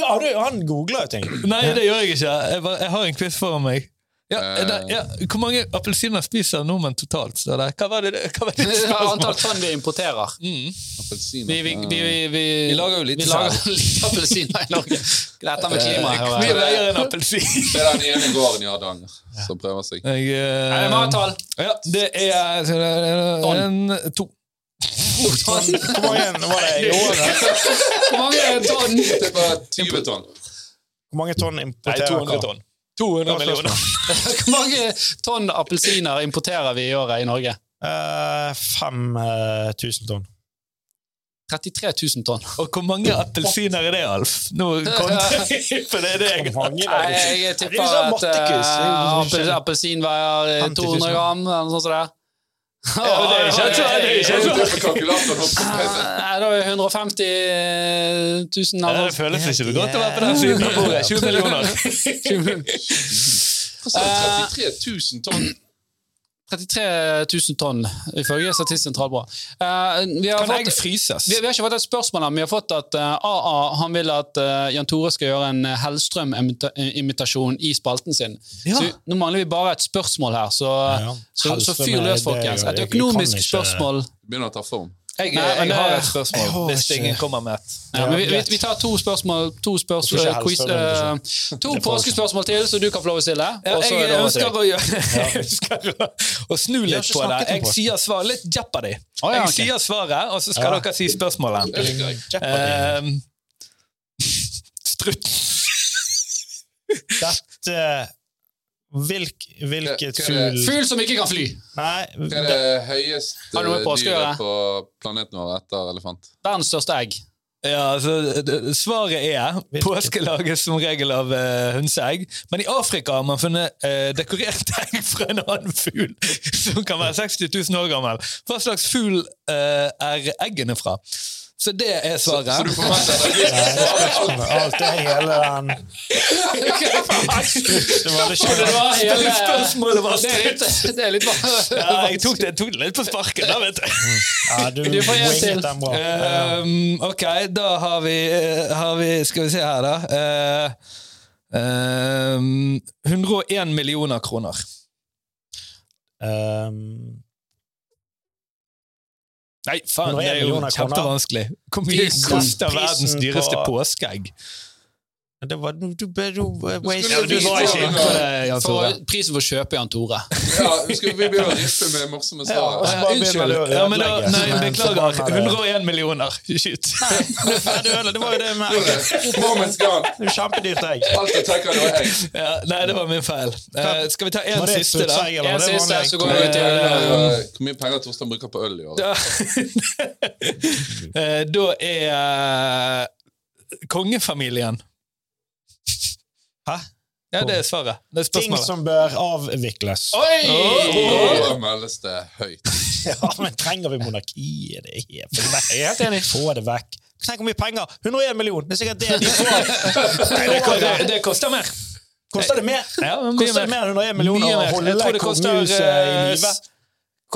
Har 0.00 0.20
du- 0.20 0.38
han 0.38 0.62
googler 0.66 1.00
jo 1.04 1.06
ting. 1.12 1.24
Nei, 1.46 1.60
det 1.76 1.84
gjør 1.84 2.00
jeg 2.02 2.08
ikke. 2.16 2.32
Jeg, 2.52 2.62
bare, 2.64 2.78
jeg 2.80 2.90
har 2.90 3.04
en 3.04 3.14
quiz 3.14 3.36
foran 3.38 3.62
meg. 3.62 3.90
Ja, 4.30 4.40
det, 4.64 4.84
ja. 4.88 5.04
Hvor 5.24 5.40
mange 5.40 5.62
appelsiner 5.72 6.20
spiser 6.20 6.64
nordmenn 6.64 6.92
totalt? 7.00 7.38
Så 7.40 7.56
det, 7.56 7.70
hva 7.80 7.86
var 7.88 8.04
det, 8.04 8.20
hva 8.36 8.48
var 8.50 8.58
det 8.58 8.66
Antall 8.92 9.38
tonn 9.40 9.56
vi 9.62 9.70
importerer. 9.72 10.34
Mm. 10.44 10.66
Appelsiner. 11.00 11.48
Vi, 11.48 11.62
vi, 11.62 11.72
vi, 11.88 12.00
vi, 12.02 12.18
vi, 12.34 12.42
Vi 12.68 12.76
lager 12.76 13.00
jo 13.00 13.06
litt 13.08 13.22
vi 13.22 13.28
lager 13.30 13.56
litt 13.72 14.04
appelsiner 14.10 14.66
i 14.66 14.74
Norge. 14.74 14.98
Dette 15.46 15.70
med 15.72 15.80
klima, 15.80 16.12
Hvor 16.20 16.36
mye 16.42 16.58
veier 16.60 16.90
en 16.90 17.00
appelsin? 17.06 17.48
Det 17.72 17.80
er 17.80 17.88
den 17.88 18.04
ene 18.10 18.30
gården 18.36 18.66
i 18.66 18.68
Hardanger 18.68 19.16
som 19.46 19.62
prøver 19.64 19.88
seg. 19.88 20.04
Jeg, 20.04 20.28
uh, 20.28 20.76
er 20.76 20.84
det 20.84 20.92
må 20.92 21.00
ha 21.00 21.08
tall. 21.14 21.34
Ja, 21.56 21.72
det 21.88 22.06
er 22.28 22.72
en, 23.64 23.80
to. 24.12 24.28
Hvor 25.24 26.04
mange 26.04 26.28
var 26.44 26.68
det 26.68 26.76
i 26.84 26.92
året? 26.92 27.44
Hvor 28.10 28.20
mange 28.26 28.44
tonn? 28.68 29.00
Jeg 29.00 29.20
tipper 29.24 30.00
20 30.04 30.06
tonn. 30.12 30.32
Hvor 31.08 31.24
mange 31.24 31.34
tonn 31.40 31.64
importerer 31.64 32.10
200 32.12 32.34
dere? 32.34 32.42
tonn. 32.44 32.64
200 32.98 33.38
millioner. 33.38 33.84
Hvor 34.42 34.50
mange 34.54 34.88
tonn 35.24 35.50
appelsiner 35.54 36.24
importerer 36.26 36.74
vi 36.78 36.88
i 36.90 36.96
året 36.98 37.22
i 37.22 37.28
Norge? 37.28 37.54
Uh, 37.78 38.50
5000 38.58 40.08
tonn. 40.10 40.26
33 41.48 41.92
000 42.16 42.24
tonn. 42.28 42.42
Og 42.60 42.68
hvor 42.68 42.84
mange 42.84 43.14
appelsiner 43.14 43.86
er 43.88 43.94
det, 43.94 44.02
Alf? 44.04 44.32
Nå 44.52 44.66
kom 44.84 45.08
det. 45.14 45.60
for 45.90 46.04
det 46.04 46.10
er 46.16 46.20
det 46.20 46.28
jeg 46.28 46.42
er 46.44 47.08
jeg 47.08 47.46
er 47.48 47.56
tipper 47.56 47.86
at 47.86 48.26
skjønner. 49.30 49.54
appelsin 49.56 50.04
veier 50.04 50.52
eh, 50.58 50.66
50 50.66 50.82
000. 50.84 50.98
200 50.98 51.14
gram, 51.14 51.46
eller 51.46 51.70
noe 51.70 51.80
sånt. 51.80 52.17
Det. 52.78 52.94
Ja, 52.96 53.02
det 53.28 53.36
er 53.38 53.46
ikke 53.48 53.64
det 53.68 53.84
er 53.88 54.02
ikke 54.08 54.18
et 54.18 54.28
Jeg 54.28 54.42
svar. 54.42 54.54
tipper 54.58 54.80
kalkulatoren 54.86 55.40
opp 55.44 55.52
på 55.58 55.62
PC. 55.78 55.96
Nei, 56.18 56.36
da 56.40 56.46
er 56.48 56.62
150 56.68 57.24
000 58.48 58.80
Ja, 58.80 58.88
det 58.88 58.88
eller 58.88 59.02
noe. 59.02 59.12
føles 59.18 59.40
ikke 59.44 59.58
så 59.58 59.72
godt 59.78 59.94
å 59.94 60.02
være 60.02 60.14
på 60.14 60.20
den 60.24 60.36
siden 60.38 60.62
av 60.62 60.72
bordet. 60.78 61.02
20 61.06 61.20
millioner. 61.26 61.62
Hva 63.82 63.88
sa 63.92 63.98
du? 63.98 64.08
33 64.56 64.70
000 64.86 65.22
tonn? 65.28 65.44
33 66.50 67.26
000 67.28 67.56
tonn, 67.60 67.82
ifølge 68.16 68.52
Statistisk 68.56 68.88
sentralbyrå. 68.88 69.20
Eh, 69.60 69.98
vi, 70.22 70.28
har 70.32 70.46
Kan 70.46 70.54
egg 70.56 70.70
fått- 70.70 70.78
fryses? 70.80 71.26
vi, 71.28 71.36
vi 71.40 71.46
har 71.46 71.52
ikke 71.52 71.66
fått 71.66 71.76
et 71.76 71.84
spørsmål, 71.84 72.22
men 72.28 72.34
vi 72.40 72.44
har 72.46 72.50
fått 72.52 72.72
at 72.72 72.96
uh, 72.96 73.18
AA 73.20 73.74
han 73.82 73.92
vil 73.98 74.10
at 74.14 74.40
uh, 74.40 74.68
Jan 74.72 74.88
Tore 74.88 75.10
skal 75.12 75.28
gjøre 75.32 75.50
en 75.52 75.60
eh, 75.68 75.76
Hellstrøm-imitasjon 75.84 77.58
i 77.60 77.74
spalten 77.76 78.14
sin. 78.16 78.38
Ja. 78.64 78.76
Så 78.80 78.88
Nå 79.08 79.18
mangler 79.20 79.42
vi 79.44 79.48
bare 79.50 79.72
et 79.76 79.84
spørsmål 79.84 80.34
her, 80.38 80.50
så, 80.54 80.70
Ja. 81.04 81.14
så, 81.34 81.58
så 81.60 81.74
fyr 81.78 82.00
løs, 82.04 82.24
folkens. 82.24 82.64
Et 82.64 82.80
økonomisk 82.86 83.36
ikke- 83.36 83.48
spørsmål. 83.50 84.02
Begynner 84.28 84.48
å 84.50 84.54
ta 84.58 84.62
form. 84.62 84.90
Jeg, 85.18 85.32
Nei, 85.34 85.42
jeg 85.66 85.74
har 85.74 85.96
et 85.96 86.04
spørsmål, 86.06 86.50
har 86.50 86.66
hvis 86.70 86.82
ikke- 86.90 86.96
ingen 87.02 87.16
kommer 87.18 87.40
med 87.42 87.54
et. 87.54 87.72
Ja, 87.94 88.06
men 88.06 88.18
vi, 88.18 88.24
vi, 88.30 88.42
vi 88.50 88.58
tar 88.62 88.74
to 88.78 88.90
spørsmål 88.98 89.48
To, 89.64 89.72
spørsmål, 89.78 90.20
Jeg 90.24 90.34
quiz, 90.44 90.58
Hellstrøm 90.60 91.18
eh, 91.18 91.58
to 91.64 91.72
påskespørsmål 91.82 92.44
til, 92.44 92.68
så 92.68 92.78
du 92.78 92.90
kan 92.90 93.02
få 93.02 93.08
lov 93.10 93.18
å 93.18 93.24
stille. 93.24 93.48
Ja, 93.66 93.78
jeg, 93.82 93.98
jeg 94.10 94.20
ønsker 94.20 94.46
å, 94.54 94.62
jeg 94.68 95.40
ønsker 95.42 95.88
å, 95.98 96.08
å 96.54 96.56
snu 96.56 96.84
litt 96.86 97.10
på 97.12 97.24
det. 97.32 97.40
Jeg 97.48 97.66
sier 97.72 97.96
svar, 97.98 98.22
litt 98.30 98.44
Jeopardy. 98.54 98.94
Oh, 99.22 99.32
ja, 99.34 99.42
Jeg 99.42 99.56
sier 99.56 99.78
svaret, 99.82 100.30
og 100.30 100.42
så 100.42 100.54
skal 100.54 100.72
Ja. 100.72 100.78
dere 100.78 100.94
si 100.94 101.08
spørsmålet. 101.10 101.74
Um, 102.38 103.10
strutt. 104.94 105.26
Dette 107.18 108.08
Hvilk, 108.88 109.44
Hvilket 109.68 110.20
fugl 110.24 110.60
Fugl 110.64 110.84
som 110.88 111.00
ikke 111.02 111.18
kan 111.18 111.28
fly. 111.28 111.44
Nei, 111.76 112.04
Hva 112.16 112.28
er 112.40 112.46
det 112.48 112.60
høyeste 112.88 113.64
dyret 114.00 114.38
på 114.40 114.52
planeten 115.02 115.36
vår 115.36 115.58
etter 115.58 115.90
elefant? 115.92 116.30
Verdens 116.46 116.70
største 116.72 116.96
egg. 116.96 117.18
Ja, 117.66 117.94
altså, 117.96 118.72
Svaret 118.72 119.18
er 119.18 119.56
påske 119.82 120.20
lages 120.22 120.62
som 120.62 120.76
regel 120.78 121.10
av 121.10 121.32
uh, 121.32 121.74
hønseegg. 121.74 122.28
Men 122.52 122.62
i 122.62 122.68
Afrika 122.70 123.16
har 123.18 123.26
man 123.26 123.40
funnet 123.40 123.74
uh, 123.82 124.10
dekorert 124.16 124.70
egg 124.84 125.00
fra 125.02 125.26
en 125.32 125.42
annen 125.42 125.74
fugl 125.74 126.14
som 126.54 126.84
kan 126.86 127.02
være 127.02 127.16
60 127.18 127.50
000 127.50 127.80
år 127.80 127.90
gammel. 127.90 128.22
Hva 128.46 128.60
slags 128.62 128.86
fugl 128.92 129.18
eh, 129.18 129.26
er 129.48 130.32
eggene 130.46 130.76
fra? 130.76 130.96
Så 131.60 131.72
det 131.72 132.06
er 132.06 132.16
svaret. 132.22 132.46
Så 132.46 132.62
du 132.62 132.70
forventer 132.70 133.14
at 133.14 133.20
det 133.34 133.46
er 133.50 133.76
spørsmålet. 133.82 134.46
Alt 134.50 134.74
er 134.80 134.92
hele 135.02 135.32
den 135.42 135.70
Det 138.04 138.10
var 138.14 138.28
det 138.30 138.38
Det 138.38 138.68
var 138.74 138.94
hele 138.94 139.32
Spørsmålet 139.38 140.02
var 140.04 140.16
Det 140.22 140.30
er 140.34 140.38
litt, 140.44 140.60
det 140.96 141.04
er 141.06 141.10
litt 141.16 141.26
ja, 141.26 141.30
jeg 142.12 142.20
tok 142.22 142.36
det, 142.38 142.52
tok 142.60 142.70
det 142.76 142.80
litt 142.84 142.94
på 142.94 143.02
sparket, 143.08 143.44
da, 143.50 143.56
vet 143.64 143.74
du. 143.74 143.82
ja, 144.52 144.70
Du 144.70 144.82
Du 144.94 144.98
får 145.02 145.14
en 145.18 145.34
til. 145.42 145.58
Ja. 145.98 146.62
Um, 146.62 146.94
ok, 147.10 147.24
da 147.50 147.68
har 147.82 148.00
vi, 148.06 148.16
eh, 148.38 148.70
har 148.78 148.94
vi 149.02 149.10
Skal 149.26 149.42
vi 149.48 149.50
se 149.56 149.62
her, 149.64 149.82
da. 149.82 149.94
Uh, 150.14 150.70
um, 152.38 152.78
101 153.06 153.68
millioner 153.74 154.18
kroner. 154.22 154.54
Um, 156.22 157.18
Nei, 159.68 159.78
faen, 159.90 160.16
det 160.18 160.26
er 160.32 160.40
jo 160.46 160.60
kjempevanskelig. 160.72 161.44
Hvor 161.74 161.84
mye 161.88 162.08
koster 162.28 162.72
verdens 162.72 163.14
dyreste 163.20 163.56
på- 163.60 163.66
påskeegg? 163.76 164.32
Det 165.46 165.54
var 165.56 165.72
du, 165.72 165.94
du, 165.94 166.06
du, 166.06 166.30
du 166.32 166.42
waste- 166.82 167.10
Ja, 167.12 167.20
du 167.22 167.38
var 167.46 167.60
ikke 167.62 167.78
inne 167.78 167.94
på 167.94 168.06
det, 168.10 168.46
Jan 168.48 168.60
Tore. 168.64 168.88
prisen 169.06 169.34
for 169.36 169.38
å 169.38 169.46
kjøpe 169.46 169.76
Jan 169.78 169.88
Tore. 169.92 170.18
Ja, 170.58 170.70
vi 170.88 170.96
begynner 171.14 171.46
å 171.46 171.52
riffe 171.54 171.86
med 171.92 172.10
morsomme 172.10 172.42
svar. 172.48 172.82
Ja, 172.82 173.12
unnskyld. 173.12 173.54
Ja, 173.70 173.84
men 173.92 174.02
da, 174.02 174.08
nei, 174.34 174.48
beklager. 174.64 175.20
101 175.30 175.84
millioner. 175.86 176.34
Skyt. 176.48 176.90
Er 176.98 177.86
ødelagt. 177.86 178.14
Det 178.16 178.22
var 178.24 178.34
jo 178.34 178.40
det 178.42 178.50
med 178.58 178.66
egg. 178.74 180.32
Kjempedyrt 180.34 180.82
egg. 180.90 181.06
Alt 181.20 181.30
jeg 181.36 181.46
tenker, 181.46 181.70
det 181.70 181.86
var 181.86 182.00
egg. 182.02 182.10
Ja, 182.34 182.50
nei, 182.72 182.80
det 182.90 182.98
var 182.98 183.06
min 183.14 183.22
feil. 183.28 183.54
Uh, 183.78 184.02
skal 184.10 184.30
vi 184.32 184.34
ta 184.34 184.42
en 184.42 184.66
siste, 184.74 185.06
da? 185.06 185.20
En 185.54 185.62
siste, 185.68 186.02
så 186.10 186.18
går 186.24 186.34
vi 186.34 186.50
til 186.58 186.66
Eh, 186.68 187.46
Hvor 187.54 187.62
mye 187.68 187.78
penger 187.78 188.02
Torstein 188.02 188.28
bruker 188.34 188.50
på 188.50 188.66
øl 188.66 188.74
i 188.82 188.90
år? 188.90 188.98
Eh, 191.18 191.42
da 191.50 191.64
er 191.78 192.10
eh, 192.10 193.06
kongefamilien. 193.90 194.78
Hæ? 196.68 196.78
Ja, 197.32 197.42
det 197.44 197.58
er 197.60 197.64
svaret. 197.66 197.98
Det 198.14 198.22
er 198.24 198.40
Ting 198.40 198.54
som 198.56 198.84
bør 198.86 199.12
avvikles. 199.20 200.06
Oi! 200.16 200.38
Da 201.44 201.56
meldes 201.60 201.98
det 202.04 202.18
høyt. 202.40 202.70
Ja, 203.08 203.14
men 203.38 203.54
trenger 203.54 203.92
vi 203.92 203.98
monarkiet? 204.02 204.82
Det 204.84 205.20
er 205.22 205.68
helt 205.70 206.00
enig. 206.02 206.18
Få 206.26 206.50
det 206.56 206.64
vekk. 206.66 206.96
Tenk 207.22 207.40
hvor 207.40 207.46
mye 207.46 207.56
penger! 207.58 207.84
101 208.04 208.34
millioner! 208.36 208.66
Det 208.68 208.74
er 208.74 208.80
sikkert 208.80 209.00
det 209.00 209.20
de 209.22 209.30
får! 209.32 209.46
Nei, 210.34 210.48
Det, 210.50 210.82
det 210.82 211.06
det, 211.12 211.20
koster 211.24 211.52
mer. 211.52 211.70
Koster 212.34 212.58
det 212.58 212.64
mer? 212.66 212.82
Ja, 212.98 213.14
mye 213.22 213.38
Koster 213.38 213.64
det 213.64 213.70
mer 213.72 213.86
enn 213.92 213.94
101 214.02 214.18
millioner 214.18 214.64
å 214.64 214.66
holde 214.74 214.96
tror 214.98 215.16
det 215.16 215.22
koster, 215.22 215.48
kongehuset 215.54 215.78
i 215.78 215.86
eh, 215.86 216.32
live? 216.34 216.52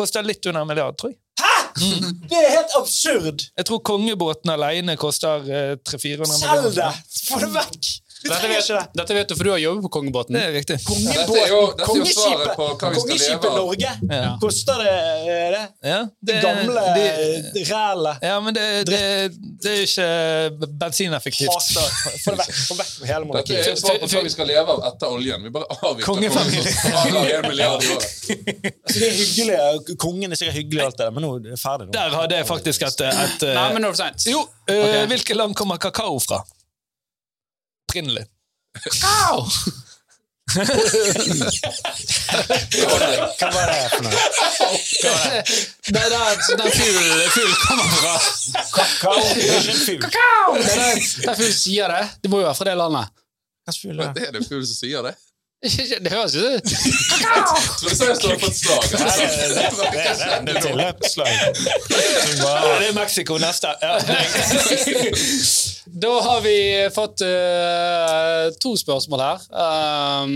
Koster 0.03 0.26
litt 0.26 0.50
under 0.50 0.66
en 0.66 0.70
milliard, 0.72 0.98
tror 1.00 1.14
jeg. 1.14 1.18
Hæ? 1.42 1.55
Det 2.28 2.38
er 2.42 2.50
helt 2.59 2.76
absurd! 2.82 3.46
Jeg 3.57 3.68
tror 3.70 3.82
kongebåten 3.86 4.53
alene 4.55 4.98
koster 5.00 5.46
eh, 5.46 5.74
300-400 5.78 6.32
Selg 6.42 6.66
millioner. 6.66 6.78
det! 6.82 7.22
Få 7.30 7.40
det 7.46 7.53
vekk! 7.55 7.92
Dette 8.22 8.48
vet, 8.48 8.68
dette 8.94 9.14
vet 9.16 9.28
du, 9.28 9.34
for 9.34 9.44
du 9.44 9.50
har 9.50 9.58
jobbet 9.58 9.82
på 9.86 9.90
kongebåten. 9.96 10.36
Det 10.36 10.42
er 10.46 10.52
riktig. 10.54 10.76
Dette 10.78 11.38
er 11.42 11.48
jo, 11.50 11.60
dette 11.72 11.86
Kongeskipet 11.88 13.48
av. 13.48 13.56
Norge! 13.56 13.90
Ja. 14.10 14.30
Koster 14.42 14.82
det 14.82 14.92
eh, 14.92 15.48
det? 15.54 15.62
Ja, 15.90 15.98
Det 16.22 16.36
gamle 16.44 16.84
de- 16.96 17.64
rælet. 17.72 18.22
Ja, 18.22 18.36
men 18.44 18.54
det, 18.54 18.66
det, 18.86 19.00
det 19.64 19.72
er 19.72 19.82
ikke 19.88 20.68
bensineffektivt. 20.82 21.50
Få 22.22 22.34
det 22.36 22.38
vekk. 22.44 22.54
Få 22.68 22.78
vekk 22.78 22.92
hele 23.08 23.08
Dette 23.08 23.26
monarkiet. 23.26 23.66
er 23.72 23.80
svaret 23.80 24.04
på 24.06 24.10
hva 24.14 24.22
vi 24.28 24.32
skal 24.36 24.50
leve 24.52 24.76
av 24.76 24.86
etter 24.92 25.16
oljen. 25.18 25.42
Vi 25.48 25.54
bare 25.58 25.78
avvikler 25.80 26.06
kongefamilien. 26.06 26.70
Altså, 27.72 27.94
det 28.92 29.06
er 29.06 29.14
hyggelig. 29.16 29.58
Kongen 30.00 30.32
er 30.34 30.38
sikkert 30.38 30.56
hyggelig, 30.60 30.82
alt 30.84 30.98
det 30.98 31.06
der, 31.06 31.12
men 31.16 31.24
nå 31.24 31.30
er 31.36 31.44
det 31.46 31.58
ferdig. 31.60 31.86
nå. 31.88 31.92
Der 31.96 32.14
hadde 32.16 32.38
jeg 32.40 32.46
faktisk 32.48 32.82
et, 32.86 33.00
et 33.08 33.44
Nei, 33.48 33.68
men 33.74 33.84
nå 33.84 33.90
er 33.92 33.96
det 33.96 34.00
sent. 34.02 34.26
Jo, 34.32 34.42
okay. 34.66 34.80
Ok. 34.82 35.08
hvilket 35.12 35.38
land 35.38 35.56
kommer 35.58 35.80
kakao 35.82 36.18
fra? 36.22 36.42
Opprinnelig. 37.88 38.24
Au! 39.04 39.46
Hva 40.52 40.64
var 43.54 43.66
det 43.70 43.76
for 43.92 44.02
noe? 44.04 44.12
Det 45.88 46.00
er 46.02 46.08
den 46.58 46.70
fuglen 46.76 47.56
kommer 47.62 47.88
fra. 47.96 48.14
Kakao? 48.76 49.16
Det 49.32 49.44
er 49.48 49.56
ikke 49.60 49.72
en 49.72 49.84
fugl. 49.86 50.02
Der 51.26 51.34
fuglen 51.38 51.56
sier 51.56 51.86
det. 51.94 52.02
Det 52.22 52.28
må 52.32 52.36
jo 52.42 52.46
være 52.48 52.58
fra 52.58 52.66
det 52.68 52.76
landet. 52.80 53.06
Hva 53.62 53.70
er 53.72 53.76
det? 54.16 54.24
Er 54.32 54.42
fuglen 54.48 54.68
som 54.68 54.76
sier 54.78 55.00
det. 55.06 55.14
Det 55.62 56.10
høres 56.10 56.34
jo 56.34 56.42
ut 56.42 56.66
som 56.66 58.08
du 58.18 58.30
har 58.32 58.50
slag. 58.50 58.82
Det- 60.46 60.56
er 60.56 60.60
tilløpsslag. 60.64 61.28
Som 61.52 62.40
det 62.80 62.88
er 62.88 62.96
Mexico 62.96 63.38
neste. 63.38 63.70
Ja. 63.82 63.92
Da 66.02 66.12
har 66.26 66.40
vi 66.42 66.56
fått 66.94 67.22
uh, 67.22 68.50
to 68.62 68.74
spørsmål 68.80 69.22
her. 69.22 69.46
Um, 69.54 70.34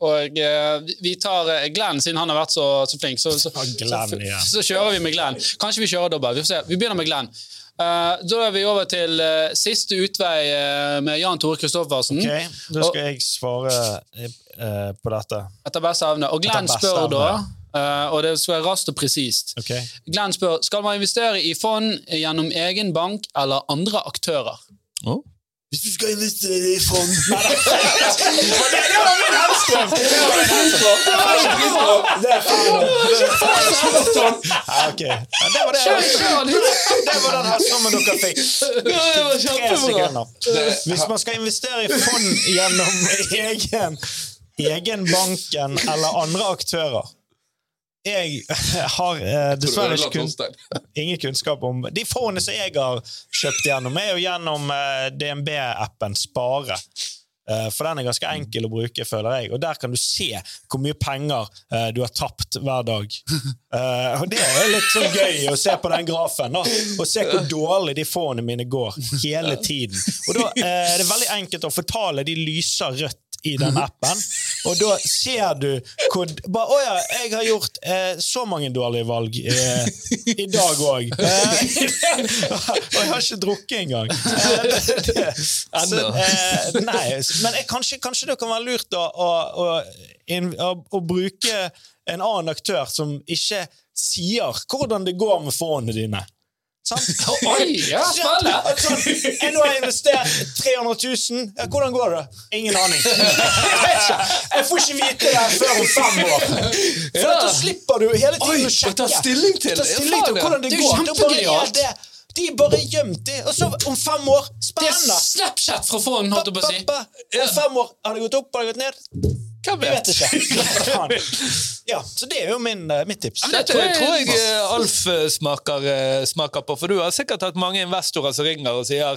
og 0.00 0.38
uh, 0.42 0.76
vi 1.02 1.14
tar 1.22 1.48
eh, 1.54 1.68
Glenn, 1.74 1.98
siden 2.02 2.18
han 2.20 2.30
har 2.30 2.38
vært 2.38 2.54
så, 2.54 2.66
så 2.86 2.98
flink. 3.02 3.18
Så, 3.18 3.32
så, 3.38 3.50
så 3.50 4.62
kjører 4.62 4.94
vi 4.94 5.00
med 5.06 5.14
Glenn. 5.14 5.38
Kanskje 5.62 5.82
vi 5.84 5.90
kjører 5.90 6.14
dobbel. 6.14 6.38
Vi. 6.38 6.42
Vi 6.70 6.78
begynner 6.78 6.98
med 6.98 7.06
Glenn. 7.10 7.30
Eh, 7.78 8.14
da 8.26 8.38
er 8.48 8.50
vi 8.50 8.64
over 8.66 8.88
til 8.90 9.20
eh, 9.22 9.52
siste 9.54 9.94
utvei 10.02 10.48
eh, 10.50 10.96
med 11.06 11.20
Jan 11.20 11.38
Tore 11.38 11.60
Kristoffersen. 11.60 12.18
Ok, 12.18 12.56
Da 12.74 12.88
skal 12.88 13.04
jeg 13.12 13.22
svare 13.22 13.74
eh, 14.18 14.90
på 14.98 15.12
dette. 15.14 15.44
Etter 15.68 15.84
beste 15.84 16.08
evne. 16.10 16.30
Og 16.34 16.42
Glenn 16.42 16.66
spør 16.72 17.06
da, 17.12 17.28
eh, 17.78 18.06
og 18.10 18.24
det 18.26 18.34
skal 18.42 18.56
være 18.56 18.66
raskt 18.66 18.90
og 18.90 18.98
presist 18.98 19.54
Okay. 19.62 19.84
Glenn 20.10 20.34
spør 20.34 20.58
skal 20.66 20.82
man 20.82 20.98
investere 20.98 21.38
i 21.38 21.54
fond 21.54 21.92
gjennom 22.10 22.50
egen 22.66 22.90
bank 22.96 23.30
eller 23.38 23.62
andre 23.70 24.02
aktører. 24.10 24.58
Oh. 25.06 25.22
Hvis 25.68 25.80
du 25.84 25.90
skal 25.92 26.08
investere 26.16 26.68
i 26.76 26.80
fond 26.80 27.10
Nei, 27.32 27.42
det 27.44 28.80
det 28.92 29.00
var 29.04 29.16
min 29.22 29.34
Hellstrøm! 29.40 29.88
Det 32.22 32.30
er. 32.30 32.40
Ja, 35.38 35.46
Det 35.54 35.60
var 35.66 35.72
det. 35.72 35.82
Det 37.08 37.16
var 37.24 37.32
den 37.36 37.46
Hellstrømmen 37.50 37.90
dere 37.92 38.16
fikk. 38.24 38.38
Tre 39.44 39.76
sekunder. 39.84 40.24
Hvis 40.88 41.04
man 41.08 41.18
skal 41.18 41.34
investere 41.40 41.84
i 41.84 41.88
fond 42.06 42.26
gjennom 42.56 42.94
egen, 43.50 43.98
egen 44.58 45.00
banken 45.12 45.78
eller 45.92 46.08
andre 46.22 46.44
aktører 46.56 47.04
Jeg 48.08 48.42
har 48.98 49.20
eh, 49.22 49.52
dessverre 49.60 49.98
ikke 49.98 50.10
kun, 50.16 50.32
ingen 51.02 51.20
kunnskap 51.22 51.62
om 51.68 51.84
De 51.92 52.04
fondene 52.08 52.42
som 52.44 52.56
jeg 52.56 52.74
har 52.76 53.02
kjøpt 53.42 53.68
gjennom, 53.68 54.00
er 54.00 54.12
jo 54.14 54.24
gjennom 54.24 54.72
eh, 54.74 55.06
DNB-appen 55.18 56.16
Spare. 56.18 56.78
Eh, 57.48 57.68
For 57.72 57.88
den 57.88 58.02
er 58.02 58.08
ganske 58.10 58.28
enkel 58.28 58.66
å 58.68 58.72
bruke, 58.72 59.04
føler 59.08 59.38
jeg. 59.40 59.52
Og 59.56 59.60
der 59.62 59.78
kan 59.80 59.92
du 59.92 59.96
se 60.00 60.26
hvor 60.68 60.82
mye 60.84 60.96
penger 61.00 61.46
eh, 61.72 61.86
du 61.96 62.02
har 62.04 62.12
tapt 62.12 62.60
hver 62.60 62.84
dag. 62.88 63.18
Eh, 63.68 64.22
og 64.22 64.30
det 64.32 64.38
er 64.40 64.70
litt 64.72 64.86
sånn 64.88 65.10
gøy 65.12 65.50
å 65.52 65.56
se 65.60 65.74
på 65.76 65.90
den 65.92 66.06
grafen, 66.08 66.54
da. 66.56 66.62
Og 66.96 67.04
se 67.04 67.20
hvor 67.28 67.42
dårlig 67.50 67.92
de 67.98 68.04
fondene 68.08 68.46
mine 68.46 68.64
går 68.64 68.96
hele 69.20 69.58
tiden. 69.60 69.92
Og 70.24 70.38
da 70.38 70.46
eh, 70.56 70.94
er 70.94 71.02
det 71.02 71.04
veldig 71.04 71.28
enkelt 71.34 71.66
å 71.68 71.70
fortale. 71.74 72.24
De 72.24 72.32
lyser 72.38 72.96
rødt 73.02 73.27
i 73.46 73.56
den 73.60 73.76
appen, 73.78 74.22
og 74.66 74.78
da 74.80 74.96
ser 75.02 75.54
du 75.60 75.68
hvor 76.12 76.26
Å 76.58 76.78
ja, 76.82 76.94
jeg 77.22 77.32
har 77.34 77.44
gjort 77.46 77.78
eh, 77.86 78.18
så 78.22 78.42
mange 78.48 78.70
dårlige 78.74 79.06
valg 79.08 79.36
eh, 79.38 79.90
i 80.34 80.48
dag 80.50 80.82
òg. 80.82 81.12
Eh, 81.28 82.24
og 82.54 82.96
jeg 82.98 83.08
har 83.10 83.20
ikke 83.22 83.38
drukket 83.42 83.76
engang. 83.82 84.10
Eh, 84.10 85.42
Ennå. 85.82 86.06
eh, 86.18 86.78
nei, 86.82 87.04
men 87.42 87.58
jeg, 87.58 87.66
kanskje, 87.70 87.98
kanskje 88.02 88.30
det 88.30 88.38
kan 88.40 88.50
være 88.50 88.66
lurt 88.66 88.96
å, 88.98 89.04
å, 89.04 89.28
å, 89.64 90.72
å 90.98 91.00
bruke 91.04 91.60
en 92.08 92.24
annen 92.24 92.52
aktør 92.52 92.88
som 92.90 93.14
ikke 93.26 93.64
sier 93.98 94.62
hvordan 94.70 95.06
det 95.06 95.16
går 95.20 95.44
med 95.46 95.54
fondene 95.54 95.96
dine. 95.96 96.24
Sant? 96.88 97.08
Oi, 97.52 97.66
ja, 97.90 98.02
spennende! 98.08 98.54
Jeg 99.42 99.52
nå 99.54 99.60
har 99.62 99.72
jeg 99.74 99.80
investert 99.82 100.26
300 100.60 100.94
000. 101.04 101.46
Ja, 101.58 101.66
hvordan 101.72 101.92
går 101.96 102.14
det? 102.16 102.22
Ingen 102.58 102.76
aning. 102.80 103.00
Jeg, 103.08 104.00
vet 104.56 104.64
får 104.68 104.82
ikke 104.82 104.96
vite 104.98 105.32
det 105.32 105.46
før 105.58 105.72
om 105.76 105.88
fem 105.94 106.20
år. 106.24 106.46
For 107.20 107.28
da 107.28 107.48
slipper 107.52 108.02
du 108.02 108.06
hele 108.14 108.38
tiden 108.40 108.66
å 108.68 108.72
sjekke. 108.72 108.94
ta 109.02 109.08
stilling 109.12 109.58
til. 109.62 109.74
Ta 109.78 109.84
stilling 109.88 110.22
til 110.28 110.38
hvordan 110.40 110.62
det, 110.64 110.70
Det 110.72 110.78
er 110.78 110.82
jo 110.82 110.88
går. 110.88 110.96
Bare 110.98 111.02
er 111.02 111.14
kjempegenialt. 111.14 111.74
det- 111.82 111.96
De 112.38 112.42
er 112.46 112.54
bare 112.60 112.78
gjemt, 112.92 113.22
de. 113.26 113.36
Og 113.50 113.54
så 113.56 113.66
om 113.90 113.96
fem 113.98 114.28
år 114.30 114.44
Det 114.78 114.86
er 114.86 114.94
Snapchat 115.18 115.86
fra 115.88 115.98
fond, 116.04 116.32
holdt 116.32 116.46
jeg 116.46 116.54
på 116.54 116.60
å 116.62 116.68
si. 116.70 116.76
Om 117.42 117.48
fem 117.56 117.78
år 117.82 117.88
har 118.06 118.14
det 118.14 118.22
gått 118.28 118.36
opp, 118.38 118.48
har 118.54 118.62
det 118.62 118.74
gått 118.74 118.82
ned? 118.84 118.94
Hvem 119.66 119.82
Jeg 119.82 119.90
vet 119.96 120.06
ikke. 120.14 120.28
Ja, 121.88 122.02
så 122.04 122.26
det 122.28 122.42
er 122.44 122.50
jo 122.52 122.58
min, 122.60 122.82
eh, 122.90 123.04
mitt 123.08 123.20
tips. 123.22 123.46
det 123.50 123.64
tror 123.66 123.80
jeg- 123.80 123.94
tror 123.96 124.14
jeg 124.18 124.28
eh, 124.28 124.72
Alf 124.74 125.06
eh, 125.06 125.28
smaker, 125.32 125.86
smaker 126.28 126.60
på, 126.68 126.76
for 126.78 126.86
du 126.92 126.98
har 127.00 127.10
sikkert 127.16 127.40
hatt 127.46 127.56
mange 127.56 127.80
investorer 127.80 128.34
som 128.36 128.44
ringer 128.44 128.70
og 128.76 128.84
sier 128.86 129.16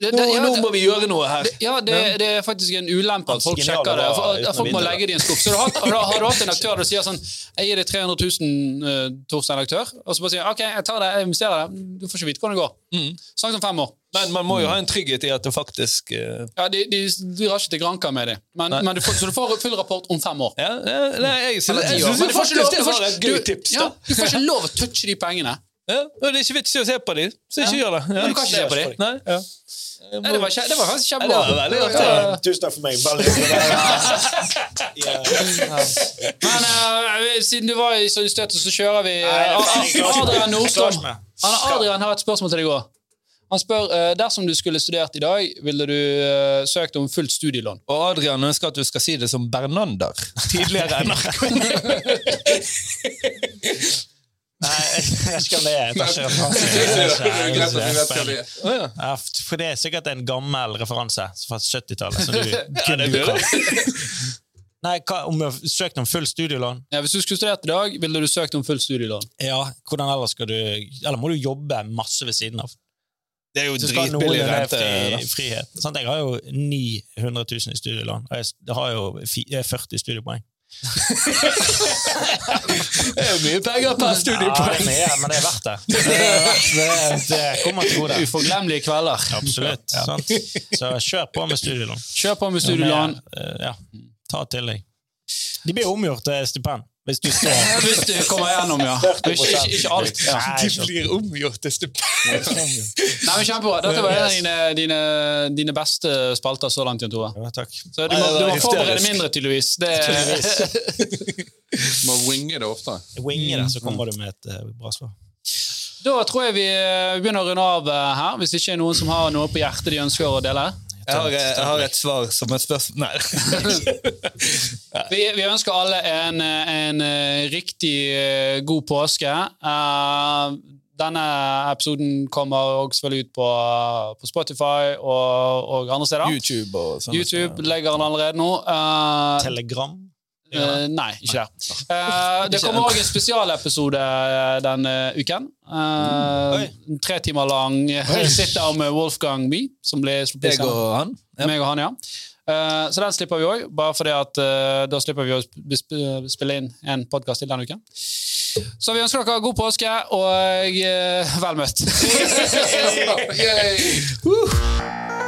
Det- 0.00 0.12
nå, 0.12 0.18
det- 0.18 0.34
ja, 0.34 0.40
nå 0.42 0.50
må 0.62 0.70
vi 0.72 0.80
gjøre 0.86 1.06
noe 1.10 1.26
her. 1.26 1.46
Ja, 1.60 1.80
det, 1.80 2.18
det 2.18 2.26
er 2.38 2.42
faktisk 2.46 2.74
en 2.78 2.86
ulempe 2.90 3.34
at 3.34 3.42
folk 3.42 3.58
sjekker 3.58 3.96
det. 3.98 4.46
at 4.48 4.54
folk 4.56 4.70
må 4.72 4.80
legge 4.82 5.06
det 5.06 5.10
i 5.10 5.18
en 5.18 5.20
skuff. 5.20 5.40
Så 5.42 5.50
du 5.50 5.56
har, 5.58 5.70
har, 5.70 5.90
du- 5.90 5.96
har 5.96 6.30
hatt 6.30 6.42
en 6.42 6.48
aktør 6.54 6.74
som 6.76 6.84
sier 6.90 7.02
sånn 7.02 7.18
Jeg 7.58 7.66
gir 7.66 7.76
deg 7.76 7.86
300 7.86 8.16
000, 8.18 8.82
uh, 8.82 9.08
Torstein 9.30 9.58
aktør, 9.58 9.86
og 10.06 10.14
så 10.14 10.20
bare 10.22 10.30
sier 10.30 10.46
ok, 10.50 10.58
jeg 10.62 10.84
tar 10.86 11.00
det, 11.02 11.08
jeg 11.14 11.26
investerer 11.26 11.66
det. 11.66 11.98
Du 12.02 12.06
får 12.06 12.18
ikke 12.22 12.30
vite 12.30 12.40
hvordan 12.42 12.54
det 12.54 12.62
går. 12.62 12.72
Snakk 13.38 13.54
om 13.54 13.60
fem 13.60 13.78
år. 13.86 13.90
Men 14.16 14.30
man 14.32 14.46
må 14.48 14.56
jo 14.62 14.68
ha 14.70 14.78
en 14.80 14.86
trygghet 14.88 15.24
i 15.28 15.30
at 15.34 15.44
det 15.44 15.50
faktisk 15.52 16.12
uh... 16.16 16.46
Ja, 16.56 16.68
De, 16.72 16.84
de 16.88 17.00
drar 17.36 17.58
ikke 17.60 17.72
til 17.74 17.80
Granka 17.82 18.08
med 18.14 18.30
det. 18.32 18.36
Men, 18.56 18.72
men 18.86 18.96
du 18.96 19.02
får, 19.04 19.18
så 19.20 19.28
du 19.28 19.34
får 19.36 19.56
full 19.60 19.76
rapport 19.76 20.06
om 20.08 20.20
fem 20.22 20.40
år. 20.46 20.54
ja, 20.56 20.70
ja, 20.80 21.00
nei, 21.20 21.34
jeg 21.58 21.62
syns 21.66 21.84
du 21.84 22.32
får 22.32 22.48
ikke 22.48 22.56
lov- 22.62 22.70
faktisk 22.72 22.76
det 22.78 22.84
var 22.88 23.04
et 23.10 23.18
gøy 23.26 23.38
tips. 23.50 23.74
Da. 23.76 23.90
du 24.08 24.14
får 24.16 24.30
ikke 24.32 24.44
lov 24.46 24.64
å 24.64 24.70
touche 24.80 25.10
de 25.12 25.16
pengene. 25.20 25.54
Ja, 25.88 26.02
og 26.04 26.24
det 26.28 26.36
er 26.36 26.44
ikke 26.44 26.56
vits 26.58 26.74
i 26.76 26.80
å 26.82 26.86
se 26.88 26.96
på 27.00 27.14
dem, 27.16 27.30
så 27.52 27.62
ikke 27.64 27.78
gjør 27.82 27.94
det. 27.98 28.02
Ja. 28.08 28.14
Men 28.16 28.32
du 28.32 28.34
kan 28.36 28.44
ikke 28.48 28.56
se 28.56 28.66
på 28.72 28.76
dem. 28.80 28.96
Nei. 29.00 29.14
Ja. 29.28 29.38
Nei, 30.08 30.30
det, 30.32 30.38
var, 30.40 30.48
det 30.54 30.76
var 30.78 30.86
faktisk 30.88 31.08
kjempebra. 31.12 31.38
Ja, 31.38 31.54
veldig 31.58 31.78
artig. 31.84 32.04
Ja. 32.08 32.36
Tusen 32.44 32.60
takk 32.64 32.72
for 32.76 32.82
meg. 32.84 32.94
Men 36.42 36.62
uh, 36.64 37.42
siden 37.42 37.68
du 37.68 37.74
var 37.78 37.96
i 37.98 38.08
støtet, 38.08 38.56
så 38.60 38.72
kjører 38.72 39.02
vi. 39.06 39.16
Adrian 39.24 40.50
Nordstrøm. 40.54 41.00
Adrian 41.44 42.00
har 42.02 42.12
et 42.16 42.22
spørsmål 42.24 42.52
til 42.52 42.62
deg 42.62 42.70
òg. 42.72 42.86
Han 43.48 43.60
spør 43.62 43.88
eh, 43.94 44.10
dersom 44.18 44.46
du 44.48 44.54
skulle 44.56 44.80
studert 44.82 45.16
i 45.16 45.20
dag, 45.24 45.40
ville 45.64 45.84
du 45.88 45.94
eh, 45.96 46.64
søkt 46.68 46.96
om 47.00 47.08
fullt 47.08 47.32
studielån. 47.32 47.78
Og 47.88 48.02
Adrian 48.10 48.44
ønsker 48.44 48.68
at 48.68 48.76
du 48.76 48.84
skal 48.84 49.00
si 49.04 49.16
det 49.20 49.28
som 49.32 49.50
Bernander. 49.52 50.12
Tidligere 50.50 51.04
NRK. 51.08 51.38
Nei, 54.58 54.78
jeg 54.90 55.02
vet 55.22 55.44
ikke 55.46 55.58
om 55.60 55.66
det 55.68 55.72
er. 55.78 55.92
Jeg 55.94 55.98
tar 58.08 58.26
ikke. 58.32 58.46
Ja, 58.98 59.12
for 59.14 59.54
det 59.60 59.66
er 59.68 59.76
sikkert 59.78 60.06
en 60.10 60.24
gammel 60.26 60.74
referanse 60.80 61.22
fra 61.46 61.56
70-tallet. 61.62 62.18
som 62.26 62.34
du 62.34 62.42
kun 62.82 62.98
du 63.04 63.18
kan. 63.22 63.38
Nei, 64.88 64.96
hva, 65.06 65.18
om 65.30 65.34
du 65.38 65.44
har 65.46 65.54
søkt 65.70 65.98
om 65.98 66.06
fullt 66.06 66.28
studielån? 66.30 66.82
Ja, 66.94 66.98
hvis 67.02 67.14
du 67.14 67.20
skulle 67.22 67.38
studert 67.38 67.64
i 67.66 67.70
dag, 67.70 67.94
ville 68.02 68.20
du 68.22 68.26
søkt 68.30 68.54
om 68.58 68.64
fullt 68.66 68.82
studielån. 68.82 69.22
Ja, 69.42 69.60
hvordan 69.90 70.10
ellers 70.12 70.30
skal 70.36 70.46
du 70.50 70.54
Eller 70.58 71.18
må 71.18 71.28
du 71.32 71.36
jobbe 71.38 71.76
masse 71.94 72.26
ved 72.26 72.34
siden 72.38 72.60
av? 72.62 72.70
Det 73.58 73.64
er 73.64 73.70
jo 73.72 73.78
dritbillig 73.82 74.44
rente. 74.46 74.78
fri, 74.78 75.26
frihet. 75.32 75.72
Sant? 75.82 75.98
Jeg 75.98 76.06
har 76.06 76.20
jo 76.22 76.36
900 76.52 77.44
000 77.50 77.74
i 77.74 77.80
studielån, 77.82 78.28
og 78.30 78.38
jeg 78.38 78.78
har 78.78 78.92
jo 78.94 79.02
eh, 79.18 79.64
40 79.66 79.98
studiepoeng. 80.04 80.44
Det 83.14 83.22
er 83.24 83.30
jo 83.32 83.38
mye 83.44 83.60
penger 83.64 83.94
per 83.98 84.18
studiepoeng. 84.20 84.82
Ja, 84.92 85.14
men 85.20 85.32
det 85.32 85.38
er 85.38 85.46
verdt 85.46 85.64
det. 85.68 85.76
Det, 86.78 86.84
er 86.84 87.16
det, 87.28 87.40
kommer 87.64 87.82
til 87.88 88.02
gode. 88.02 88.18
Uforglemmelige 88.22 88.84
kvelder. 88.84 89.24
Absolutt. 89.40 89.86
Sant? 89.90 90.28
Så 90.78 90.92
kjør 91.08 91.24
på 91.34 91.46
med 91.48 91.56
studielån. 91.60 92.04
Kjør 92.20 92.36
på 92.42 92.50
med 92.54 92.60
studielån. 92.64 93.16
Med, 93.16 93.42
eh, 93.42 93.56
Ja, 93.66 93.72
ta 94.30 94.44
til 94.52 94.68
deg. 94.70 94.84
De 95.64 95.74
blir 95.76 95.88
omgjort 95.90 96.22
til 96.24 96.46
stipend 96.48 96.84
Hvis 97.08 97.20
du 97.24 97.28
står 97.32 97.54
Hvis 97.86 98.02
du 98.04 98.14
kommer 98.28 98.50
gjennom, 98.52 98.82
ja. 98.84 98.96
Ikke, 99.00 99.32
ikke, 99.32 99.62
ikke 99.78 99.92
alt. 99.96 100.18
Ja. 100.26 100.40
De 100.60 100.68
blir 100.84 101.12
omgjort 101.16 101.60
til 101.64 101.72
stipend. 101.72 102.02
Nei, 102.28 103.36
men 103.38 103.46
Kjempebra. 103.48 103.78
Dette 103.86 104.02
var 104.04 104.12
en 104.12 104.24
av 104.26 104.34
dine, 104.34 104.56
dine, 104.76 104.98
dine 105.56 105.74
beste 105.76 106.12
spalter 106.36 106.72
så 106.72 106.84
langt, 106.84 107.04
Jan 107.04 107.12
Tore. 107.14 107.30
Ja, 107.40 107.52
takk. 107.54 107.72
Så 107.72 108.08
du 108.10 108.16
må, 108.16 108.26
du 108.36 108.44
må 108.50 108.58
forberede 108.60 109.00
mindre, 109.06 109.30
tydeligvis. 109.32 109.76
Det, 109.80 109.94
Må 112.08 112.18
winge 112.26 112.58
det 112.58 112.68
oftere. 112.68 113.00
Winge 113.24 113.56
det, 113.62 113.70
så 113.72 113.80
kommer 113.84 114.08
du 114.08 114.18
med 114.20 114.34
et 114.34 114.52
eh, 114.52 114.66
bra 114.76 114.92
svar. 114.92 115.14
da 116.04 116.18
tror 116.28 116.48
jeg 116.48 116.56
vi 116.56 116.66
begynner 117.22 117.40
å 117.40 117.48
runde 117.48 117.64
av 117.64 117.88
eh, 117.92 118.12
her, 118.20 118.36
hvis 118.42 118.54
ikke 118.58 118.76
er 118.76 118.80
noen 118.82 118.96
som 119.00 119.08
har 119.12 119.32
noe 119.34 119.48
på 119.52 119.60
hjertet 119.62 119.92
de 119.94 120.02
ønsker 120.04 120.28
å 120.28 120.42
dele. 120.44 120.68
Jeg 121.08 121.16
har, 121.16 121.30
jeg 121.32 121.64
har 121.64 121.82
et 121.86 121.96
svar 121.96 122.26
som 122.36 122.50
et 122.52 122.60
spørsmål 122.60 123.06
Nei. 123.06 123.14
Vi, 125.12 125.20
vi 125.38 125.44
ønsker 125.48 125.72
alle 125.72 126.00
en, 126.04 126.40
en 126.42 127.00
eh, 127.04 127.46
riktig 127.52 127.94
eh, 128.12 128.58
god 128.66 128.84
påske. 128.88 129.30
Eh, 129.72 130.58
denne 130.98 131.24
episoden 131.72 132.26
kommer 132.34 132.56
også 132.82 132.98
selvfølgelig 132.98 133.28
ut 133.28 133.32
på, 133.38 133.48
på 134.20 134.30
Spotify 134.30 134.96
og, 134.98 135.68
og 135.68 135.94
andre 135.94 136.10
steder. 136.10 136.34
YouTube 136.34 136.78
og 136.78 137.02
sånne 137.04 137.20
YouTube 137.20 137.64
legger 137.64 137.94
den 137.94 138.04
allerede 138.08 138.38
nå. 138.40 138.50
Eh, 138.66 139.38
Telegram. 139.46 139.94
Eh, 140.52 140.86
nei, 140.92 141.10
ikke 141.24 141.44
det. 141.44 141.68
Uh, 141.90 142.46
det 142.52 142.62
kommer 142.62 142.88
òg 142.88 142.96
en 143.00 143.08
spesialepisode 143.08 144.00
eh, 144.00 144.56
denne 144.64 144.94
uken. 145.18 145.50
Uh, 145.68 146.64
tre 147.04 147.18
timer 147.24 147.50
lang 147.50 147.82
sit-down 148.38 148.80
med 148.80 148.94
Wolfgang 148.96 149.48
Bee, 149.52 149.72
som 149.84 150.00
blir 150.04 150.24
sluppet 150.28 150.56
Deg 150.56 150.64
og 150.66 150.96
han? 150.96 151.14
Ja. 151.38 151.46
meg 151.50 151.60
og 151.60 151.70
han, 151.72 151.86
ja. 151.86 151.92
Eh, 152.48 152.90
så 152.90 153.00
den 153.00 153.12
slipper 153.12 153.36
vi 153.36 153.44
òg, 153.44 153.66
bare 153.76 153.94
fordi 153.94 154.12
at 154.16 154.40
eh, 154.40 154.86
da 154.88 155.00
slipper 155.04 155.26
vi 155.28 155.34
å 155.36 155.42
sp 155.44 155.52
sp 155.76 155.92
spille 156.32 156.56
inn 156.62 156.70
en 156.88 157.04
podkast 157.12 157.44
til 157.44 157.50
denne 157.50 157.68
uken. 157.68 157.82
Så 158.80 158.94
vi 158.96 159.02
ønsker 159.04 159.20
dere 159.20 159.44
god 159.44 159.58
påske, 159.58 159.92
og 160.16 160.32
eh, 160.80 161.38
vel 161.44 161.60
møtt. 161.60 161.84